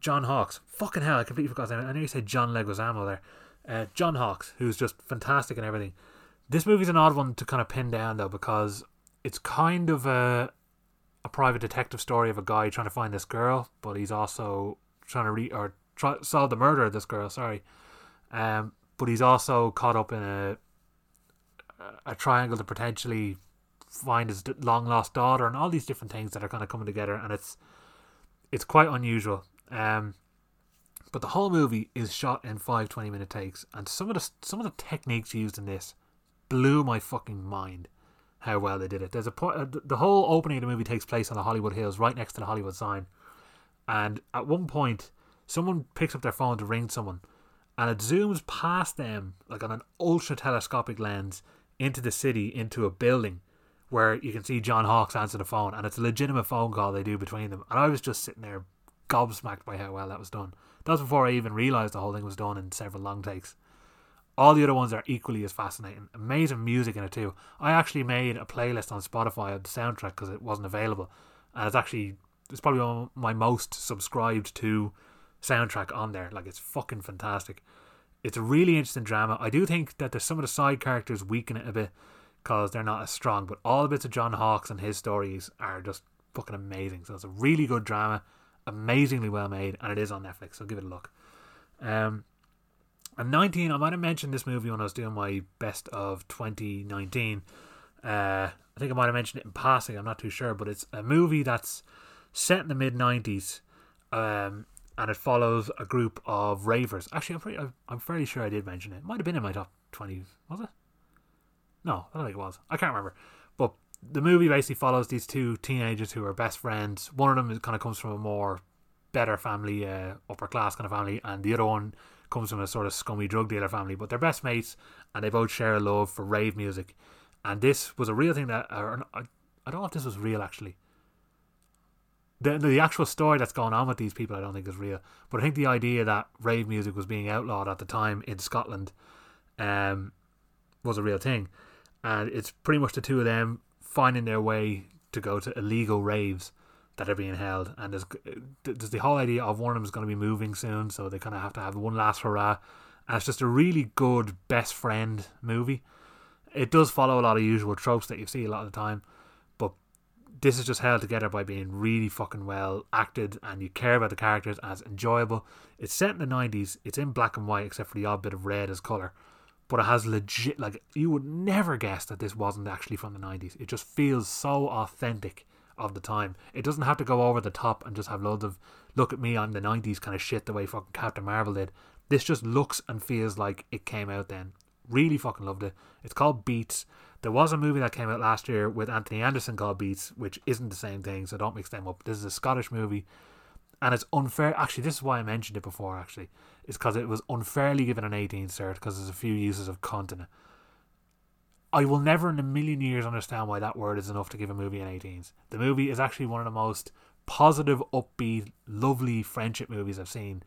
[0.00, 0.60] John Hawkes.
[0.66, 1.80] Fucking hell, I completely forgot that.
[1.80, 3.20] I know you said John Leguizamo there.
[3.68, 5.92] Uh, John Hawkes, who's just fantastic and everything.
[6.48, 8.82] This movie's an odd one to kind of pin down though because
[9.22, 10.50] it's kind of a
[11.28, 14.78] a private detective story of a guy trying to find this girl, but he's also
[15.06, 17.28] trying to re or try solve the murder of this girl.
[17.28, 17.62] Sorry,
[18.32, 20.56] um, but he's also caught up in a
[22.06, 23.36] a triangle to potentially
[23.88, 26.86] find his long lost daughter and all these different things that are kind of coming
[26.86, 27.58] together, and it's
[28.50, 29.44] it's quite unusual.
[29.70, 30.14] Um,
[31.12, 34.30] but the whole movie is shot in five 20 minute takes, and some of the
[34.40, 35.94] some of the techniques used in this
[36.48, 37.86] blew my fucking mind.
[38.40, 39.10] How well they did it.
[39.10, 39.56] There's a point.
[39.58, 42.34] Uh, the whole opening of the movie takes place on the Hollywood Hills, right next
[42.34, 43.06] to the Hollywood sign,
[43.86, 45.10] and at one point,
[45.46, 47.20] someone picks up their phone to ring someone,
[47.76, 51.42] and it zooms past them like on an ultra telescopic lens
[51.78, 53.40] into the city, into a building,
[53.88, 56.92] where you can see John Hawkes answer the phone, and it's a legitimate phone call
[56.92, 57.64] they do between them.
[57.70, 58.64] And I was just sitting there
[59.08, 60.54] gobsmacked by how well that was done.
[60.84, 63.56] That was before I even realised the whole thing was done in several long takes.
[64.38, 66.08] All the other ones are equally as fascinating.
[66.14, 67.34] Amazing music in it too.
[67.58, 71.10] I actually made a playlist on Spotify of the soundtrack because it wasn't available,
[71.56, 72.14] and it's actually
[72.48, 74.92] it's probably my most subscribed to
[75.42, 76.30] soundtrack on there.
[76.30, 77.64] Like it's fucking fantastic.
[78.22, 79.38] It's a really interesting drama.
[79.40, 81.90] I do think that there's some of the side characters weaken it a bit
[82.44, 85.50] because they're not as strong, but all the bits of John Hawkes and his stories
[85.58, 86.04] are just
[86.34, 87.06] fucking amazing.
[87.06, 88.22] So it's a really good drama
[88.68, 90.54] amazingly well made, and it is on Netflix.
[90.54, 91.10] So give it a look.
[91.80, 92.22] Um,
[93.18, 93.72] I'm 19.
[93.72, 97.42] I might have mentioned this movie when I was doing my best of 2019.
[98.04, 99.98] Uh, I think I might have mentioned it in passing.
[99.98, 101.82] I'm not too sure, but it's a movie that's
[102.32, 103.60] set in the mid 90s,
[104.12, 104.66] um,
[104.96, 107.08] and it follows a group of ravers.
[107.12, 107.58] Actually, I'm pretty,
[107.88, 108.98] I'm fairly sure I did mention it.
[108.98, 110.22] it might have been in my top 20.
[110.48, 110.68] Was it?
[111.82, 112.60] No, I don't think it was.
[112.70, 113.16] I can't remember.
[113.56, 117.12] But the movie basically follows these two teenagers who are best friends.
[117.12, 118.60] One of them kind of comes from a more
[119.10, 121.94] better family, uh, upper class kind of family, and the other one
[122.30, 123.94] comes from a sort of scummy drug dealer family.
[123.94, 124.76] But they're best mates,
[125.14, 126.94] and they both share a love for rave music.
[127.44, 130.42] And this was a real thing that, or, I don't know if this was real
[130.42, 130.76] actually.
[132.40, 135.00] The, the actual story that's going on with these people, I don't think is real.
[135.28, 138.38] But I think the idea that rave music was being outlawed at the time in
[138.38, 138.92] Scotland
[139.58, 140.12] um,
[140.84, 141.48] was a real thing.
[142.04, 146.02] And it's pretty much the two of them finding their way to go to illegal
[146.02, 146.52] raves
[146.98, 148.04] that are being held, and there's
[148.64, 151.08] there's the whole idea of one of them is going to be moving soon, so
[151.08, 152.58] they kind of have to have one last hurrah.
[153.08, 155.82] And it's just a really good best friend movie.
[156.54, 158.78] It does follow a lot of usual tropes that you see a lot of the
[158.78, 159.02] time,
[159.56, 159.72] but
[160.40, 164.10] this is just held together by being really fucking well acted, and you care about
[164.10, 165.46] the characters as enjoyable.
[165.78, 166.78] It's set in the nineties.
[166.84, 169.12] It's in black and white, except for the odd bit of red as color
[169.68, 173.18] but it has legit like you would never guess that this wasn't actually from the
[173.18, 175.46] 90s it just feels so authentic
[175.78, 176.36] of the time.
[176.52, 178.58] It doesn't have to go over the top and just have loads of
[178.96, 181.72] look at me on the 90s kind of shit the way fucking Captain Marvel did.
[182.08, 184.52] This just looks and feels like it came out then.
[184.88, 185.74] Really fucking loved it.
[186.02, 186.86] It's called Beats.
[187.22, 190.38] There was a movie that came out last year with Anthony Anderson called Beats which
[190.46, 192.04] isn't the same thing so don't mix them up.
[192.04, 193.06] This is a Scottish movie
[193.80, 196.28] and it's unfair actually this is why I mentioned it before actually
[196.66, 199.80] is because it was unfairly given an 18 cert because there's a few uses of
[199.80, 200.26] cunt in it.
[201.72, 204.50] I will never in a million years understand why that word is enough to give
[204.50, 205.32] a movie an 18s.
[205.50, 206.92] The movie is actually one of the most
[207.26, 210.42] positive, upbeat, lovely friendship movies I've seen.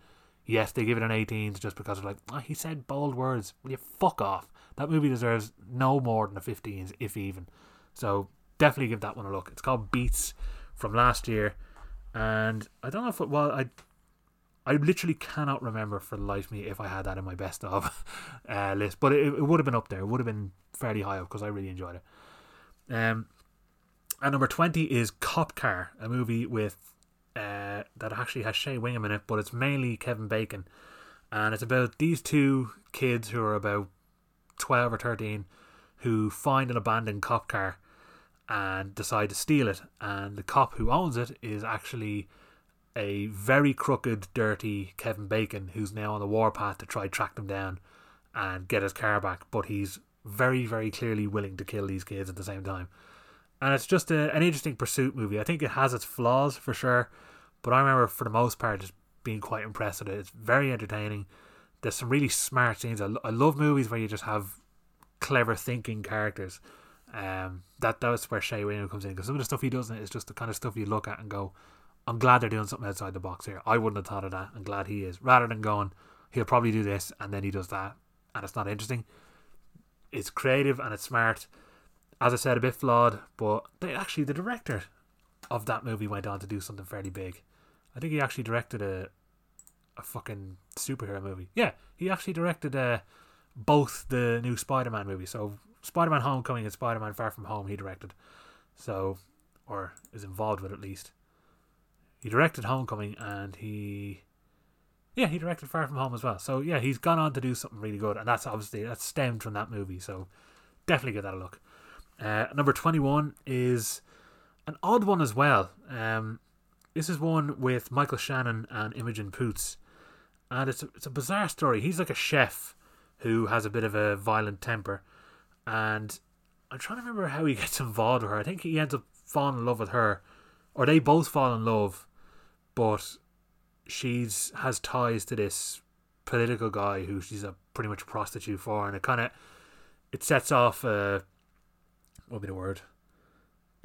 [0.45, 3.53] Yes, they give it an 18s just because they're like, oh, he said bold words.
[3.63, 4.51] Will you fuck off?
[4.77, 7.47] That movie deserves no more than a 15s, if even.
[7.93, 9.49] So definitely give that one a look.
[9.51, 10.33] It's called Beats
[10.73, 11.53] from last year.
[12.15, 13.69] And I don't know if it, well, I
[14.65, 17.33] I literally cannot remember for the life of me if I had that in my
[17.33, 18.05] best of
[18.49, 20.01] uh, list, but it, it would have been up there.
[20.01, 20.51] It would have been
[20.81, 22.93] fairly high up because I really enjoyed it.
[22.93, 23.27] Um,
[24.21, 26.75] and number twenty is Cop Car, a movie with
[27.35, 30.67] uh, that actually has Shea Whigham in it, but it's mainly Kevin Bacon,
[31.31, 33.87] and it's about these two kids who are about
[34.59, 35.45] twelve or thirteen
[35.97, 37.77] who find an abandoned cop car
[38.49, 42.27] and decide to steal it, and the cop who owns it is actually
[42.95, 47.47] a very crooked, dirty Kevin Bacon who's now on the warpath to try track them
[47.47, 47.79] down
[48.35, 52.29] and get his car back, but he's very, very clearly willing to kill these kids
[52.29, 52.87] at the same time.
[53.61, 55.39] And it's just a, an interesting pursuit movie.
[55.39, 57.09] I think it has its flaws for sure,
[57.61, 58.93] but I remember for the most part just
[59.23, 60.19] being quite impressed with it.
[60.19, 61.27] It's very entertaining.
[61.81, 63.01] There's some really smart scenes.
[63.01, 64.55] I, I love movies where you just have
[65.19, 66.59] clever thinking characters.
[67.13, 69.89] Um, that that's where Shea Whigham comes in because some of the stuff he does
[69.89, 71.51] in it is just the kind of stuff you look at and go,
[72.07, 73.61] I'm glad they're doing something outside the box here.
[73.65, 74.49] I wouldn't have thought of that.
[74.55, 75.21] I'm glad he is.
[75.21, 75.91] Rather than going,
[76.31, 77.95] he'll probably do this and then he does that
[78.33, 79.03] and it's not interesting.
[80.11, 81.47] It's creative and it's smart.
[82.19, 84.83] As I said, a bit flawed, but they actually the director
[85.49, 87.41] of that movie went on to do something fairly big.
[87.95, 89.09] I think he actually directed a
[89.97, 91.49] a fucking superhero movie.
[91.53, 92.99] Yeah, he actually directed uh,
[93.55, 95.31] both the new Spider-Man movies.
[95.31, 98.13] So Spider-Man: Homecoming and Spider-Man: Far From Home he directed.
[98.75, 99.17] So
[99.67, 101.11] or is involved with at least.
[102.21, 104.21] He directed Homecoming and he
[105.15, 106.39] yeah, he directed Far From Home as well.
[106.39, 109.43] So yeah, he's gone on to do something really good and that's obviously that's stemmed
[109.43, 109.99] from that movie.
[109.99, 110.27] So
[110.85, 111.59] definitely give that a look.
[112.19, 114.01] Uh, number 21 is
[114.67, 115.71] an odd one as well.
[115.89, 116.39] Um,
[116.93, 119.77] this is one with Michael Shannon and Imogen Poots
[120.51, 121.79] and it's a, it's a bizarre story.
[121.79, 122.75] He's like a chef
[123.19, 125.01] who has a bit of a violent temper,
[125.65, 126.19] and
[126.69, 128.37] I'm trying to remember how he gets involved with her.
[128.37, 130.21] I think he ends up falling in love with her,
[130.75, 132.05] or they both fall in love,
[132.75, 133.15] but
[133.87, 135.81] she's has ties to this
[136.25, 139.31] political guy who she's a pretty much a prostitute for, and it kind of
[140.11, 140.83] it sets off.
[140.83, 141.23] a
[142.27, 142.81] what would be the word?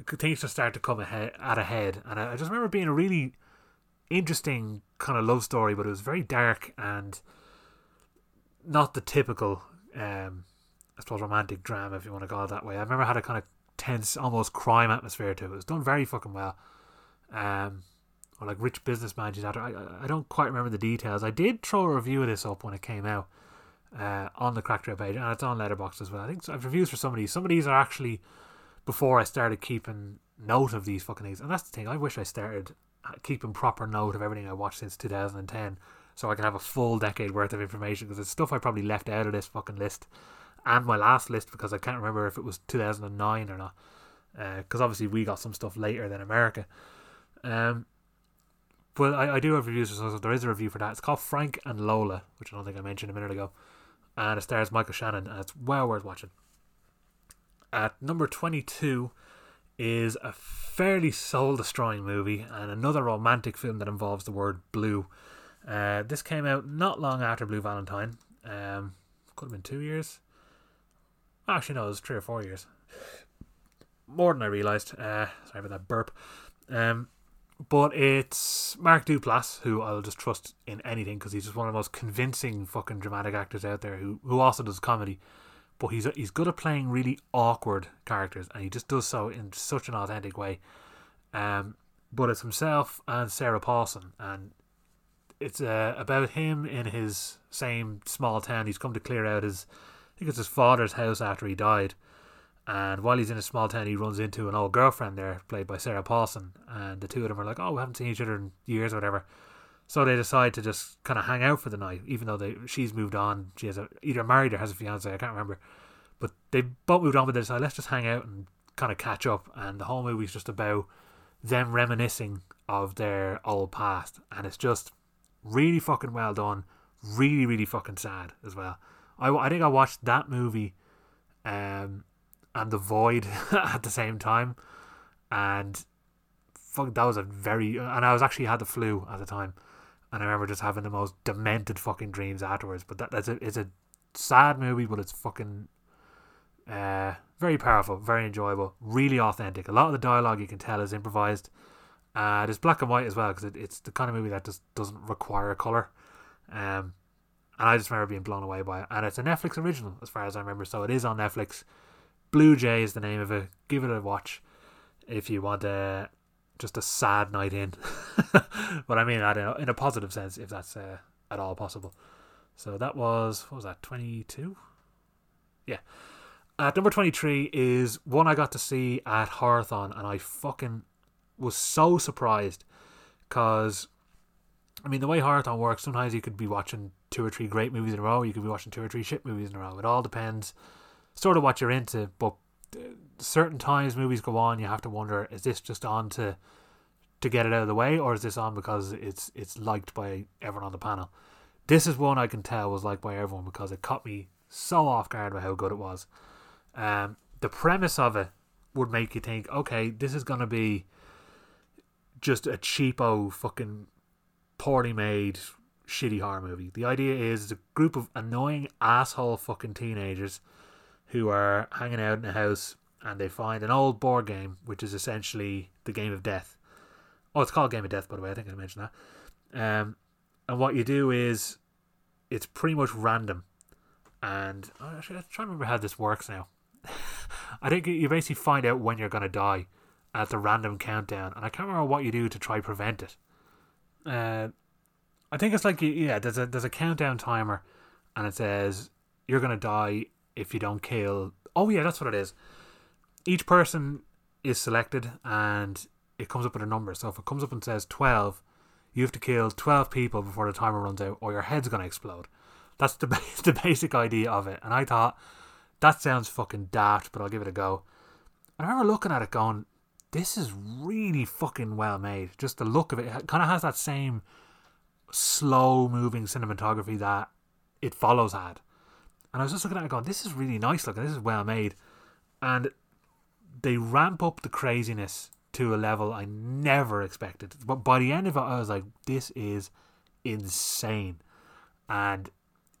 [0.05, 2.87] Things just start to come ahead at a head, and I, I just remember being
[2.87, 3.33] a really
[4.09, 7.19] interesting kind of love story, but it was very dark and
[8.65, 9.63] not the typical,
[9.95, 10.45] um,
[10.97, 12.77] I suppose, romantic drama, if you want to call it that way.
[12.77, 13.43] I remember it had a kind of
[13.77, 15.47] tense, almost crime atmosphere to it.
[15.47, 16.55] It was done very fucking well.
[17.31, 17.83] Um,
[18.39, 19.61] or like rich businessman she's after.
[19.61, 21.23] I, I don't quite remember the details.
[21.23, 23.27] I did throw a review of this up when it came out
[23.97, 26.21] uh, on the Crack page, and it's on Letterboxd as well.
[26.21, 27.31] I think I've reviews for some of these.
[27.31, 28.21] Some of these are actually
[28.85, 31.87] before I started keeping note of these fucking things, and that's the thing.
[31.87, 32.73] I wish I started
[33.23, 35.77] keeping proper note of everything I watched since 2010
[36.15, 38.81] so I can have a full decade worth of information because it's stuff I probably
[38.81, 40.07] left out of this fucking list
[40.65, 43.73] and my last list because I can't remember if it was 2009 or not
[44.57, 46.65] because uh, obviously we got some stuff later than America
[47.43, 47.85] um,
[48.97, 51.19] but I, I do have reviews so there is a review for that it's called
[51.19, 53.51] Frank and Lola which I don't think I mentioned a minute ago
[54.15, 56.29] and it stars Michael Shannon and it's well worth watching
[57.71, 59.11] at number 22
[59.77, 65.05] is a fairly soul destroying movie and another romantic film that involves the word blue.
[65.67, 68.17] Uh, this came out not long after Blue Valentine.
[68.43, 68.95] Um,
[69.35, 70.19] could have been two years.
[71.47, 72.65] Actually, no, it was three or four years.
[74.07, 74.97] More than I realised.
[74.97, 76.11] Uh, sorry about that burp.
[76.69, 77.09] Um,
[77.69, 81.73] but it's Mark Duplass, who I'll just trust in anything because he's just one of
[81.73, 85.19] the most convincing fucking dramatic actors out there who, who also does comedy
[85.79, 89.53] but he's he's good at playing really awkward characters, and he just does so in
[89.53, 90.59] such an authentic way.
[91.33, 91.75] Um,
[92.11, 94.51] but it's himself and Sarah Paulson, and
[95.39, 98.65] it's uh, about him in his same small town.
[98.65, 101.93] He's come to clear out his, I think it's his father's house after he died.
[102.67, 105.67] And while he's in a small town, he runs into an old girlfriend there, played
[105.67, 106.51] by Sarah Paulson.
[106.67, 108.93] And the two of them are like, "Oh, we haven't seen each other in years,
[108.93, 109.25] or whatever."
[109.87, 112.55] So they decide to just kind of hang out for the night, even though they
[112.65, 113.51] she's moved on.
[113.55, 115.11] She has a, either married or has a fiance.
[115.11, 115.59] I can't remember,
[116.19, 117.25] but they both moved on.
[117.25, 119.49] But they decide let's just hang out and kind of catch up.
[119.55, 120.87] And the whole movie is just about
[121.41, 124.91] them reminiscing of their old past, and it's just
[125.41, 126.65] really fucking well done.
[127.03, 128.77] Really, really fucking sad as well.
[129.17, 130.73] I, I think I watched that movie,
[131.45, 132.03] um,
[132.57, 134.55] and The Void at the same time,
[135.31, 135.83] and
[136.53, 139.53] fuck, that was a very and I was actually had the flu at the time
[140.11, 142.83] and I remember just having the most demented fucking dreams afterwards.
[142.83, 143.67] But that, that's a it's a
[144.13, 145.67] sad movie, but it's fucking
[146.69, 149.67] uh, very powerful, very enjoyable, really authentic.
[149.67, 151.49] A lot of the dialogue you can tell is improvised.
[152.15, 154.45] Uh, it's black and white as well because it, it's the kind of movie that
[154.45, 155.89] just doesn't require color.
[156.51, 156.93] Um,
[157.59, 158.87] and I just remember being blown away by it.
[158.89, 160.63] And it's a Netflix original, as far as I remember.
[160.63, 161.63] So it is on Netflix.
[162.31, 163.47] Blue Jay is the name of it.
[163.67, 164.41] Give it a watch
[165.07, 166.07] if you want uh,
[166.59, 167.73] just a sad night in.
[168.87, 170.97] but I mean, I don't know, in a positive sense, if that's uh,
[171.31, 171.93] at all possible.
[172.55, 174.57] So that was, what was that, 22?
[175.67, 175.77] Yeah.
[176.59, 180.81] At number 23 is one I got to see at Horrorthon, and I fucking
[181.37, 182.65] was so surprised
[183.29, 183.87] because,
[184.83, 187.71] I mean, the way Horrorthon works, sometimes you could be watching two or three great
[187.71, 189.59] movies in a row, you could be watching two or three shit movies in a
[189.59, 189.77] row.
[189.77, 190.53] It all depends
[191.17, 192.35] sort of what you're into, but
[193.17, 196.37] certain times movies go on, you have to wonder: is this just on to
[197.19, 199.93] to get it out of the way, or is this on because it's it's liked
[199.93, 201.09] by everyone on the panel?
[201.65, 204.87] This is one I can tell was liked by everyone because it caught me so
[204.87, 206.07] off guard by how good it was.
[206.75, 208.29] Um, the premise of it
[208.73, 210.85] would make you think, okay, this is gonna be
[212.21, 213.87] just a cheapo fucking
[214.57, 215.39] poorly made
[215.87, 216.71] shitty horror movie.
[216.73, 220.39] The idea is a group of annoying asshole fucking teenagers
[221.07, 224.83] who are hanging out in a house and they find an old board game, which
[224.83, 226.57] is essentially the game of death.
[227.33, 228.31] Oh, it's called Game of Death, by the way.
[228.31, 228.89] I think I mentioned
[229.53, 229.81] that.
[229.81, 229.95] Um,
[230.49, 231.57] and what you do is,
[232.29, 233.43] it's pretty much random,
[234.23, 236.47] And oh, actually, I'm trying to remember how this works now.
[237.61, 239.67] I think you basically find out when you're gonna die
[240.13, 243.15] at the random countdown, and I can't remember what you do to try prevent it.
[244.05, 244.49] Uh,
[245.31, 247.63] I think it's like yeah, there's a there's a countdown timer,
[248.15, 248.89] and it says
[249.27, 250.05] you're gonna die
[250.37, 251.33] if you don't kill.
[251.55, 252.33] Oh yeah, that's what it is.
[253.25, 254.01] Each person
[254.43, 255.85] is selected, and
[256.17, 256.93] it comes up with a number.
[256.93, 258.41] So if it comes up and says twelve,
[258.93, 261.85] you have to kill twelve people before the timer runs out, or your head's gonna
[261.85, 262.27] explode.
[262.77, 263.07] That's the
[263.43, 264.59] the basic idea of it.
[264.63, 265.17] And I thought
[265.79, 267.83] that sounds fucking daft, but I'll give it a go.
[268.57, 269.65] And I remember looking at it going,
[270.11, 272.31] this is really fucking well made.
[272.37, 274.21] Just the look of it, it kind of has that same
[275.11, 277.29] slow moving cinematography that
[277.81, 278.59] it follows had.
[279.37, 281.19] And I was just looking at it going, this is really nice looking, this is
[281.19, 281.75] well made.
[282.41, 282.71] And
[283.61, 287.53] they ramp up the craziness to a level I never expected.
[287.63, 289.69] But by the end of it, I was like, this is
[290.23, 291.17] insane.
[291.87, 292.31] And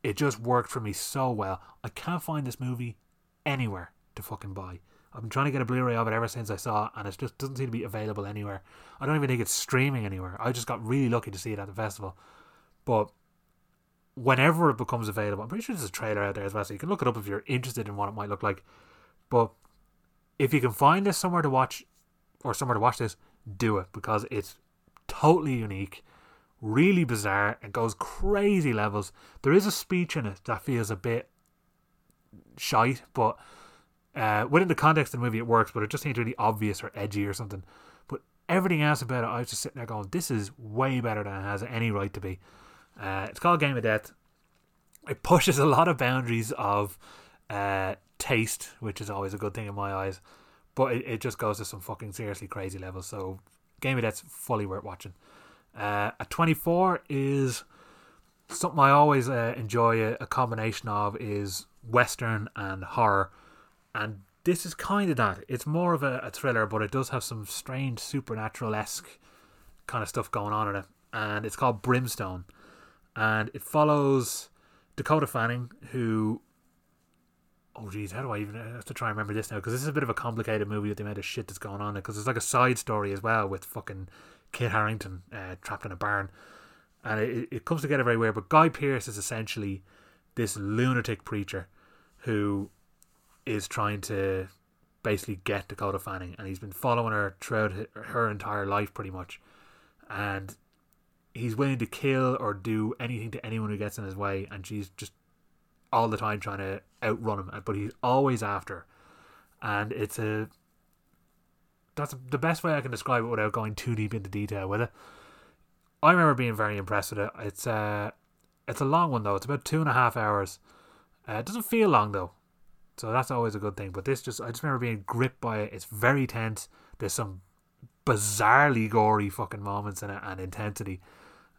[0.01, 1.61] it just worked for me so well.
[1.83, 2.97] I can't find this movie
[3.45, 4.79] anywhere to fucking buy.
[5.13, 7.07] I've been trying to get a Blu-ray of it ever since I saw it, and
[7.07, 8.63] it just doesn't seem to be available anywhere.
[8.99, 10.37] I don't even think it's streaming anywhere.
[10.39, 12.17] I just got really lucky to see it at the festival.
[12.83, 13.11] But
[14.17, 16.73] whenever it becomes available, I'm pretty sure there's a trailer out there as well, so
[16.73, 18.63] you can look it up if you're interested in what it might look like.
[19.29, 19.51] But
[20.39, 21.85] if you can find this somewhere to watch,
[22.43, 23.15] or somewhere to watch this,
[23.57, 24.55] do it because it's
[25.07, 26.03] totally unique,
[26.61, 29.11] really bizarre, and goes crazy levels.
[29.43, 31.29] There is a speech in it that feels a bit
[32.57, 33.37] shite, but
[34.15, 36.83] uh, within the context of the movie, it works, but it just seems really obvious
[36.83, 37.63] or edgy or something.
[38.07, 41.23] But everything else about it, I was just sitting there going, this is way better
[41.23, 42.39] than it has any right to be.
[42.99, 44.11] Uh, it's called Game of Death.
[45.09, 46.97] It pushes a lot of boundaries of
[47.49, 50.19] uh, taste, which is always a good thing in my eyes.
[50.75, 53.07] But it, it just goes to some fucking seriously crazy levels.
[53.07, 53.39] So
[53.81, 55.13] Game of Death's fully worth watching.
[55.75, 57.63] Uh, at 24 is
[58.49, 63.31] something I always uh, enjoy a, a, combination of is Western and horror.
[63.93, 65.43] And this is kind of that.
[65.47, 69.19] It's more of a, a thriller, but it does have some strange supernatural esque
[69.85, 70.85] kind of stuff going on in it.
[71.13, 72.45] And it's called Brimstone
[73.17, 74.49] and it follows
[74.95, 76.41] Dakota Fanning, who
[77.75, 79.57] oh geez, how do I even I have to try and remember this now?
[79.57, 81.57] Because this is a bit of a complicated movie with the amount of shit that's
[81.57, 81.95] going on.
[81.95, 84.07] Because there's like a side story as well with fucking
[84.51, 86.29] Kit Harington uh, trapped in a barn,
[87.03, 88.35] and it, it comes together very weird.
[88.35, 89.83] But Guy Pearce is essentially
[90.35, 91.67] this lunatic preacher
[92.19, 92.69] who
[93.45, 94.47] is trying to
[95.01, 99.41] basically get Dakota Fanning, and he's been following her throughout her entire life, pretty much.
[100.09, 100.55] And
[101.37, 104.65] he's willing to kill or do anything to anyone who gets in his way, and
[104.65, 105.13] she's just
[105.91, 107.63] all the time trying to outrun him.
[107.65, 108.85] But he's always after,
[109.61, 110.49] and it's a
[111.95, 114.81] that's the best way I can describe it without going too deep into detail with
[114.81, 114.91] it.
[116.03, 117.31] I remember being very impressed with it.
[117.39, 118.11] It's uh
[118.67, 119.35] it's a long one though.
[119.35, 120.59] It's about two and a half hours.
[121.27, 122.31] Uh, it doesn't feel long though,
[122.97, 123.91] so that's always a good thing.
[123.91, 125.73] But this just I just remember being gripped by it.
[125.73, 126.69] It's very tense.
[126.99, 127.41] There's some
[128.05, 131.01] bizarrely gory fucking moments in it and intensity.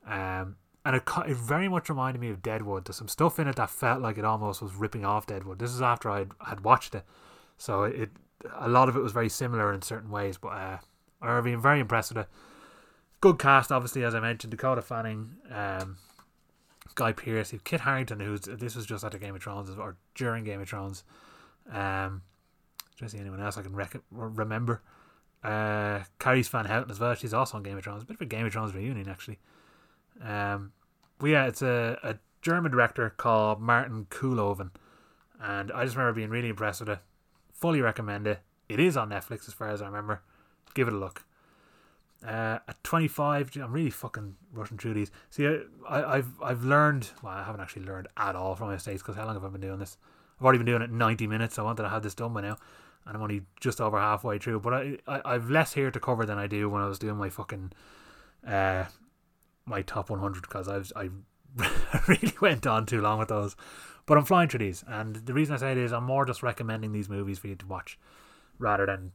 [0.08, 2.86] Um, and it, it very much reminded me of Deadwood.
[2.86, 5.58] There's some stuff in it that felt like it almost was ripping off Deadwood.
[5.58, 7.04] This is after I had watched it,
[7.58, 8.10] so it
[8.56, 10.38] a lot of it was very similar in certain ways.
[10.38, 10.78] But uh,
[11.20, 12.28] I've been very impressed with it.
[13.20, 15.98] Good cast, obviously, as I mentioned, Dakota Fanning, um,
[16.94, 20.60] Guy Pearce, Kit Harington, who's this was just after Game of Thrones or during Game
[20.60, 21.04] of Thrones.
[21.70, 22.22] Um,
[22.98, 24.82] do see anyone else I can rec- remember?
[25.44, 27.14] Uh, Carice Van Houten as well.
[27.14, 28.02] She's also on Game of Thrones.
[28.02, 29.38] A bit of a Game of Thrones reunion, actually.
[30.24, 30.72] Um,
[31.20, 34.70] well, yeah, it's a, a German director called Martin Koolhoven,
[35.40, 36.98] and I just remember being really impressed with it.
[37.52, 38.40] Fully recommend it.
[38.68, 40.22] It is on Netflix as far as I remember.
[40.74, 41.24] Give it a look.
[42.26, 45.10] Uh, at 25, I'm really fucking rushing through these.
[45.30, 45.46] See,
[45.88, 47.10] I, have I've learned.
[47.22, 49.48] Well, I haven't actually learned at all from my mistakes because how long have I
[49.48, 49.96] been doing this?
[50.38, 51.54] I've already been doing it 90 minutes.
[51.54, 52.56] So I wanted to have this done by now,
[53.06, 54.60] and I'm only just over halfway through.
[54.60, 57.16] But I, I I've less here to cover than I do when I was doing
[57.16, 57.72] my fucking
[58.46, 58.84] uh
[59.68, 61.10] my top 100 because I've I
[62.08, 63.56] really went on too long with those.
[64.06, 66.42] But I'm flying through these, and the reason I say it is I'm more just
[66.42, 67.98] recommending these movies for you to watch
[68.58, 69.12] rather than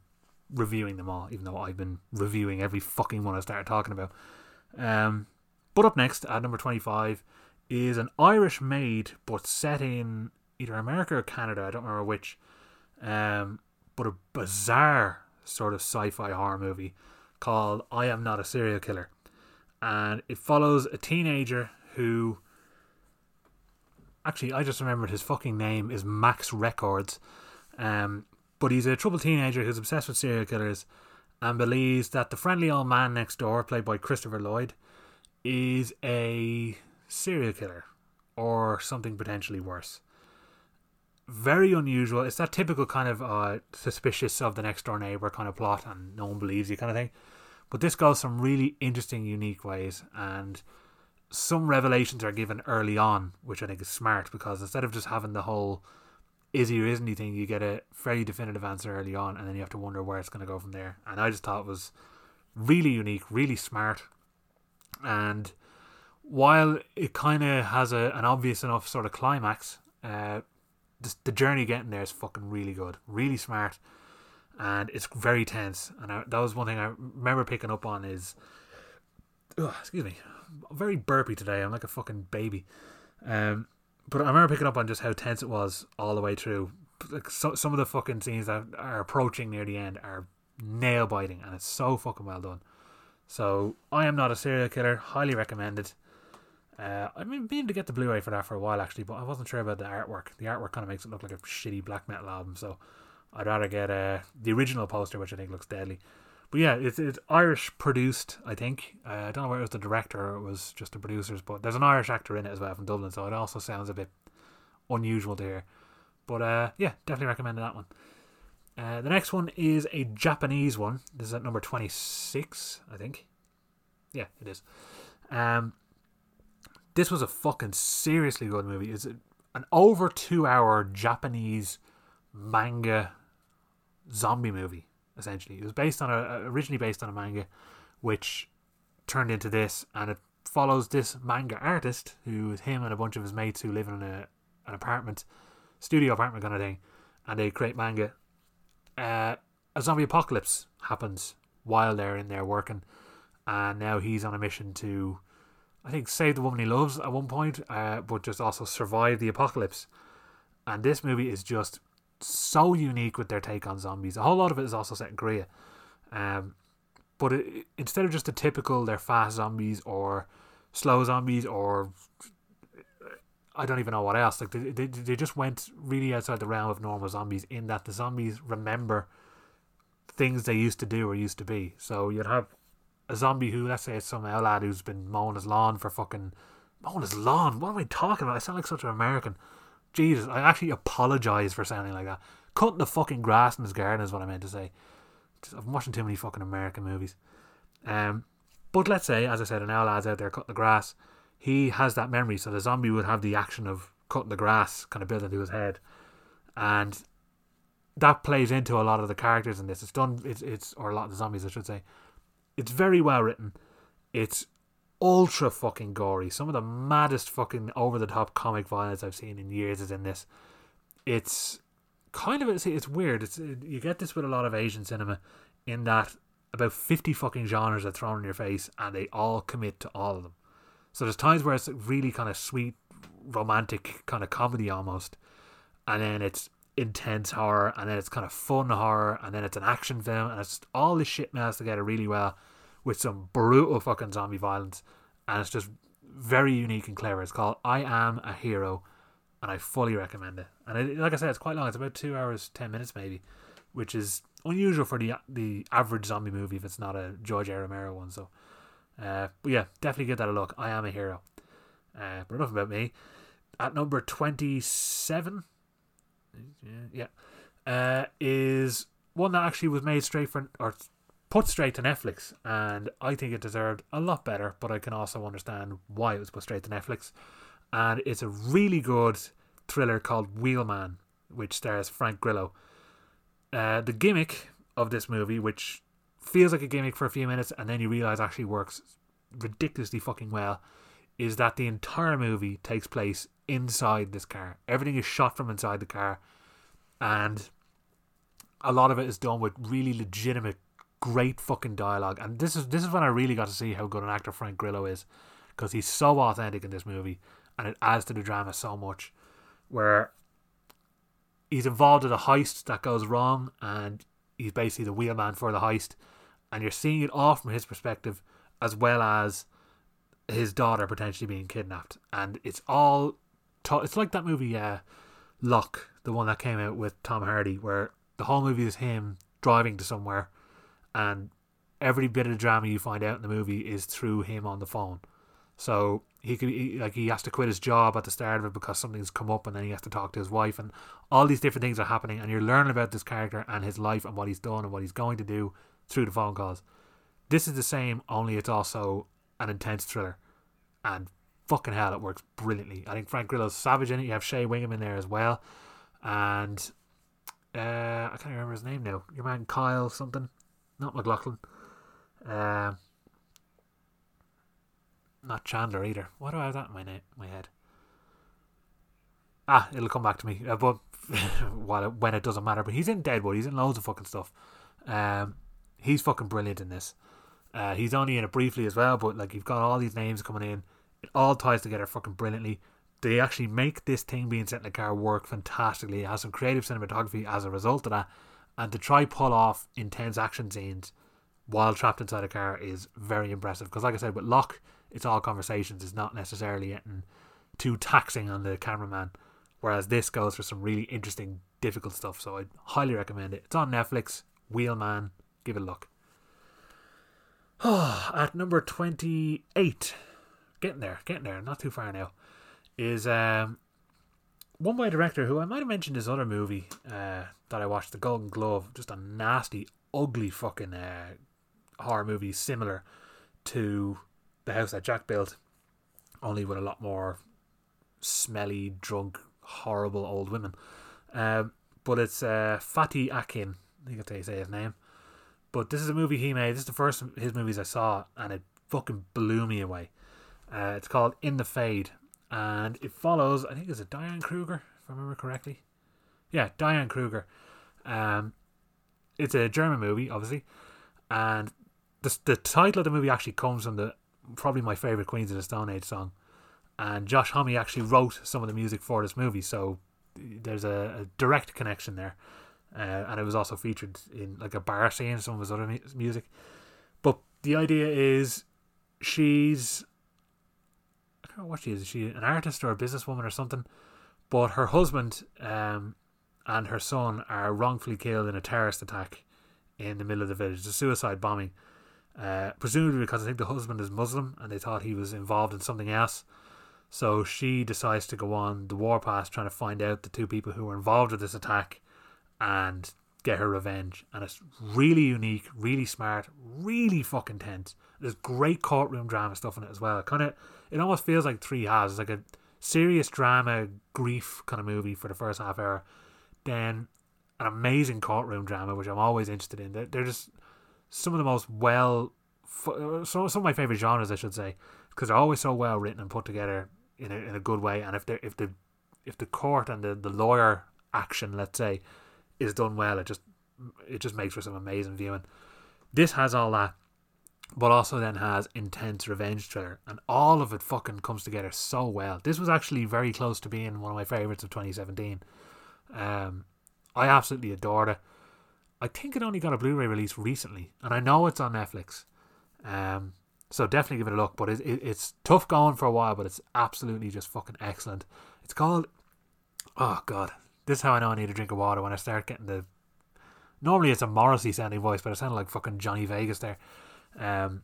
[0.54, 1.28] reviewing them all.
[1.32, 4.12] Even though I've been reviewing every fucking one I started talking about.
[4.78, 5.28] Um,
[5.74, 7.24] but up next at number 25
[7.70, 11.64] is an Irish made but set in either America or Canada.
[11.64, 12.38] I don't remember which.
[13.02, 13.60] Um,
[13.96, 16.94] but a bizarre sort of sci-fi horror movie
[17.40, 19.10] called I Am Not a Serial Killer
[19.84, 22.38] and it follows a teenager who
[24.26, 27.19] actually I just remembered his fucking name is Max Records,
[27.77, 28.26] um,
[28.60, 30.85] but he's a troubled teenager who's obsessed with serial killers
[31.41, 34.73] and believes that the friendly old man next door, played by Christopher Lloyd,
[35.43, 36.77] is a
[37.10, 37.84] serial killer
[38.38, 39.99] or something potentially worse.
[41.27, 42.22] very unusual.
[42.22, 45.85] It's that typical kind of uh, suspicious of the next door neighbor kind of plot,
[45.85, 47.11] and no one believes you kind of thing.
[47.74, 50.62] But this goes some really interesting, unique ways, and
[51.32, 55.08] some revelations are given early on, which I think is smart because instead of just
[55.08, 55.84] having the whole
[56.54, 57.16] is he or isn't he?
[57.16, 60.04] thing, you get a fairly definitive answer early on, and then you have to wonder
[60.04, 61.00] where it's going to go from there.
[61.08, 61.91] And I just thought it was
[62.56, 64.04] really unique, really smart,
[65.04, 65.52] and
[66.22, 70.41] while it kind of has a, an obvious enough sort of climax, uh,
[71.02, 73.80] the, the journey getting there is fucking really good, really smart,
[74.64, 75.91] and it's very tense.
[76.02, 78.34] And I, that was one thing I remember picking up on is,
[79.57, 80.15] oh, excuse me,
[80.72, 81.61] I'm very burpy today.
[81.61, 82.64] I'm like a fucking baby.
[83.26, 83.68] Um,
[84.07, 86.72] but I remember picking up on just how tense it was all the way through.
[87.11, 90.27] Like so, some of the fucking scenes that are approaching near the end are
[90.64, 92.61] nail biting, and it's so fucking well done.
[93.27, 94.95] So I am not a serial killer.
[94.95, 95.91] Highly recommended.
[96.80, 99.23] Uh, I've been to get the Blu-ray for that for a while actually, but I
[99.23, 100.27] wasn't sure about the artwork.
[100.38, 102.77] The artwork kind of makes it look like a shitty black metal album, so
[103.35, 105.99] I'd rather get uh, the original poster, which I think looks deadly.
[106.51, 108.38] But yeah, it's it's Irish produced.
[108.45, 110.91] I think uh, I don't know whether it was the director or it was just
[110.91, 113.34] the producers, but there's an Irish actor in it as well from Dublin, so it
[113.34, 114.10] also sounds a bit
[114.89, 115.64] unusual to hear.
[116.27, 117.85] But uh, yeah, definitely recommend that one.
[118.77, 120.99] Uh, the next one is a Japanese one.
[121.15, 123.26] This is at number 26, I think.
[124.14, 124.64] Yeah, it is.
[125.30, 125.73] Um,
[126.95, 128.91] this was a fucking seriously good movie.
[128.91, 131.80] It's an over two hour Japanese
[132.31, 133.11] manga
[134.12, 135.58] zombie movie, essentially.
[135.58, 137.48] It was based on a originally based on a manga,
[138.02, 138.50] which
[139.08, 143.16] turned into this, and it follows this manga artist who is him and a bunch
[143.16, 144.28] of his mates who live in a,
[144.68, 145.26] an apartment,
[145.80, 146.80] studio apartment kind of thing,
[147.28, 148.14] and they create manga
[148.98, 149.36] uh,
[149.76, 152.84] a zombie apocalypse happens while they're in there working,
[153.48, 155.20] and now he's on a mission to,
[155.84, 159.20] I think, save the woman he loves at one point, uh, but just also survive
[159.20, 159.88] the apocalypse.
[160.68, 161.80] And this movie is just
[162.28, 164.18] so unique with their take on zombies.
[164.18, 165.48] A whole lot of it is also set in Korea,
[166.12, 166.56] um,
[167.18, 170.28] but it, instead of just the typical, they're fast zombies or
[170.72, 171.91] slow zombies or
[173.56, 174.41] I don't even know what else.
[174.41, 177.86] Like they, they, they just went really outside the realm of normal zombies in that
[177.86, 179.08] the zombies remember
[180.08, 181.76] things they used to do or used to be.
[181.78, 182.48] So you'd have
[183.10, 186.34] a zombie who, let's say, it's some lad who's been mowing his lawn for fucking
[186.82, 187.60] mowing his lawn.
[187.60, 188.36] What am I talking about?
[188.36, 189.38] I sound like such an American.
[189.94, 192.20] Jesus, I actually apologize for sounding like that.
[192.56, 194.72] Cutting the fucking grass in his garden is what I meant to say.
[195.56, 197.15] I'm watching too many fucking American movies.
[197.86, 198.26] Um,
[198.72, 200.95] but let's say, as I said, an owl lad's out there cutting the grass
[201.44, 202.38] he has that memory.
[202.38, 205.41] So the zombie would have the action of cutting the grass kind of built into
[205.41, 205.80] his head,
[206.56, 206.98] and
[207.98, 209.84] that plays into a lot of the characters in this.
[209.84, 210.22] It's done.
[210.24, 211.84] It's it's or a lot of the zombies, I should say.
[212.56, 213.52] It's very well written.
[214.14, 214.48] It's
[215.04, 216.30] ultra fucking gory.
[216.30, 219.92] Some of the maddest fucking over the top comic violence I've seen in years is
[219.92, 220.26] in this.
[221.06, 221.60] It's
[222.14, 223.22] kind of it's, it's weird.
[223.22, 225.20] It's you get this with a lot of Asian cinema,
[225.68, 226.16] in that
[226.54, 230.16] about fifty fucking genres are thrown in your face, and they all commit to all
[230.16, 230.34] of them.
[230.94, 232.76] So there's times where it's really kind of sweet,
[233.26, 235.18] romantic kind of comedy almost,
[235.86, 239.58] and then it's intense horror, and then it's kind of fun horror, and then it's
[239.58, 242.38] an action film, and it's all this shit mashed together really well
[242.84, 244.84] with some brutal fucking zombie violence,
[245.27, 245.69] and it's just
[246.03, 247.22] very unique and clever.
[247.22, 248.84] It's called I Am a Hero,
[249.41, 250.47] and I fully recommend it.
[250.68, 251.68] And it, like I said, it's quite long.
[251.68, 253.22] It's about two hours ten minutes maybe,
[253.73, 257.57] which is unusual for the the average zombie movie if it's not a George A.
[257.57, 258.11] Romero one.
[258.11, 258.30] So
[259.01, 260.53] uh, but yeah, definitely give that a look.
[260.57, 261.22] I am a hero.
[261.97, 262.91] Uh, but enough about me.
[263.60, 265.43] At number 27,
[266.91, 267.07] yeah,
[267.68, 270.76] uh, is one that actually was made straight for, or
[271.34, 272.31] put straight to Netflix.
[272.45, 276.19] And I think it deserved a lot better, but I can also understand why it
[276.19, 277.11] was put straight to Netflix.
[277.73, 279.18] And it's a really good
[279.68, 280.97] thriller called Wheelman,
[281.34, 282.53] which stars Frank Grillo.
[283.51, 285.81] Uh, the gimmick of this movie, which
[286.22, 288.84] feels like a gimmick for a few minutes and then you realize actually works
[289.39, 290.61] ridiculously fucking well
[291.18, 294.60] is that the entire movie takes place inside this car.
[294.68, 296.19] Everything is shot from inside the car
[297.01, 297.49] and
[298.61, 300.57] a lot of it is done with really legitimate
[301.04, 302.18] great fucking dialogue.
[302.22, 304.32] And this is this is when I really got to see how good an actor
[304.32, 305.06] Frank Grillo is
[305.50, 307.20] because he's so authentic in this movie
[307.60, 309.12] and it adds to the drama so much
[309.68, 310.12] where
[311.52, 314.06] he's involved in a heist that goes wrong and
[314.38, 315.96] he's basically the wheelman for the heist.
[316.54, 318.24] And you're seeing it all from his perspective
[318.62, 319.44] as well as
[320.30, 321.98] his daughter potentially being kidnapped.
[322.14, 323.18] And it's all
[323.64, 324.78] to- it's like that movie uh
[325.42, 329.18] Locke the one that came out with Tom Hardy where the whole movie is him
[329.42, 330.30] driving to somewhere
[330.95, 331.30] and
[331.82, 334.65] every bit of drama you find out in the movie is through him on the
[334.65, 334.99] phone
[335.57, 338.45] so he could he, like he has to quit his job at the start of
[338.45, 340.72] it because something's come up, and then he has to talk to his wife, and
[341.11, 344.06] all these different things are happening, and you're learning about this character and his life
[344.06, 345.53] and what he's done and what he's going to do
[345.88, 346.64] through the phone calls.
[347.30, 349.07] This is the same, only it's also
[349.40, 350.18] an intense thriller,
[350.84, 351.07] and
[351.48, 352.84] fucking hell, it works brilliantly.
[352.88, 354.03] I think Frank Grillo's savage in it.
[354.03, 355.41] You have Shea Whigham in there as well,
[356.03, 356.72] and
[357.56, 359.03] uh, I can't remember his name now.
[359.15, 360.30] Your man Kyle something,
[360.84, 361.38] not MacLachlan.
[362.26, 362.77] Um,
[365.26, 366.10] not Chandler either.
[366.19, 367.47] Why do I have that in my name, my head?
[369.47, 370.41] Ah, it'll come back to me.
[370.47, 370.77] Uh, but
[371.65, 373.35] while it, when it doesn't matter, but he's in Deadwood.
[373.35, 374.31] He's in loads of fucking stuff.
[374.85, 375.35] Um,
[375.77, 376.93] he's fucking brilliant in this.
[377.53, 380.22] Uh, he's only in it briefly as well, but like you've got all these names
[380.22, 380.64] coming in.
[381.03, 382.60] It all ties together fucking brilliantly.
[383.01, 386.03] They actually make this thing being set in the car work fantastically.
[386.03, 388.10] It has some creative cinematography as a result of that,
[388.58, 390.92] and to try pull off intense action scenes
[391.48, 393.68] while trapped inside a car is very impressive.
[393.68, 394.62] Because like I said, with Locke,
[394.92, 395.84] it's all conversations.
[395.84, 397.04] It's not necessarily getting
[397.58, 399.12] too taxing on the cameraman.
[399.60, 402.20] Whereas this goes for some really interesting, difficult stuff.
[402.22, 403.44] So I highly recommend it.
[403.46, 404.24] It's on Netflix.
[404.52, 405.12] Wheelman,
[405.44, 405.88] give it a look.
[407.64, 409.96] At number twenty-eight,
[410.60, 412.12] getting there, getting there, not too far now,
[412.78, 413.58] is um,
[414.58, 417.24] one by a director who I might have mentioned his other movie uh,
[417.54, 418.74] that I watched, The Golden Glove.
[418.74, 421.10] Just a nasty, ugly fucking uh,
[421.80, 422.84] horror movie, similar
[423.46, 424.00] to
[424.46, 425.38] the house that Jack built,
[426.24, 427.20] only with a lot more
[428.02, 430.56] smelly, drunk, horrible old women.
[431.14, 431.52] Um,
[431.84, 433.54] but it's uh, Fatih Akin.
[433.86, 434.74] I think you say his name.
[435.52, 436.54] But this is a movie he made.
[436.54, 439.92] This is the first of his movies I saw, and it fucking blew me away.
[440.52, 441.92] Uh, it's called In the Fade,
[442.32, 443.46] and it follows.
[443.46, 445.62] I think it's a Diane Kruger, if I remember correctly.
[446.32, 447.28] Yeah, Diane Kruger.
[447.85, 448.34] Um,
[449.18, 450.43] it's a German movie, obviously,
[451.11, 451.51] and
[452.01, 453.95] the the title of the movie actually comes from the
[454.35, 456.11] probably my favorite Queens of the Stone Age song,
[456.80, 459.80] and Josh Homme actually wrote some of the music for this movie, so
[460.15, 462.15] there's a, a direct connection there,
[462.76, 465.68] uh, and it was also featured in like a bar scene, some of his other
[465.68, 466.26] mu- music.
[467.01, 468.45] But the idea is,
[469.01, 469.84] she's
[471.23, 471.81] I don't know what she is.
[471.81, 473.65] Is she an artist or a businesswoman or something?
[474.30, 475.95] But her husband um,
[476.45, 479.24] and her son are wrongfully killed in a terrorist attack
[479.78, 480.60] in the middle of the village.
[480.60, 481.52] It's a suicide bombing
[482.20, 485.53] uh, presumably because I think the husband is Muslim and they thought he was involved
[485.53, 486.24] in something else.
[486.90, 490.53] So she decides to go on the warpath trying to find out the two people
[490.53, 491.82] who were involved with this attack
[492.40, 492.91] and
[493.24, 494.06] get her revenge.
[494.14, 497.76] And it's really unique, really smart, really fucking tense.
[497.99, 500.03] There's great courtroom drama stuff in it as well.
[500.03, 500.34] Kind of,
[500.70, 501.94] it almost feels like Three Halves.
[501.94, 502.20] It's like a
[502.60, 505.84] serious drama, grief kind of movie for the first half hour.
[506.45, 506.88] Then
[507.40, 509.74] an amazing courtroom drama, which I'm always interested in.
[509.74, 510.30] They're, they're just
[510.90, 512.14] some of the most well,
[512.68, 514.56] uh, some some of my favorite genres, I should say,
[514.90, 517.82] because they're always so well written and put together in a in a good way.
[517.82, 518.52] And if they if the
[519.06, 521.82] if the court and the, the lawyer action, let's say,
[522.40, 523.22] is done well, it just
[523.88, 525.24] it just makes for some amazing viewing.
[525.94, 526.76] This has all that,
[527.56, 531.88] but also then has intense revenge thriller, and all of it fucking comes together so
[531.88, 532.20] well.
[532.24, 535.22] This was actually very close to being one of my favorites of 2017.
[535.94, 536.45] Um,
[536.95, 537.98] I absolutely adored it.
[538.82, 542.03] I think it only got a Blu-ray release recently, and I know it's on Netflix.
[542.65, 543.14] Um,
[543.49, 544.36] so definitely give it a look.
[544.36, 548.06] But it, it, it's tough going for a while, but it's absolutely just fucking excellent.
[548.44, 548.88] It's called.
[549.78, 550.32] Oh God,
[550.65, 552.48] this is how I know I need a drink of water when I start getting
[552.48, 552.65] the.
[553.61, 556.57] Normally it's a Morrissey sounding voice, but it sounded like fucking Johnny Vegas there.
[557.18, 557.61] Um,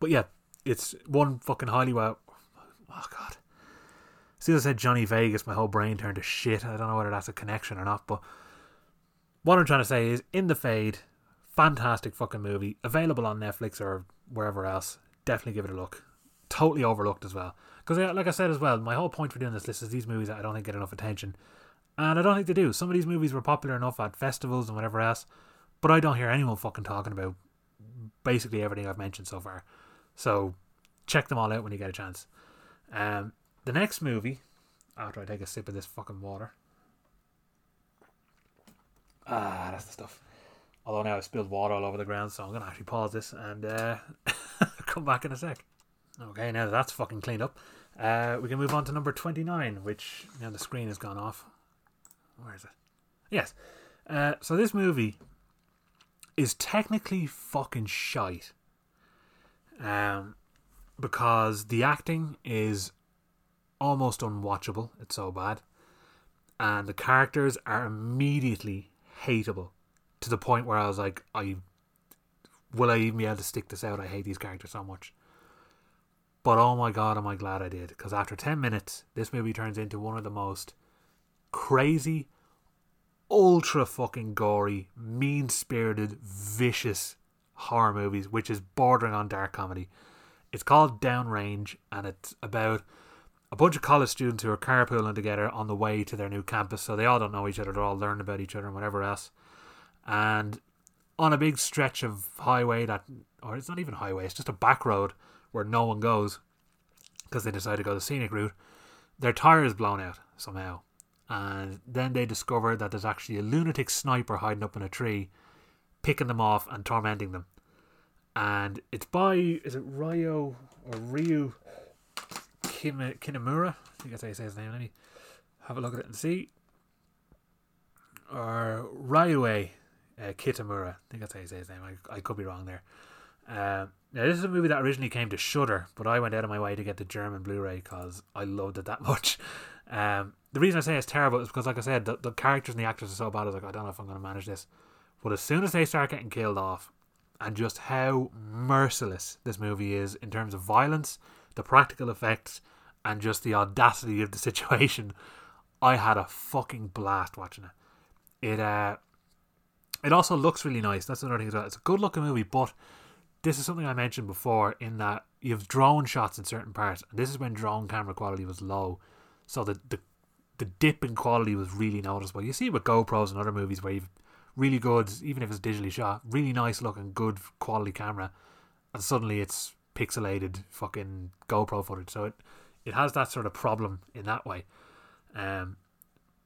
[0.00, 0.24] but yeah,
[0.64, 2.18] it's one fucking highly well.
[2.90, 3.36] Oh God.
[4.42, 6.64] As soon as I said Johnny Vegas, my whole brain turned to shit.
[6.64, 8.20] I don't know whether that's a connection or not, but
[9.44, 10.98] what I'm trying to say is, In the Fade,
[11.46, 14.98] fantastic fucking movie, available on Netflix or wherever else.
[15.24, 16.04] Definitely give it a look.
[16.48, 17.54] Totally overlooked as well.
[17.86, 20.08] Because, like I said as well, my whole point for doing this list is these
[20.08, 21.36] movies that I don't think get enough attention.
[21.96, 22.72] And I don't think they do.
[22.72, 25.24] Some of these movies were popular enough at festivals and whatever else,
[25.80, 27.36] but I don't hear anyone fucking talking about
[28.24, 29.62] basically everything I've mentioned so far.
[30.16, 30.56] So
[31.06, 32.26] check them all out when you get a chance.
[32.92, 33.34] Um,
[33.64, 34.40] the next movie,
[34.96, 36.52] after I take a sip of this fucking water,
[39.26, 40.20] Ah, that's the stuff.
[40.84, 43.12] Although now I've spilled water all over the ground, so I'm going to actually pause
[43.12, 43.96] this and uh,
[44.86, 45.64] come back in a sec.
[46.20, 47.56] Okay, now that that's fucking cleaned up,
[47.98, 51.44] uh, we can move on to number 29, which now the screen has gone off.
[52.42, 52.70] Where is it?
[53.30, 53.54] Yes.
[54.08, 55.16] Uh, so this movie
[56.36, 58.52] is technically fucking shite.
[59.80, 60.34] Um,
[60.98, 62.92] because the acting is
[63.82, 64.90] almost unwatchable.
[65.00, 65.60] It's so bad.
[66.60, 68.92] And the characters are immediately
[69.24, 69.70] hateable
[70.20, 71.56] to the point where I was like, I
[72.72, 73.98] will I even be able to stick this out?
[73.98, 75.12] I hate these characters so much.
[76.44, 77.88] But oh my god, am I glad I did?
[77.88, 80.74] Because after 10 minutes, this movie turns into one of the most
[81.50, 82.28] crazy,
[83.30, 87.16] ultra fucking gory, mean spirited, vicious
[87.54, 89.88] horror movies, which is bordering on dark comedy.
[90.52, 92.82] It's called Downrange, and it's about
[93.52, 96.42] a bunch of college students who are carpooling together on the way to their new
[96.42, 96.80] campus.
[96.80, 99.02] So they all don't know each other, they're all learning about each other and whatever
[99.02, 99.30] else.
[100.06, 100.58] And
[101.18, 103.04] on a big stretch of highway that,
[103.42, 105.12] or it's not even highway, it's just a back road
[105.52, 106.40] where no one goes
[107.24, 108.52] because they decide to go the scenic route.
[109.18, 110.80] Their tire is blown out somehow,
[111.28, 115.28] and then they discover that there's actually a lunatic sniper hiding up in a tree,
[116.02, 117.44] picking them off and tormenting them.
[118.34, 120.56] And it's by is it Ryo
[120.86, 121.52] or Ryu
[122.82, 123.68] Kim, Kinemura?
[123.68, 124.72] I think that's how you say his name.
[124.72, 124.90] Let me
[125.68, 126.48] have a look at it and see.
[128.28, 129.68] Or Ryue
[130.20, 130.94] uh, Kitamura.
[130.94, 131.78] I think that's how you say his name.
[131.84, 132.82] I, I could be wrong there.
[133.48, 136.42] Uh, now, this is a movie that originally came to Shudder, but I went out
[136.42, 139.38] of my way to get the German Blu-ray because I loved it that much.
[139.88, 142.74] Um, the reason I say it's terrible is because, like I said, the, the characters
[142.74, 143.42] and the actors are so bad.
[143.42, 144.66] I was like, I don't know if I'm going to manage this.
[145.22, 146.90] But as soon as they start getting killed off,
[147.40, 151.20] and just how merciless this movie is in terms of violence,
[151.54, 152.60] the practical effects,
[153.04, 155.12] and just the audacity of the situation,
[155.82, 158.52] I had a fucking blast watching it.
[158.52, 158.96] It uh,
[160.04, 161.04] it also looks really nice.
[161.04, 161.64] That's another thing as well.
[161.64, 162.72] It's a good looking movie, but
[163.42, 167.02] this is something I mentioned before in that you have drone shots in certain parts,
[167.10, 168.98] and this is when drone camera quality was low,
[169.46, 169.98] so the the
[170.58, 172.42] the dip in quality was really noticeable.
[172.42, 174.08] You see it with GoPros and other movies where you've
[174.54, 178.30] really good, even if it's digitally shot, really nice looking, good quality camera,
[178.94, 182.10] and suddenly it's pixelated fucking GoPro footage.
[182.10, 182.34] So it
[182.84, 184.64] it has that sort of problem in that way.
[185.34, 185.76] Um,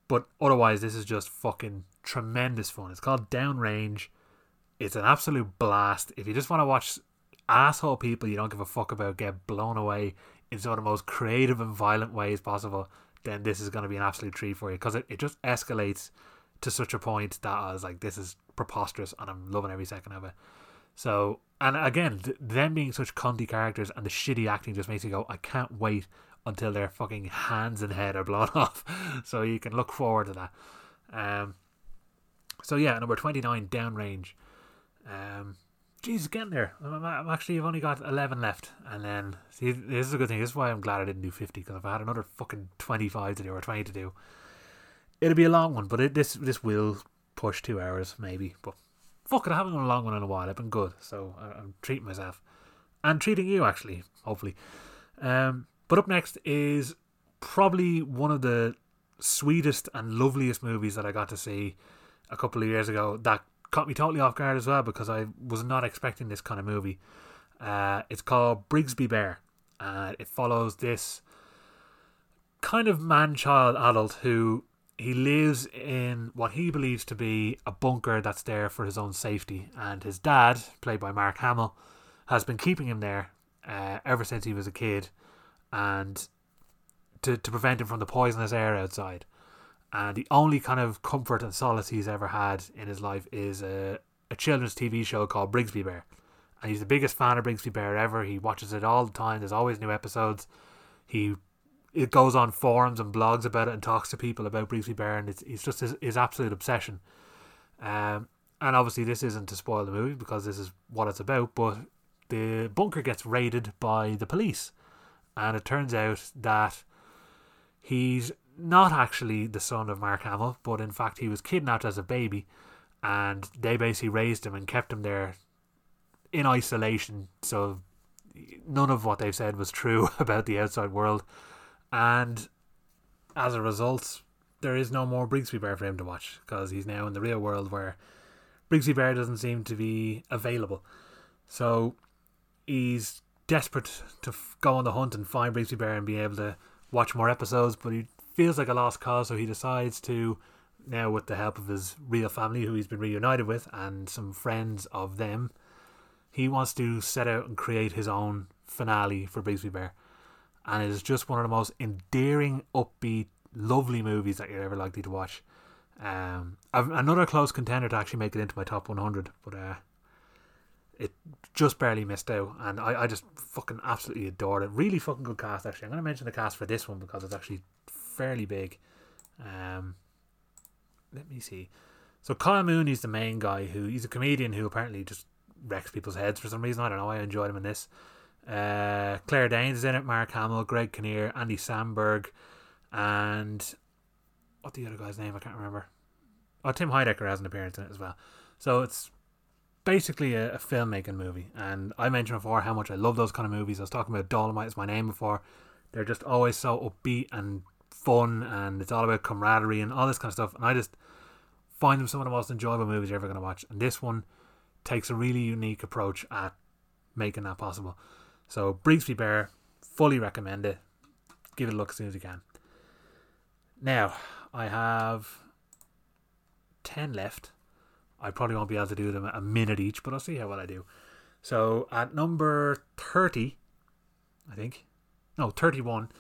[0.09, 2.90] but otherwise, this is just fucking tremendous fun.
[2.90, 4.09] It's called Downrange.
[4.78, 6.12] It's an absolute blast.
[6.16, 6.98] If you just want to watch
[7.48, 10.14] asshole people you don't give a fuck about get blown away
[10.51, 12.89] in some of the most creative and violent ways possible,
[13.24, 15.40] then this is going to be an absolute treat for you because it, it just
[15.43, 16.10] escalates
[16.60, 19.85] to such a point that I was like, this is preposterous and I'm loving every
[19.85, 20.32] second of it.
[20.94, 25.05] So, and again, th- them being such cunty characters and the shitty acting just makes
[25.05, 26.07] you go, I can't wait
[26.45, 28.85] until their fucking hands and head are blown off.
[29.24, 30.53] so you can look forward to that.
[31.12, 31.55] Um,
[32.62, 34.33] so yeah, number 29, Downrange.
[35.09, 35.57] Um,
[36.03, 36.74] Jesus, getting there.
[36.85, 38.70] I'm, I'm, actually, I've only got 11 left.
[38.89, 40.41] And then, see, this is a good thing.
[40.41, 42.69] This is why I'm glad I didn't do 50, because if I had another fucking
[42.78, 44.12] 25 to do or 20 to do,
[45.20, 45.87] it'll be a long one.
[45.87, 46.99] But it, this this will
[47.35, 48.55] push two hours, maybe.
[48.62, 48.74] But
[49.27, 50.48] fuck it, I haven't done a long one in a while.
[50.48, 50.94] I've been good.
[51.01, 52.40] So I, am treating myself.
[53.05, 54.57] And treating you, actually, hopefully.
[55.20, 56.94] Um, but up next is
[57.40, 58.74] probably one of the
[59.20, 61.77] sweetest and loveliest movies that I got to see
[62.31, 65.27] a couple of years ago that caught me totally off guard as well because I
[65.44, 66.98] was not expecting this kind of movie.
[67.61, 69.40] Uh, it's called Brigsby Bear.
[70.19, 71.23] It follows this
[72.61, 74.65] kind of man child adult who
[74.98, 79.12] he lives in what he believes to be a bunker that's there for his own
[79.12, 79.68] safety.
[79.77, 81.77] And his dad, played by Mark Hamill,
[82.27, 83.31] has been keeping him there
[83.66, 85.09] uh, ever since he was a kid
[85.73, 86.27] and
[87.23, 89.27] to, to prevent him from the poisonous air outside.
[89.93, 93.62] And the only kind of comfort and solace he's ever had in his life is
[93.62, 93.98] a,
[94.31, 96.06] a children's TV show called Brigsby Bear.
[96.62, 98.24] And he's the biggest fan of Brigsby Bear ever.
[98.24, 99.40] He watches it all the time.
[99.40, 100.47] There's always new episodes.
[101.06, 101.36] He
[101.97, 105.18] it goes on forums and blogs about it and talks to people about Brigsby Bear,
[105.18, 107.01] and it's, it's just his, his absolute obsession.
[107.81, 108.28] Um,
[108.60, 111.78] and obviously, this isn't to spoil the movie because this is what it's about, but
[112.28, 114.73] the bunker gets raided by the police
[115.36, 116.82] and it turns out that
[117.81, 121.98] he's not actually the son of Mark Hamill, but in fact he was kidnapped as
[121.98, 122.47] a baby,
[123.02, 125.35] and they basically raised him and kept him there
[126.32, 127.28] in isolation.
[127.43, 127.82] So
[128.66, 131.23] none of what they've said was true about the outside world,
[131.93, 132.49] and
[133.35, 134.23] as a result,
[134.61, 137.21] there is no more Brigsby Bear for him to watch because he's now in the
[137.21, 137.97] real world where
[138.71, 140.85] Brigsby Bear doesn't seem to be available.
[141.49, 141.95] So
[142.67, 146.37] he's desperate to f- go on the hunt and find Brigsby Bear and be able
[146.37, 146.57] to
[146.91, 150.39] watch more episodes, but he feels like a lost cause, so he decides to
[150.87, 154.33] now, with the help of his real family, who he's been reunited with, and some
[154.33, 155.51] friends of them,
[156.31, 159.95] he wants to set out and create his own finale for Brigsby Bear.
[160.67, 164.77] And it is just one of the most endearing, upbeat, lovely movies that you're ever
[164.77, 165.43] likely to watch.
[166.03, 169.75] Um, another close contender to actually make it into my top 100, but uh,
[170.99, 171.13] it
[171.55, 174.71] just barely missed out, and I, I just fucking absolutely adored it.
[174.71, 175.87] Really fucking good cast, actually.
[175.87, 178.79] I'm going to mention the cast for this one because it's actually fairly big.
[179.41, 179.95] Um,
[181.15, 181.71] let me see.
[182.23, 185.27] So Kyle Mooney's the main guy who he's a comedian who apparently just
[185.67, 186.83] wrecks people's heads for some reason.
[186.83, 187.11] I don't know.
[187.11, 187.89] I enjoyed him in this.
[188.48, 192.27] Uh, Claire Danes is in it, Mark Hamill, Greg Kinnear, Andy Samberg,
[192.93, 193.74] and
[194.62, 195.35] what the other guy's name?
[195.35, 195.86] I can't remember.
[196.64, 198.16] Oh, Tim Heidecker has an appearance in it as well.
[198.59, 199.10] So it's
[199.85, 201.47] basically a, a filmmaking movie.
[201.55, 203.81] And I mentioned before how much I love those kind of movies.
[203.81, 205.43] I was talking about Dolomite is my name before.
[205.93, 210.18] They're just always so upbeat and fun, and it's all about camaraderie and all this
[210.18, 210.55] kind of stuff.
[210.55, 210.97] And I just
[211.78, 213.64] find them some of the most enjoyable movies you're ever going to watch.
[213.70, 214.24] And this one
[214.85, 216.55] takes a really unique approach at
[217.14, 217.97] making that possible.
[218.48, 219.51] So, Brigsby Bear,
[219.81, 220.78] fully recommend it.
[221.56, 222.43] Give it a look as soon as you can.
[223.81, 224.14] Now,
[224.52, 225.43] I have
[226.85, 227.51] 10 left.
[228.20, 230.48] I probably won't be able to do them a minute each, but I'll see how
[230.48, 230.85] well I do.
[231.43, 233.56] So at number 30,
[234.51, 234.86] I think,
[235.36, 236.10] no, 31,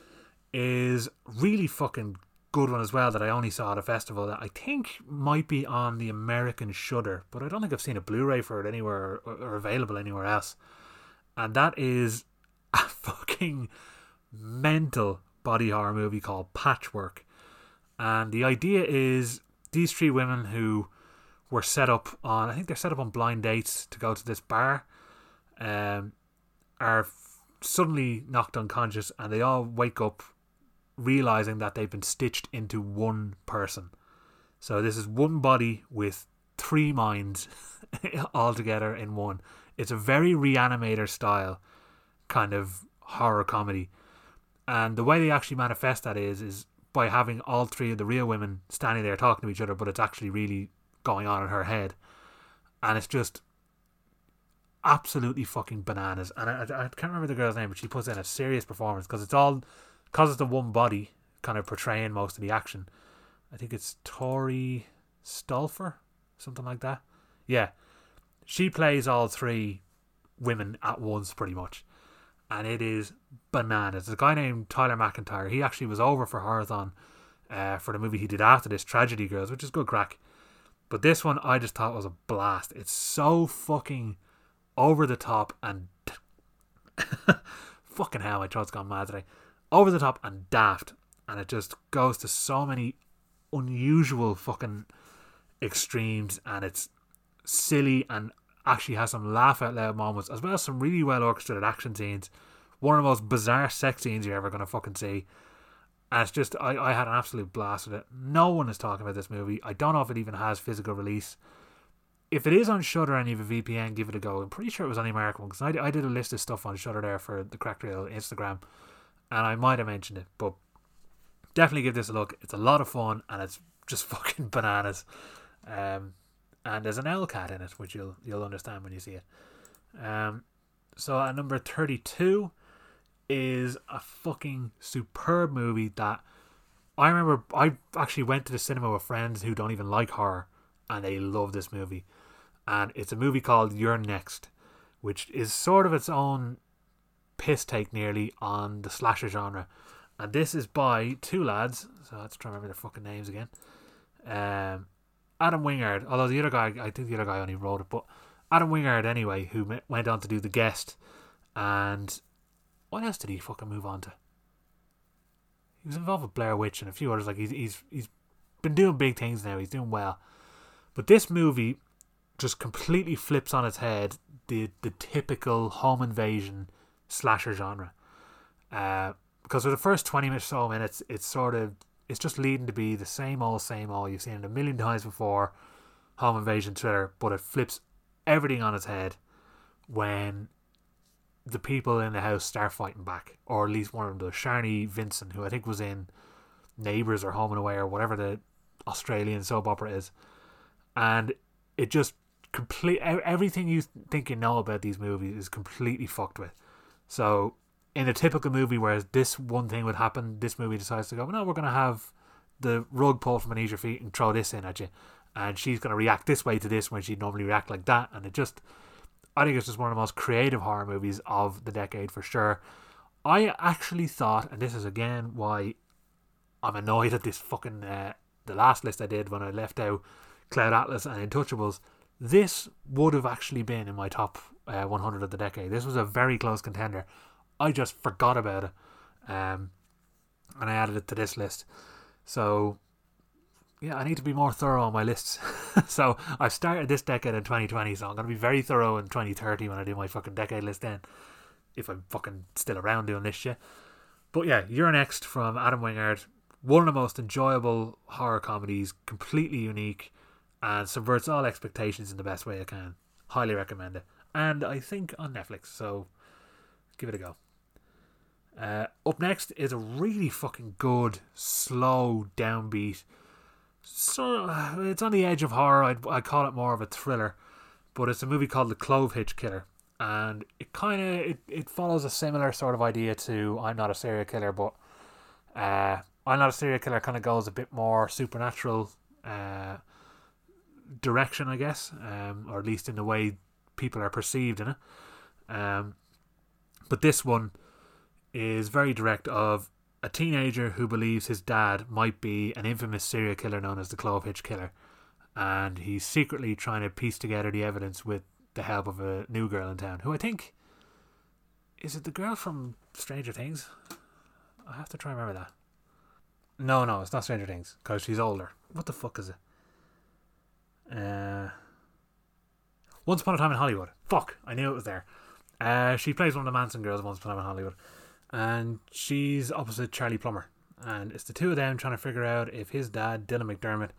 [0.52, 2.16] is really fucking
[2.52, 5.48] good one as well that I only saw at a festival that I think might
[5.48, 8.66] be on the American Shudder, but I don't think I've seen a Blu-ray for it
[8.66, 10.56] anywhere or, or available anywhere else.
[11.36, 12.24] And that is
[12.72, 13.68] a fucking
[14.32, 17.24] mental body horror movie called Patchwork.
[17.98, 19.40] And the idea is
[19.72, 20.88] these three women who
[21.50, 24.24] were set up on, I think they're set up on blind dates to go to
[24.24, 24.84] this bar,
[25.60, 26.12] um,
[26.80, 27.06] are
[27.60, 30.22] suddenly knocked unconscious and they all wake up
[30.96, 33.90] realizing that they've been stitched into one person.
[34.60, 36.26] So this is one body with
[36.56, 37.48] three minds
[38.34, 39.40] all together in one.
[39.76, 41.60] It's a very reanimator style
[42.28, 43.90] kind of horror comedy.
[44.66, 48.04] And the way they actually manifest that is is by having all three of the
[48.04, 50.70] real women standing there talking to each other, but it's actually really
[51.04, 51.94] going on in her head,
[52.82, 53.42] and it's just
[54.82, 56.32] absolutely fucking bananas.
[56.36, 59.06] And I, I can't remember the girl's name, but she puts in a serious performance
[59.06, 59.62] because it's all
[60.06, 61.10] because it's the one body
[61.42, 62.88] kind of portraying most of the action.
[63.52, 64.86] I think it's Tory
[65.24, 65.94] Stolper,
[66.38, 67.02] something like that.
[67.46, 67.70] Yeah,
[68.46, 69.82] she plays all three
[70.40, 71.84] women at once, pretty much
[72.50, 73.12] and it is
[73.52, 74.06] bananas.
[74.06, 75.48] There's a guy named Tyler MacIntyre.
[75.48, 76.92] He actually was over for Horrorthon
[77.50, 80.18] uh, for the movie he did after this, Tragedy Girls, which is good crack.
[80.88, 82.72] But this one I just thought was a blast.
[82.76, 84.16] It's so fucking
[84.78, 85.88] over the top and
[87.84, 89.24] fucking hell, my throat's gone mad today.
[89.72, 90.92] Over the top and daft,
[91.28, 92.94] and it just goes to so many
[93.52, 94.84] unusual fucking
[95.60, 96.88] extremes, and it's
[97.46, 98.32] silly and
[98.66, 101.94] actually has some laugh out loud moments as well as some really well orchestrated action
[101.94, 102.30] scenes.
[102.80, 105.26] One of the most bizarre sex scenes you're ever gonna fucking see.
[106.12, 108.06] And it's just I, I had an absolute blast with it.
[108.12, 109.60] No one is talking about this movie.
[109.62, 111.36] I don't know if it even has physical release.
[112.30, 114.42] If it is on Shudder and you have a VPN, give it a go.
[114.42, 116.32] I'm pretty sure it was on the American one because I, I did a list
[116.32, 118.58] of stuff on Shudder there for the Crack Reel Instagram,
[119.30, 120.54] and I might have mentioned it, but
[121.54, 122.34] definitely give this a look.
[122.42, 125.04] It's a lot of fun and it's just fucking bananas.
[125.66, 126.14] Um,
[126.66, 129.24] and there's an L cat in it, which you'll you'll understand when you see it.
[130.04, 130.44] Um,
[130.96, 132.50] so at number thirty two
[133.28, 136.20] is a fucking superb movie that
[136.98, 137.44] I remember.
[137.54, 140.48] I actually went to the cinema with friends who don't even like horror,
[140.90, 142.04] and they love this movie.
[142.66, 144.48] And it's a movie called You're Next,
[145.00, 146.56] which is sort of its own
[147.36, 149.68] piss take nearly on the slasher genre.
[150.18, 153.48] And this is by two lads, so let's try to remember their fucking names again.
[154.26, 154.86] Um,
[155.40, 158.04] Adam Wingard, although the other guy, I think the other guy only wrote it, but
[158.50, 160.96] Adam Wingard anyway, who went on to do The Guest,
[161.54, 162.20] and
[162.90, 164.12] what else did he fucking move on to?
[165.82, 167.26] He was involved with Blair Witch and a few others.
[167.26, 168.08] Like he's he's he's
[168.62, 169.58] been doing big things now.
[169.58, 170.18] He's doing well,
[170.94, 171.76] but this movie
[172.38, 174.16] just completely flips on its head
[174.48, 176.70] the the typical home invasion
[177.08, 177.92] slasher genre.
[178.72, 181.74] Uh, because for the first twenty or so minutes, it's sort of
[182.08, 184.10] it's just leading to be the same old, same old.
[184.10, 185.52] You've seen it a million times before,
[186.16, 187.80] home invasion thriller, but it flips
[188.26, 189.16] everything on its head
[189.88, 190.48] when
[191.44, 194.34] the people in the house start fighting back, or at least one of them does.
[194.34, 196.08] Sharni Vinson, who I think was in
[196.76, 198.40] Neighbours or Home and Away or whatever the
[198.86, 200.10] Australian soap opera is,
[200.96, 201.32] and
[201.76, 202.14] it just
[202.52, 206.54] complete everything you think you know about these movies is completely fucked with.
[207.06, 207.54] So
[207.96, 211.24] in a typical movie, whereas this one thing would happen, this movie decides to go,
[211.24, 212.12] no, we're going to have
[212.60, 214.88] the rug pulled from beneath your feet and throw this in at you.
[215.34, 218.10] And she's going to react this way to this when she'd normally react like that.
[218.12, 218.60] And it just,
[219.34, 222.20] I think it's just one of the most creative horror movies of the decade for
[222.20, 222.60] sure.
[223.24, 225.74] I actually thought, and this is again why
[226.62, 228.12] I'm annoyed at this fucking, uh,
[228.44, 230.02] the last list I did when I left out
[230.50, 231.80] Cloud Atlas and Intouchables,
[232.20, 234.36] this would have actually been in my top
[234.66, 235.70] uh, 100 of the decade.
[235.70, 237.06] This was a very close contender.
[237.58, 238.70] I just forgot about it.
[239.28, 239.70] Um,
[240.60, 241.64] and I added it to this list.
[242.24, 242.78] So,
[243.80, 245.38] yeah, I need to be more thorough on my lists.
[245.88, 249.04] so, I've started this decade in 2020, so I'm going to be very thorough in
[249.08, 251.00] 2030 when I do my fucking decade list then.
[251.76, 253.58] if I'm fucking still around doing this shit.
[254.32, 256.26] But yeah, You're Next from Adam Wingard,
[256.62, 260.12] one of the most enjoyable horror comedies, completely unique,
[260.62, 262.96] and subverts all expectations in the best way I can.
[263.28, 264.04] Highly recommend it.
[264.34, 266.06] And I think on Netflix, so
[266.98, 267.36] give it a go.
[268.60, 273.04] Uh, up next is a really fucking good, slow downbeat.
[273.82, 275.84] So it's on the edge of horror.
[275.84, 277.36] I'd, I'd call it more of a thriller,
[277.94, 279.66] but it's a movie called The Clove Hitch Killer,
[280.00, 283.90] and it kind of it, it follows a similar sort of idea to I'm Not
[283.90, 284.72] a Serial Killer, but
[285.54, 288.90] uh, I'm Not a Serial Killer kind of goes a bit more supernatural
[289.24, 289.76] uh,
[291.00, 293.36] direction, I guess, um, or at least in the way
[293.76, 294.76] people are perceived in it.
[295.48, 295.94] Um,
[296.88, 297.50] but this one
[298.36, 299.70] is very direct of
[300.02, 303.96] a teenager who believes his dad might be an infamous serial killer known as the
[303.96, 304.72] Clove Hitch Killer,
[305.34, 308.22] and he's secretly trying to piece together the evidence with
[308.54, 310.54] the help of a new girl in town, who I think
[311.82, 313.68] is it the girl from Stranger Things?
[314.68, 315.52] I have to try and remember that.
[316.58, 318.52] No, no, it's not Stranger Things because she's older.
[318.72, 319.36] What the fuck is it?
[320.96, 321.50] Uh,
[323.04, 323.90] Once Upon a Time in Hollywood.
[324.04, 325.04] Fuck, I knew it was there.
[325.60, 327.74] Uh, she plays one of the Manson girls Once Upon a Time in Hollywood
[328.32, 330.46] and she's opposite Charlie Plummer.
[330.84, 333.90] And it's the two of them trying to figure out if his dad, Dylan McDermott,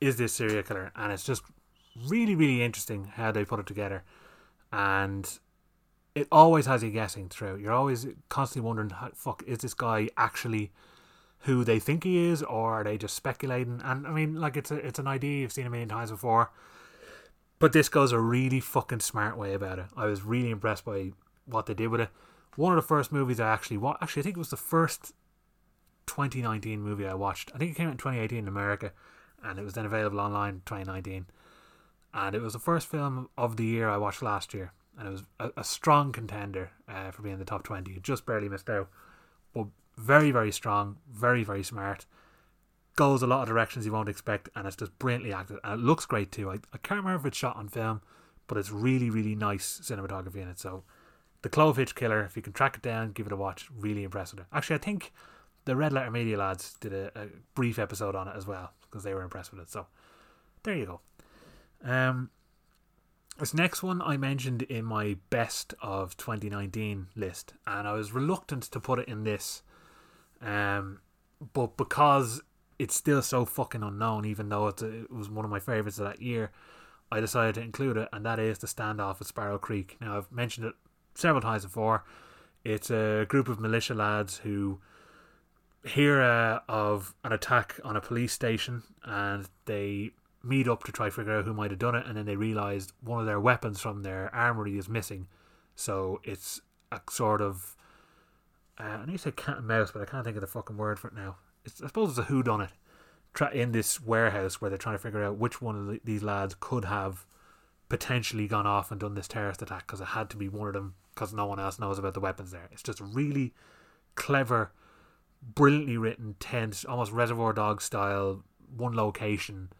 [0.00, 0.92] is this serial killer.
[0.96, 1.42] And it's just
[2.06, 4.02] really, really interesting how they put it together.
[4.72, 5.38] And
[6.14, 7.56] it always has you guessing through.
[7.56, 10.72] You're always constantly wondering, fuck, is this guy actually
[11.42, 13.80] who they think he is, or are they just speculating?
[13.84, 16.50] And I mean, like it's a it's an idea you've seen a million times before,
[17.60, 19.86] but this goes a really fucking smart way about it.
[19.96, 21.12] I was really impressed by
[21.46, 22.08] what they did with it
[22.56, 24.02] one of the first movies I actually watched.
[24.02, 25.12] Actually, I think it was the first
[26.06, 27.52] 2019 movie I watched.
[27.54, 28.92] I think it came out in 2018 in America,
[29.44, 31.26] and it was then available online in 2019.
[32.14, 35.10] And it was the first film of the year I watched last year, and it
[35.10, 37.92] was a, a strong contender uh, for being in the top 20.
[37.92, 38.88] It just barely missed out,
[39.54, 39.66] but
[39.96, 42.06] very, very strong, very, very smart.
[42.96, 45.84] Goes a lot of directions you won't expect, and it's just brilliantly acted, and it
[45.84, 46.50] looks great too.
[46.50, 48.00] I, I can't remember if it's shot on film,
[48.48, 50.58] but it's really, really nice cinematography in it.
[50.58, 50.82] So
[51.42, 53.68] the Clove Hitch Killer, if you can track it down, give it a watch.
[53.76, 54.46] Really impressed with it.
[54.52, 55.12] Actually, I think
[55.64, 59.04] the Red Letter Media lads did a, a brief episode on it as well because
[59.04, 59.70] they were impressed with it.
[59.70, 59.86] So
[60.62, 61.00] there you go.
[61.84, 62.30] Um,
[63.38, 68.64] this next one I mentioned in my best of 2019 list, and I was reluctant
[68.64, 69.62] to put it in this,
[70.42, 71.00] um,
[71.52, 72.42] but because
[72.80, 76.06] it's still so fucking unknown, even though a, it was one of my favorites of
[76.06, 76.50] that year,
[77.12, 79.96] I decided to include it, and that is the standoff at Sparrow Creek.
[80.00, 80.74] Now I've mentioned it
[81.18, 82.04] several times before.
[82.64, 84.80] It's a group of militia lads who
[85.84, 90.10] hear uh, of an attack on a police station and they
[90.42, 92.36] meet up to try to figure out who might have done it and then they
[92.36, 95.26] realize one of their weapons from their armory is missing
[95.74, 96.60] so it's
[96.92, 97.76] a sort of
[98.78, 100.76] uh, I need to say cat and mouse but I can't think of the fucking
[100.76, 102.70] word for it now it's, I suppose it's a who done it
[103.52, 106.56] in this warehouse where they're trying to figure out which one of the, these lads
[106.58, 107.24] could have
[107.88, 110.74] potentially gone off and done this terrorist attack because it had to be one of
[110.74, 112.68] them because no one else knows about the weapons there.
[112.70, 113.52] It's just really
[114.14, 114.70] clever,
[115.42, 118.44] brilliantly written, tense, almost Reservoir Dog style,
[118.76, 119.70] one location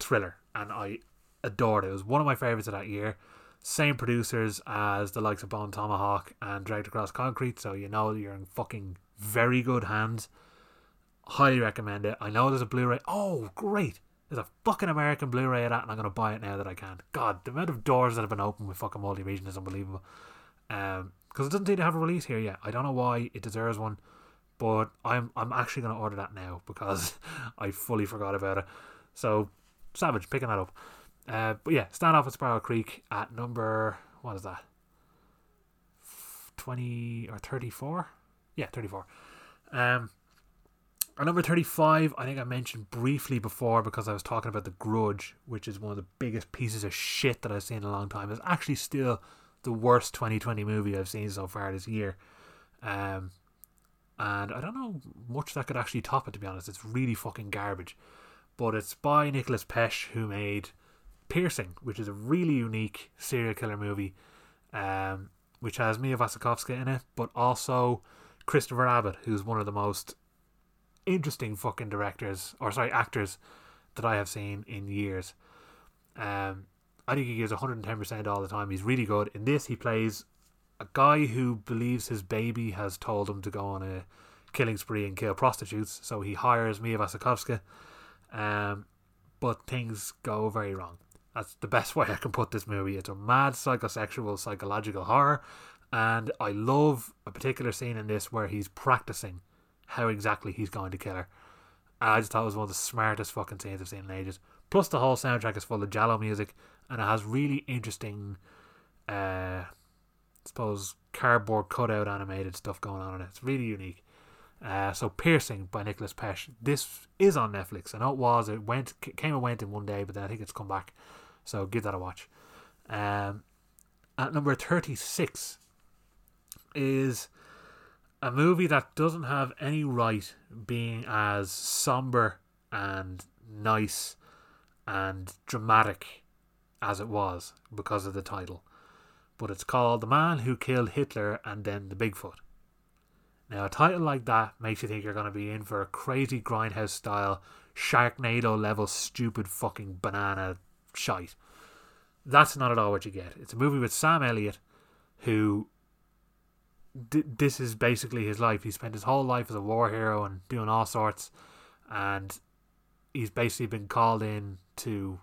[0.00, 0.98] thriller, and I
[1.44, 1.88] adored it.
[1.88, 3.18] It was one of my favorites of that year.
[3.62, 8.10] Same producers as the likes of Bone Tomahawk and Dragged Across Concrete, so you know
[8.10, 10.28] you're in fucking very good hands.
[11.28, 12.16] Highly recommend it.
[12.20, 12.98] I know there's a Blu-ray.
[13.06, 14.00] Oh, great!
[14.30, 16.74] There's a fucking American Blu-ray of that, and I'm gonna buy it now that I
[16.74, 17.00] can.
[17.12, 20.02] God, the amount of doors that have been opened with fucking Multivision is unbelievable.
[20.70, 22.58] Um, because it doesn't seem to have a release here yet.
[22.64, 23.98] I don't know why it deserves one,
[24.58, 27.14] but I'm I'm actually gonna order that now because
[27.58, 28.64] I fully forgot about it.
[29.14, 29.50] So,
[29.94, 30.76] savage picking that up.
[31.28, 34.62] Uh, but yeah, stand off at Sparrow Creek at number what is that?
[36.56, 38.08] Twenty or thirty-four?
[38.56, 39.06] Yeah, thirty-four.
[39.72, 40.10] Um,
[41.24, 45.36] number 35, I think I mentioned briefly before because I was talking about The Grudge,
[45.46, 48.08] which is one of the biggest pieces of shit that I've seen in a long
[48.08, 48.30] time.
[48.30, 49.20] It's actually still
[49.62, 52.16] the worst 2020 movie I've seen so far this year.
[52.82, 53.30] Um,
[54.18, 56.68] and I don't know much that could actually top it, to be honest.
[56.68, 57.96] It's really fucking garbage.
[58.56, 60.70] But it's by Nicholas Pesce, who made
[61.28, 64.14] Piercing, which is a really unique serial killer movie,
[64.72, 65.30] um,
[65.60, 68.02] which has Mia Wasikowska in it, but also
[68.46, 70.14] Christopher Abbott, who's one of the most
[71.14, 73.38] interesting fucking directors or sorry actors
[73.94, 75.34] that I have seen in years.
[76.16, 76.66] Um,
[77.06, 78.70] I think he gives 110% all the time.
[78.70, 79.30] He's really good.
[79.34, 80.24] In this, he plays
[80.78, 84.04] a guy who believes his baby has told him to go on a
[84.52, 86.00] killing spree and kill prostitutes.
[86.02, 87.60] So he hires Mia Wasikowska.
[88.32, 88.86] Um,
[89.40, 90.98] but things go very wrong.
[91.34, 92.96] That's the best way I can put this movie.
[92.96, 95.42] It's a mad psychosexual psychological horror.
[95.92, 99.40] And I love a particular scene in this where he's practicing
[99.90, 101.28] how exactly he's going to kill her.
[102.00, 104.38] I just thought it was one of the smartest fucking scenes I've seen in ages.
[104.70, 106.54] Plus, the whole soundtrack is full of Giallo music,
[106.88, 108.36] and it has really interesting,
[109.08, 109.12] uh,
[109.64, 109.66] I
[110.44, 113.28] suppose, cardboard cutout animated stuff going on in it.
[113.30, 114.04] It's really unique.
[114.64, 116.50] Uh, so Piercing by Nicholas Pesce.
[116.62, 117.94] This is on Netflix.
[117.94, 118.48] I know it was.
[118.48, 120.92] It went came and went in one day, but then I think it's come back.
[121.44, 122.28] So give that a watch.
[122.88, 123.42] Um,
[124.18, 125.58] at number thirty six
[126.74, 127.28] is
[128.22, 130.34] a movie that doesn't have any right
[130.66, 132.40] being as somber
[132.70, 134.16] and nice
[134.86, 136.22] and dramatic
[136.82, 138.62] as it was because of the title.
[139.38, 142.34] But it's called The Man Who Killed Hitler and Then the Bigfoot.
[143.48, 145.86] Now, a title like that makes you think you're going to be in for a
[145.86, 147.42] crazy grindhouse style,
[147.74, 150.58] Sharknado level, stupid fucking banana
[150.94, 151.34] shite.
[152.24, 153.32] That's not at all what you get.
[153.40, 154.58] It's a movie with Sam Elliott,
[155.20, 155.68] who
[157.08, 158.62] d- this is basically his life.
[158.62, 161.30] He spent his whole life as a war hero and doing all sorts,
[161.90, 162.38] and
[163.14, 165.20] he's basically been called in to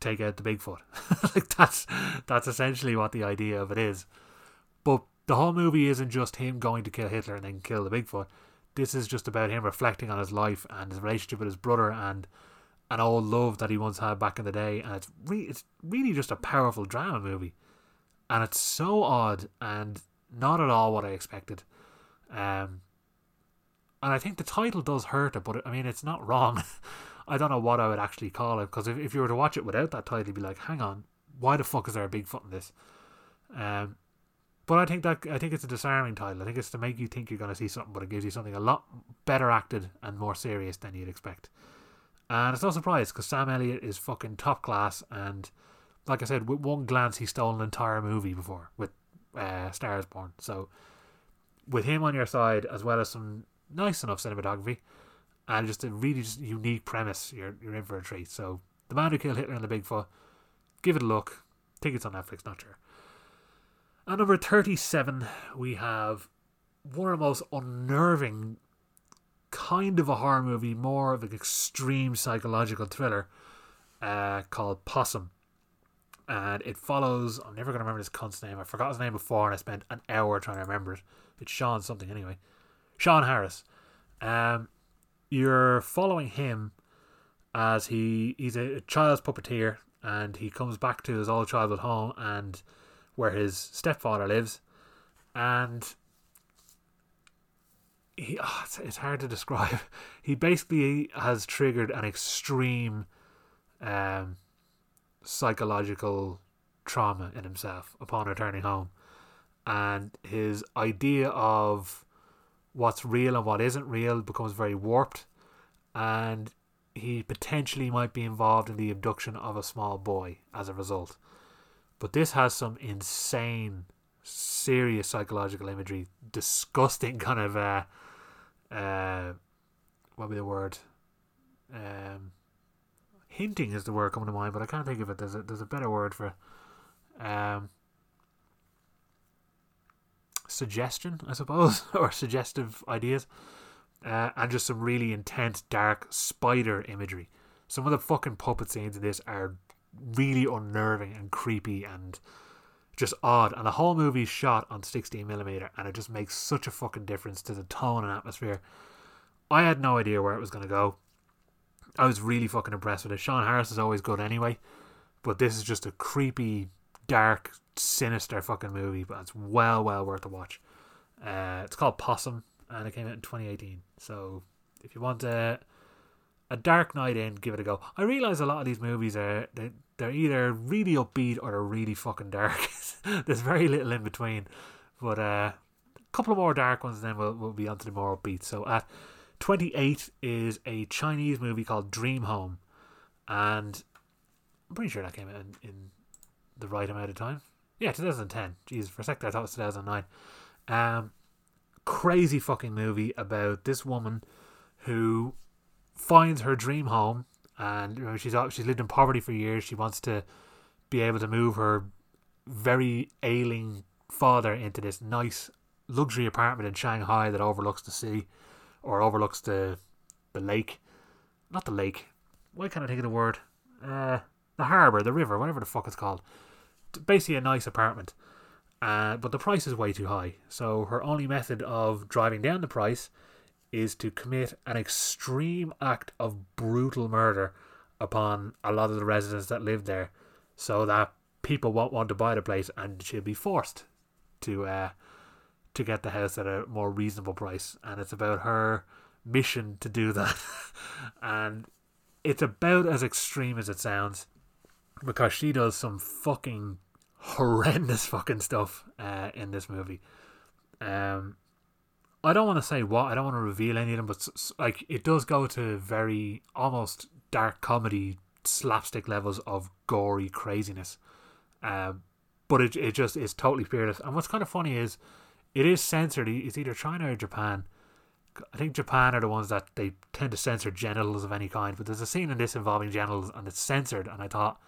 [0.00, 0.78] take out the Bigfoot.
[1.34, 1.86] like that's
[2.26, 4.06] that's essentially what the idea of it is.
[4.84, 7.90] But the whole movie isn't just him going to kill Hitler and then kill the
[7.90, 8.26] Bigfoot.
[8.74, 11.90] This is just about him reflecting on his life and his relationship with his brother
[11.92, 12.26] and
[12.90, 14.80] an old love that he once had back in the day.
[14.80, 17.54] And it's re- it's really just a powerful drama movie,
[18.28, 20.02] and it's so odd and
[20.36, 21.62] not at all what I expected.
[22.30, 22.80] Um,
[24.02, 26.62] and I think the title does hurt it, but I mean it's not wrong.
[27.28, 29.34] I don't know what I would actually call it because if, if you were to
[29.34, 31.04] watch it without that title, you'd be like, hang on,
[31.40, 32.72] why the fuck is there a Bigfoot in this?
[33.56, 33.96] Um,
[34.66, 36.42] but I think that I think it's a disarming title.
[36.42, 38.24] I think it's to make you think you're going to see something, but it gives
[38.24, 38.84] you something a lot
[39.24, 41.50] better acted and more serious than you'd expect.
[42.30, 45.50] And it's no surprise because Sam Elliott is fucking top class, and
[46.06, 48.90] like I said, with one glance he stole an entire movie before with
[49.36, 50.32] uh, Stars Born.
[50.38, 50.68] So
[51.68, 53.44] with him on your side, as well as some
[53.74, 54.78] nice enough cinematography,
[55.48, 58.30] and just a really just unique premise, you're you're in for a treat.
[58.30, 60.06] So the man who killed Hitler and the Bigfoot,
[60.82, 61.44] give it a look.
[61.80, 62.78] Think it's on Netflix, not sure.
[64.06, 66.28] At number 37, we have
[66.94, 68.58] one of the most unnerving
[69.50, 73.28] kind of a horror movie, more of an extreme psychological thriller
[74.02, 75.30] uh, called Possum.
[76.28, 78.58] And it follows, I'm never going to remember this cunt's name.
[78.58, 81.02] I forgot his name before and I spent an hour trying to remember it.
[81.40, 82.38] It's Sean something anyway.
[82.96, 83.64] Sean Harris.
[84.20, 84.68] Um,
[85.28, 86.72] you're following him
[87.54, 92.12] as he he's a child's puppeteer and he comes back to his old childhood home
[92.16, 92.62] and
[93.14, 94.60] where his stepfather lives,
[95.34, 95.94] and
[98.16, 99.80] he oh, it's, it's hard to describe.
[100.22, 103.06] He basically has triggered an extreme
[103.80, 104.36] um,
[105.24, 106.40] psychological
[106.84, 108.90] trauma in himself upon returning home,
[109.66, 112.04] and his idea of
[112.72, 115.26] what's real and what isn't real becomes very warped,
[115.94, 116.52] and
[116.94, 121.16] he potentially might be involved in the abduction of a small boy as a result.
[121.98, 123.86] But this has some insane,
[124.22, 127.84] serious psychological imagery, disgusting kind of uh,
[128.70, 129.32] uh,
[130.16, 130.78] what be the word?
[131.72, 132.32] Um,
[133.34, 135.18] hinting is the word coming to mind, but I can't think of it.
[135.18, 137.24] There's a there's a better word for it.
[137.24, 137.70] Um,
[140.48, 143.26] suggestion, I suppose, or suggestive ideas,
[144.04, 147.28] uh, and just some really intense, dark spider imagery.
[147.66, 149.56] Some of the fucking puppet scenes in this are
[150.16, 152.18] really unnerving and creepy and
[152.96, 153.52] just odd.
[153.56, 157.42] And the whole movie's shot on 16mm, and it just makes such a fucking difference
[157.42, 158.60] to the tone and atmosphere.
[159.50, 160.96] I had no idea where it was going to go.
[161.98, 163.20] I was really fucking impressed with it.
[163.20, 164.58] Sean Harris is always good anyway,
[165.22, 166.68] but this is just a creepy,
[167.06, 170.60] dark, sinister fucking movie, but it's well, well worth a watch.
[171.24, 173.82] Uh, it's called Possum, and it came out in 2018.
[173.98, 174.42] So
[174.82, 175.60] if you want a,
[176.50, 177.80] a dark night in, give it a go.
[177.96, 181.62] I realize a lot of these movies are they, they're either really upbeat or they're
[181.62, 182.58] really fucking dark.
[183.26, 184.46] There's very little in between.
[185.00, 187.92] But uh, a couple of more dark ones, and then we'll, we'll be onto the
[187.92, 188.42] more upbeat.
[188.42, 188.88] So at
[189.44, 192.56] 28 is a Chinese movie called Dream Home.
[193.28, 193.84] And
[194.70, 195.90] I'm pretty sure that came out in, in
[196.56, 197.42] the right amount of time.
[197.78, 198.56] Yeah, 2010.
[198.64, 200.04] Jesus, for a second I thought it was 2009.
[200.68, 201.10] Um,
[201.84, 204.24] crazy fucking movie about this woman
[204.78, 205.34] who
[205.94, 207.26] finds her dream home
[207.58, 209.62] and you know, she's she's lived in poverty for years.
[209.62, 210.24] She wants to
[210.88, 211.84] be able to move her
[212.46, 215.50] very ailing father into this nice
[215.86, 218.24] luxury apartment in Shanghai that overlooks the sea
[218.84, 219.78] or overlooks the
[220.32, 220.80] the lake.
[221.50, 222.06] Not the lake.
[222.52, 223.38] Why can't I think of the word?
[223.84, 224.20] Uh,
[224.56, 226.22] the harbour, the river, whatever the fuck it's called.
[227.06, 228.14] Basically, a nice apartment.
[228.84, 230.34] uh, but the price is way too high.
[230.48, 233.08] So her only method of driving down the price
[233.72, 237.54] is to commit an extreme act of brutal murder
[237.98, 240.10] upon a lot of the residents that live there,
[240.54, 243.84] so that people won't want to buy the place, and she'll be forced
[244.42, 244.90] to uh,
[245.74, 247.76] to get the house at a more reasonable price.
[247.82, 248.84] And it's about her
[249.24, 250.36] mission to do that,
[251.22, 251.66] and
[252.22, 254.26] it's about as extreme as it sounds
[255.04, 256.78] because she does some fucking
[257.18, 260.00] horrendous fucking stuff uh, in this movie.
[260.80, 261.36] Um,
[262.22, 264.26] I don't want to say what I don't want to reveal any of them, but
[264.58, 270.98] like it does go to very almost dark comedy slapstick levels of gory craziness.
[271.62, 272.02] Um,
[272.48, 274.00] but it it just is totally fearless.
[274.00, 274.96] And what's kind of funny is
[275.54, 276.28] it is censored.
[276.28, 277.64] It's either China or Japan.
[278.52, 281.76] I think Japan are the ones that they tend to censor genitals of any kind.
[281.76, 284.08] But there's a scene in this involving genitals, and it's censored.
[284.08, 284.60] And I thought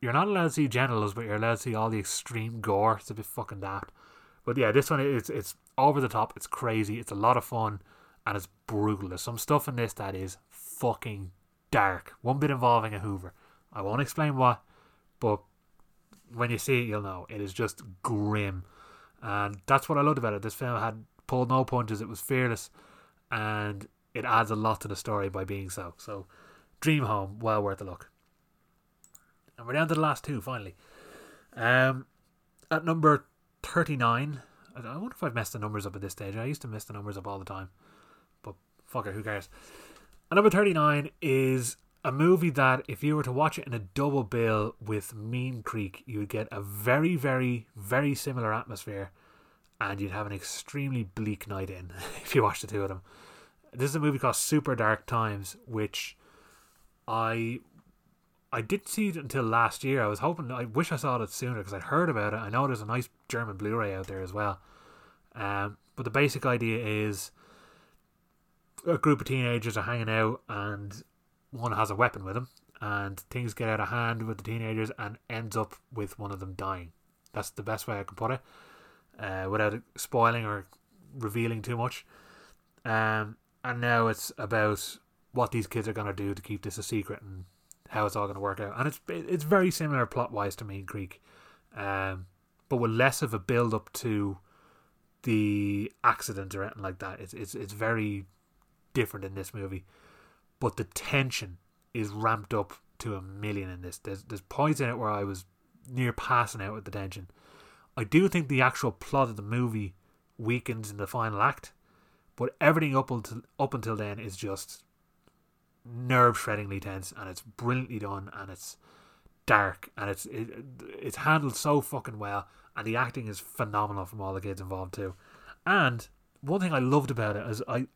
[0.00, 2.96] you're not allowed to see genitals, but you're allowed to see all the extreme gore.
[3.00, 3.92] It's a bit fucking daft.
[4.44, 6.32] But yeah, this one is it's over the top.
[6.36, 6.98] It's crazy.
[6.98, 7.82] It's a lot of fun,
[8.26, 9.10] and it's brutal.
[9.10, 11.32] There's some stuff in this that is fucking
[11.70, 12.14] dark.
[12.22, 13.34] One bit involving a Hoover.
[13.72, 14.62] I won't explain what,
[15.20, 15.40] but
[16.34, 17.26] when you see it, you'll know.
[17.28, 18.64] It is just grim,
[19.22, 20.42] and that's what I loved about it.
[20.42, 22.00] This film had pulled no punches.
[22.00, 22.70] It was fearless,
[23.30, 25.94] and it adds a lot to the story by being so.
[25.98, 26.26] So,
[26.80, 28.10] Dream Home, well worth a look.
[29.56, 30.74] And we're down to the last two finally.
[31.54, 32.06] Um,
[32.70, 33.26] at number
[33.62, 34.40] 39,
[34.76, 36.36] I wonder if I've messed the numbers up at this stage.
[36.36, 37.68] I used to mess the numbers up all the time.
[38.42, 38.54] But
[38.86, 39.48] fuck it, who cares?
[40.30, 43.78] At number 39 is a movie that if you were to watch it in a
[43.78, 49.10] double bill with Mean Creek, you would get a very, very, very similar atmosphere
[49.80, 53.02] and you'd have an extremely bleak night in if you watch the two of them.
[53.72, 56.16] This is a movie called Super Dark Times, which
[57.06, 57.60] I
[58.52, 60.02] I didn't see it until last year.
[60.02, 62.38] I was hoping, I wish I saw it sooner because I'd heard about it.
[62.38, 64.58] I know there's a nice German Blu ray out there as well.
[65.36, 67.30] Um, but the basic idea is
[68.84, 71.04] a group of teenagers are hanging out and
[71.50, 72.48] one has a weapon with him
[72.80, 76.40] and things get out of hand with the teenagers and ends up with one of
[76.40, 76.92] them dying.
[77.32, 78.40] That's the best way I can put it
[79.18, 80.66] uh, without spoiling or
[81.18, 82.06] revealing too much.
[82.84, 84.98] Um, and now it's about
[85.32, 87.44] what these kids are going to do to keep this a secret and
[87.88, 88.74] how it's all going to work out.
[88.78, 91.20] And it's it's very similar plot wise to Mean Creek,
[91.76, 92.26] um,
[92.68, 94.38] but with less of a build up to
[95.22, 97.20] the accident or anything like that.
[97.20, 98.24] It's it's it's very
[98.94, 99.84] different in this movie,
[100.60, 101.58] but the tension
[101.92, 103.98] is ramped up to a million in this.
[103.98, 105.44] There's there's points in it where I was
[105.90, 107.28] near passing out with the tension.
[107.96, 109.94] I do think the actual plot of the movie
[110.38, 111.72] weakens in the final act,
[112.36, 114.84] but everything up until up until then is just
[115.84, 118.76] nerve shreddingly tense and it's brilliantly done and it's
[119.46, 120.48] dark and it's it,
[121.00, 122.46] it's handled so fucking well
[122.76, 125.14] and the acting is phenomenal from all the kids involved too.
[125.66, 126.06] And
[126.40, 127.86] one thing I loved about it is I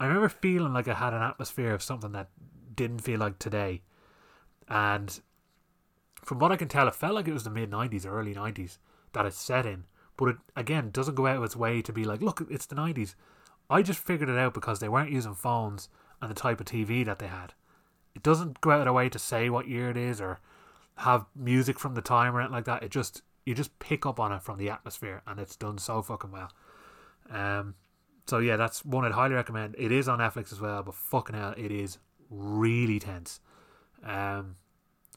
[0.00, 2.28] I remember feeling like I had an atmosphere of something that
[2.74, 3.82] didn't feel like today.
[4.68, 5.20] And
[6.24, 8.34] from what I can tell, it felt like it was the mid 90s or early
[8.34, 8.78] 90s
[9.12, 9.84] that it's set in.
[10.16, 12.76] But it, again, doesn't go out of its way to be like, look, it's the
[12.76, 13.14] 90s.
[13.70, 15.88] I just figured it out because they weren't using phones
[16.20, 17.54] and the type of TV that they had.
[18.14, 20.40] It doesn't go out of the way to say what year it is or
[20.96, 22.82] have music from the time or anything like that.
[22.82, 26.02] It just you just pick up on it from the atmosphere and it's done so
[26.02, 26.52] fucking well.
[27.30, 27.74] Um
[28.28, 29.74] so yeah, that's one I'd highly recommend.
[29.78, 31.98] It is on Netflix as well, but fucking hell, it is
[32.30, 33.40] really tense.
[34.04, 34.56] Um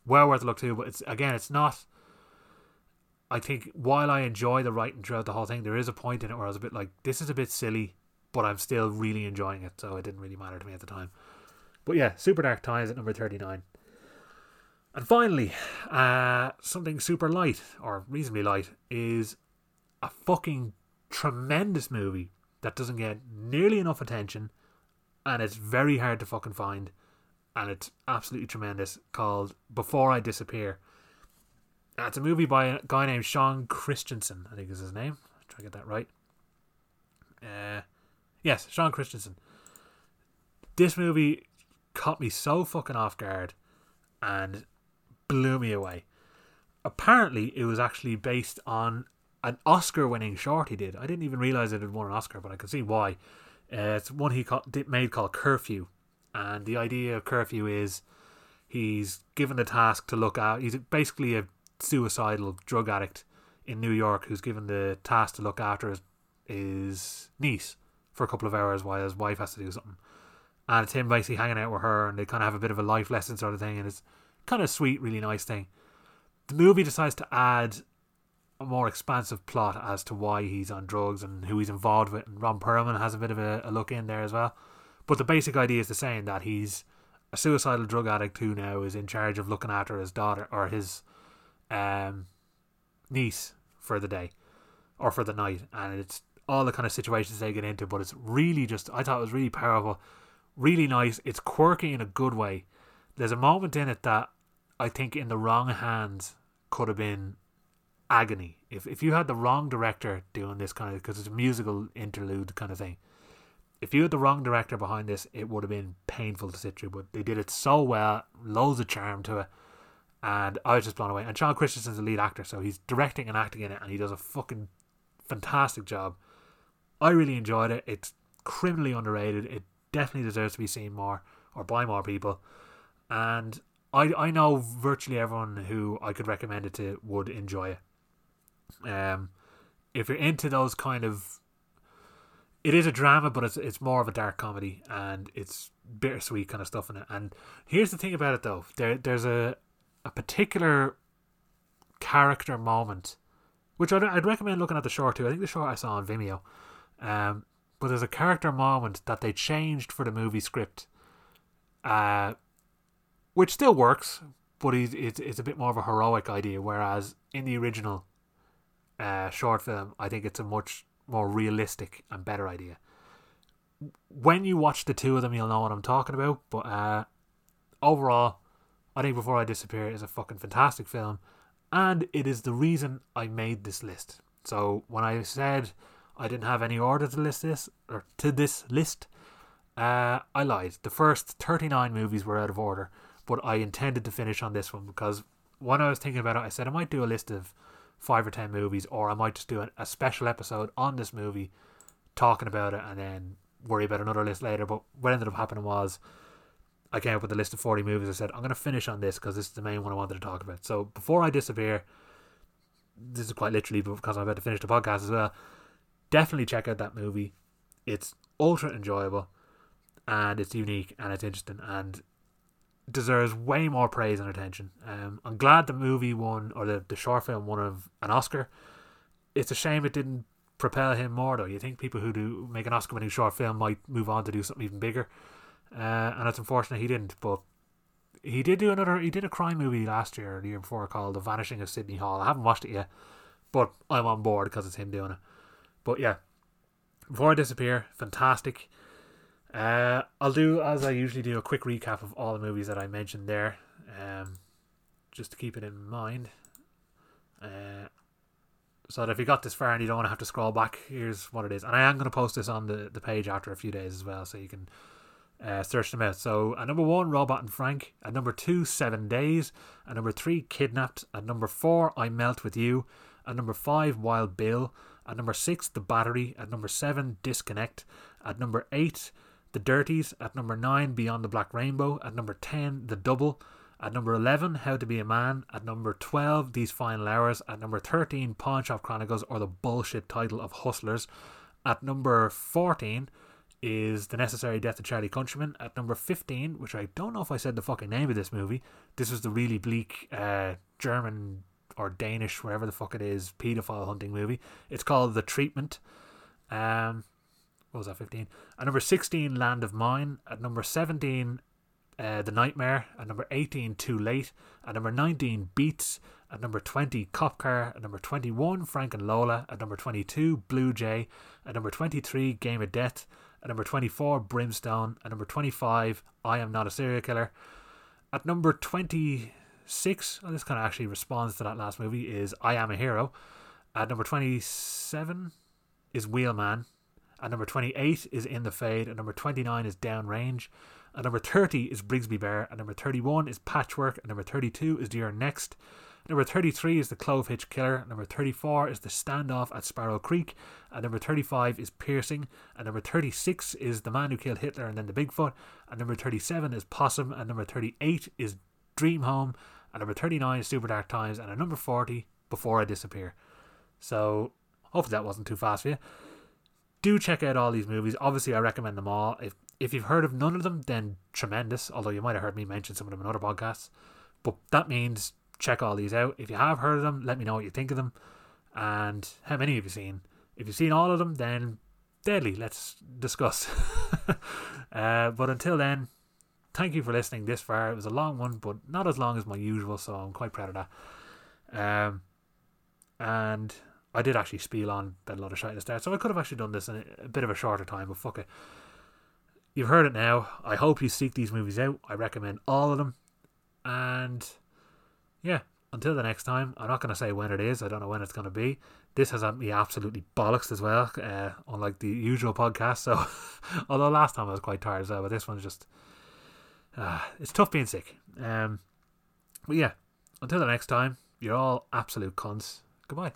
[0.06, 1.86] well worth a look too, but it's again it's not
[3.30, 6.24] I think while I enjoy the writing throughout the whole thing, there is a point
[6.24, 7.96] in it where I was a bit like, this is a bit silly
[8.32, 10.86] but I'm still really enjoying it, so it didn't really matter to me at the
[10.86, 11.12] time.
[11.86, 13.64] But yeah, Super Dark Times at number 39.
[14.94, 15.54] And finally,
[15.90, 19.38] uh, something super light, or reasonably light, is
[20.04, 20.74] a fucking
[21.10, 22.32] tremendous movie
[22.62, 24.52] that doesn't get nearly enough attention,
[25.26, 26.92] and it's very hard to fucking find,
[27.56, 30.80] and it's absolutely tremendous, called Before I Disappear.
[31.98, 35.18] It's a movie by a guy named Shawn Christensen, I think is his name.
[35.50, 36.08] Try to get that right.
[37.44, 37.82] Uh,
[38.44, 39.36] Yes, Shawn Christensen.
[40.76, 41.48] This movie
[41.94, 43.54] caught me so fucking off guard
[44.22, 44.66] and
[45.28, 46.06] blew me away.
[46.84, 49.06] Apparently, it was actually based on
[49.44, 50.96] an Oscar winning short he did.
[50.96, 53.18] I didn't even realize it had won an Oscar, but I can see why.
[53.72, 54.46] Uh, it's one he
[54.88, 55.88] made called Curfew.
[56.34, 58.02] And the idea of Curfew is
[58.68, 60.62] he's given the task to look out.
[60.62, 61.48] He's basically a
[61.80, 63.24] suicidal drug addict
[63.66, 66.02] in New York who's given the task to look after his,
[66.46, 67.76] his niece
[68.12, 69.96] for a couple of hours while his wife has to do something.
[70.68, 72.72] And it's him basically hanging out with her, and they kind of have a bit
[72.72, 74.04] of a life lesson sort of thing, and it's
[74.46, 75.68] kind of sweet, really nice thing.
[76.48, 77.78] The movie decides to add
[78.64, 82.28] a more expansive plot as to why he's on drugs and who he's involved with.
[82.28, 84.56] And Ron Perlman has a bit of a, a look in there as well.
[85.08, 86.84] But the basic idea is the same that he's
[87.34, 90.68] a suicidal drug addict who now is in charge of looking after his daughter or
[90.68, 91.02] his
[91.70, 92.28] um,
[93.10, 94.32] niece for the day
[95.00, 95.62] or for the night.
[95.74, 99.04] And it's all the kind of situations they get into, but it's really just, I
[99.04, 100.00] thought it was really powerful,
[100.56, 101.20] really nice.
[101.26, 102.66] It's quirky in a good way.
[103.18, 104.30] There's a moment in it that
[104.80, 106.36] I think in the wrong hands
[106.70, 107.36] could have been
[108.12, 108.58] agony.
[108.70, 111.88] If if you had the wrong director doing this kind of because it's a musical
[111.96, 112.98] interlude kind of thing,
[113.80, 116.78] if you had the wrong director behind this, it would have been painful to sit
[116.78, 116.90] through.
[116.92, 119.48] But they did it so well, loads of charm to it,
[120.22, 121.24] and I was just blown away.
[121.24, 123.98] And Shawn Christensen's the lead actor, so he's directing and acting in it, and he
[123.98, 124.68] does a fucking
[125.24, 126.16] fantastic job.
[127.00, 127.84] I really enjoyed it.
[127.88, 128.14] It's
[128.44, 129.46] criminally underrated.
[129.46, 129.64] It
[129.94, 131.24] definitely deserves to be seen more
[131.56, 132.42] or by more people,
[133.10, 133.62] and
[133.94, 137.80] I I know virtually everyone who I could recommend it to would enjoy it.
[138.84, 139.30] Um,
[139.94, 141.40] if you're into those kind of,
[142.64, 146.48] it is a drama, but it's it's more of a dark comedy, and it's bittersweet
[146.48, 147.06] kind of stuff in it.
[147.10, 147.34] And
[147.66, 149.58] here's the thing about it though, there there's a
[150.06, 150.98] a particular
[152.00, 153.18] character moment,
[153.78, 155.26] which I'd, I'd recommend looking at the short too.
[155.26, 156.40] I think the short I saw on Vimeo.
[157.00, 157.46] Um,
[157.80, 160.88] but there's a character moment that they changed for the movie script,
[161.84, 162.36] uh,
[163.34, 164.22] which still works,
[164.60, 166.62] but it's, it's, it's a bit more of a heroic idea.
[166.62, 168.06] Whereas in the original,
[169.02, 172.78] uh, short film, I think it's a much more realistic and better idea.
[174.10, 176.42] When you watch the two of them, you'll know what I'm talking about.
[176.50, 177.06] But uh,
[177.82, 178.38] overall,
[178.96, 181.20] I think Before I Disappear is a fucking fantastic film,
[181.72, 184.22] and it is the reason I made this list.
[184.44, 185.72] So when I said
[186.18, 189.08] I didn't have any order to list this or to this list,
[189.78, 190.78] uh, I lied.
[190.84, 192.92] The first 39 movies were out of order,
[193.26, 195.24] but I intended to finish on this one because
[195.60, 197.54] when I was thinking about it, I said I might do a list of
[198.02, 201.52] five or ten movies, or I might just do a special episode on this movie,
[202.16, 204.66] talking about it, and then worry about another list later.
[204.66, 206.00] But what ended up happening was
[206.92, 208.10] I came up with a list of 40 movies.
[208.10, 209.96] I said, I'm going to finish on this because this is the main one I
[209.96, 210.66] wanted to talk about.
[210.66, 211.84] So before I disappear,
[212.98, 215.34] this is quite literally because I'm about to finish the podcast as well.
[216.10, 217.34] Definitely check out that movie.
[217.86, 219.28] It's ultra enjoyable
[220.08, 221.60] and it's unique and it's interesting.
[221.64, 222.02] And
[222.92, 224.72] deserves way more praise and attention.
[224.86, 228.50] Um, I'm glad the movie won, or the, the short film won of an Oscar.
[229.36, 230.26] It's a shame it didn't
[230.58, 231.46] propel him more, though.
[231.46, 234.32] You think people who do make an Oscar winning short film might move on to
[234.32, 235.08] do something even bigger.
[235.76, 237.40] Uh, and it's unfortunate he didn't, but
[238.24, 241.16] he did do another, he did a crime movie last year, the year before, called
[241.16, 242.22] The Vanishing of Sydney Hall.
[242.22, 242.90] I haven't watched it yet,
[243.52, 245.18] but I'm on board because it's him doing it.
[245.84, 246.16] But yeah,
[247.10, 248.70] Before I Disappear, fantastic.
[249.54, 252.78] Uh, I'll do as I usually do a quick recap of all the movies that
[252.78, 253.58] I mentioned there,
[254.00, 254.36] um,
[255.12, 256.30] just to keep it in mind.
[257.42, 257.88] Uh,
[258.90, 260.52] so that if you got this far and you don't want to have to scroll
[260.52, 261.64] back, here's what it is.
[261.64, 263.94] And I am going to post this on the, the page after a few days
[263.94, 264.68] as well, so you can
[265.44, 266.18] uh, search them out.
[266.18, 267.94] So at number one, Robot and Frank.
[268.04, 269.52] At number two, Seven Days.
[269.88, 271.06] At number three, Kidnapped.
[271.14, 272.86] At number four, I Melt with You.
[273.26, 274.74] At number five, Wild Bill.
[275.08, 276.36] At number six, The Battery.
[276.38, 277.86] At number seven, Disconnect.
[278.26, 279.12] At number eight,
[279.54, 282.00] the Dirties at number 9, Beyond the Black Rainbow.
[282.04, 283.42] At number 10, The Double.
[283.80, 285.44] At number 11, How to Be a Man.
[285.54, 287.42] At number 12, These Final Hours.
[287.48, 291.08] At number 13, Pawn Shop Chronicles, or the bullshit title of Hustlers.
[291.66, 293.10] At number 14
[293.62, 295.56] is The Necessary Death of Charlie Countryman.
[295.60, 298.32] At number 15, which I don't know if I said the fucking name of this
[298.32, 298.62] movie,
[298.96, 301.44] this was the really bleak uh, German
[301.78, 304.40] or Danish, wherever the fuck it is, paedophile hunting movie.
[304.70, 305.80] It's called The Treatment.
[306.50, 307.04] Um,
[307.72, 308.28] what was that 15
[308.60, 311.42] at number 16 land of mine at number 17
[312.00, 314.32] uh, the nightmare at number 18 too late
[314.66, 316.00] at number 19 beats
[316.32, 320.74] at number 20 cop car at number 21 frank and lola at number 22 blue
[320.74, 321.08] jay
[321.46, 323.06] at number 23 game of death
[323.44, 327.32] at number 24 brimstone at number 25 i am not a serial killer
[328.14, 332.56] at number 26 oh, this kind of actually responds to that last movie is i
[332.56, 333.12] am a hero
[333.76, 335.32] at number 27
[335.94, 336.66] is wheelman
[337.22, 338.88] at number 28 is In the Fade.
[338.88, 340.48] and number 29 is Downrange.
[340.96, 342.48] and number 30 is Brigsby Bear.
[342.50, 343.98] and number 31 is Patchwork.
[344.00, 345.56] and number 32 is Dear Next.
[346.10, 347.86] Number 33 is The Clove Hitch Killer.
[347.88, 350.36] Number 34 is The Standoff at Sparrow Creek.
[350.72, 352.28] And number 35 is Piercing.
[352.58, 355.34] And number 36 is The Man Who Killed Hitler and then the Bigfoot.
[355.70, 357.14] And number 37 is Possum.
[357.14, 358.38] And number 38 is
[358.76, 359.36] Dream Home.
[359.74, 361.20] And number 39 is Super Dark Times.
[361.20, 363.14] And at number 40, Before I Disappear.
[363.80, 364.34] So,
[364.72, 365.78] hopefully that wasn't too fast for you
[366.82, 367.96] do check out all these movies.
[368.02, 369.18] Obviously, I recommend them all.
[369.22, 371.70] If if you've heard of none of them, then tremendous.
[371.72, 373.70] Although you might have heard me mention some of them in other podcasts,
[374.24, 376.16] but that means check all these out.
[376.18, 377.94] If you have heard of them, let me know what you think of them.
[378.56, 380.02] And how many have you seen?
[380.36, 381.58] If you've seen all of them, then
[382.04, 382.36] deadly.
[382.36, 383.50] Let's discuss.
[384.72, 385.88] uh, but until then,
[386.54, 387.72] thank you for listening this far.
[387.72, 390.34] It was a long one, but not as long as my usual, so I'm quite
[390.34, 391.88] proud of that.
[391.88, 392.02] Um,
[393.00, 393.54] and
[393.94, 396.12] I did actually spiel on a lot of shite at the start, so I could
[396.12, 398.28] have actually done this in a, bit of a shorter time, but fuck it.
[399.54, 400.30] You've heard it now.
[400.46, 401.80] I hope you seek these movies out.
[401.90, 402.96] I recommend all of them.
[403.66, 404.26] And
[405.22, 405.40] yeah,
[405.74, 407.62] until the next time, I'm not going to say when it is.
[407.62, 408.60] I don't know when it's going to be.
[408.96, 412.78] This has me absolutely bollocks as well, uh, unlike the usual podcast.
[412.78, 413.06] So,
[413.70, 415.68] although last time I was quite tired as well, but this one's just.
[416.78, 417.98] Uh, it's tough being sick.
[418.22, 418.60] Um,
[419.46, 419.72] but yeah,
[420.22, 422.62] until the next time, you're all absolute cunts.
[422.88, 423.12] Goodbye.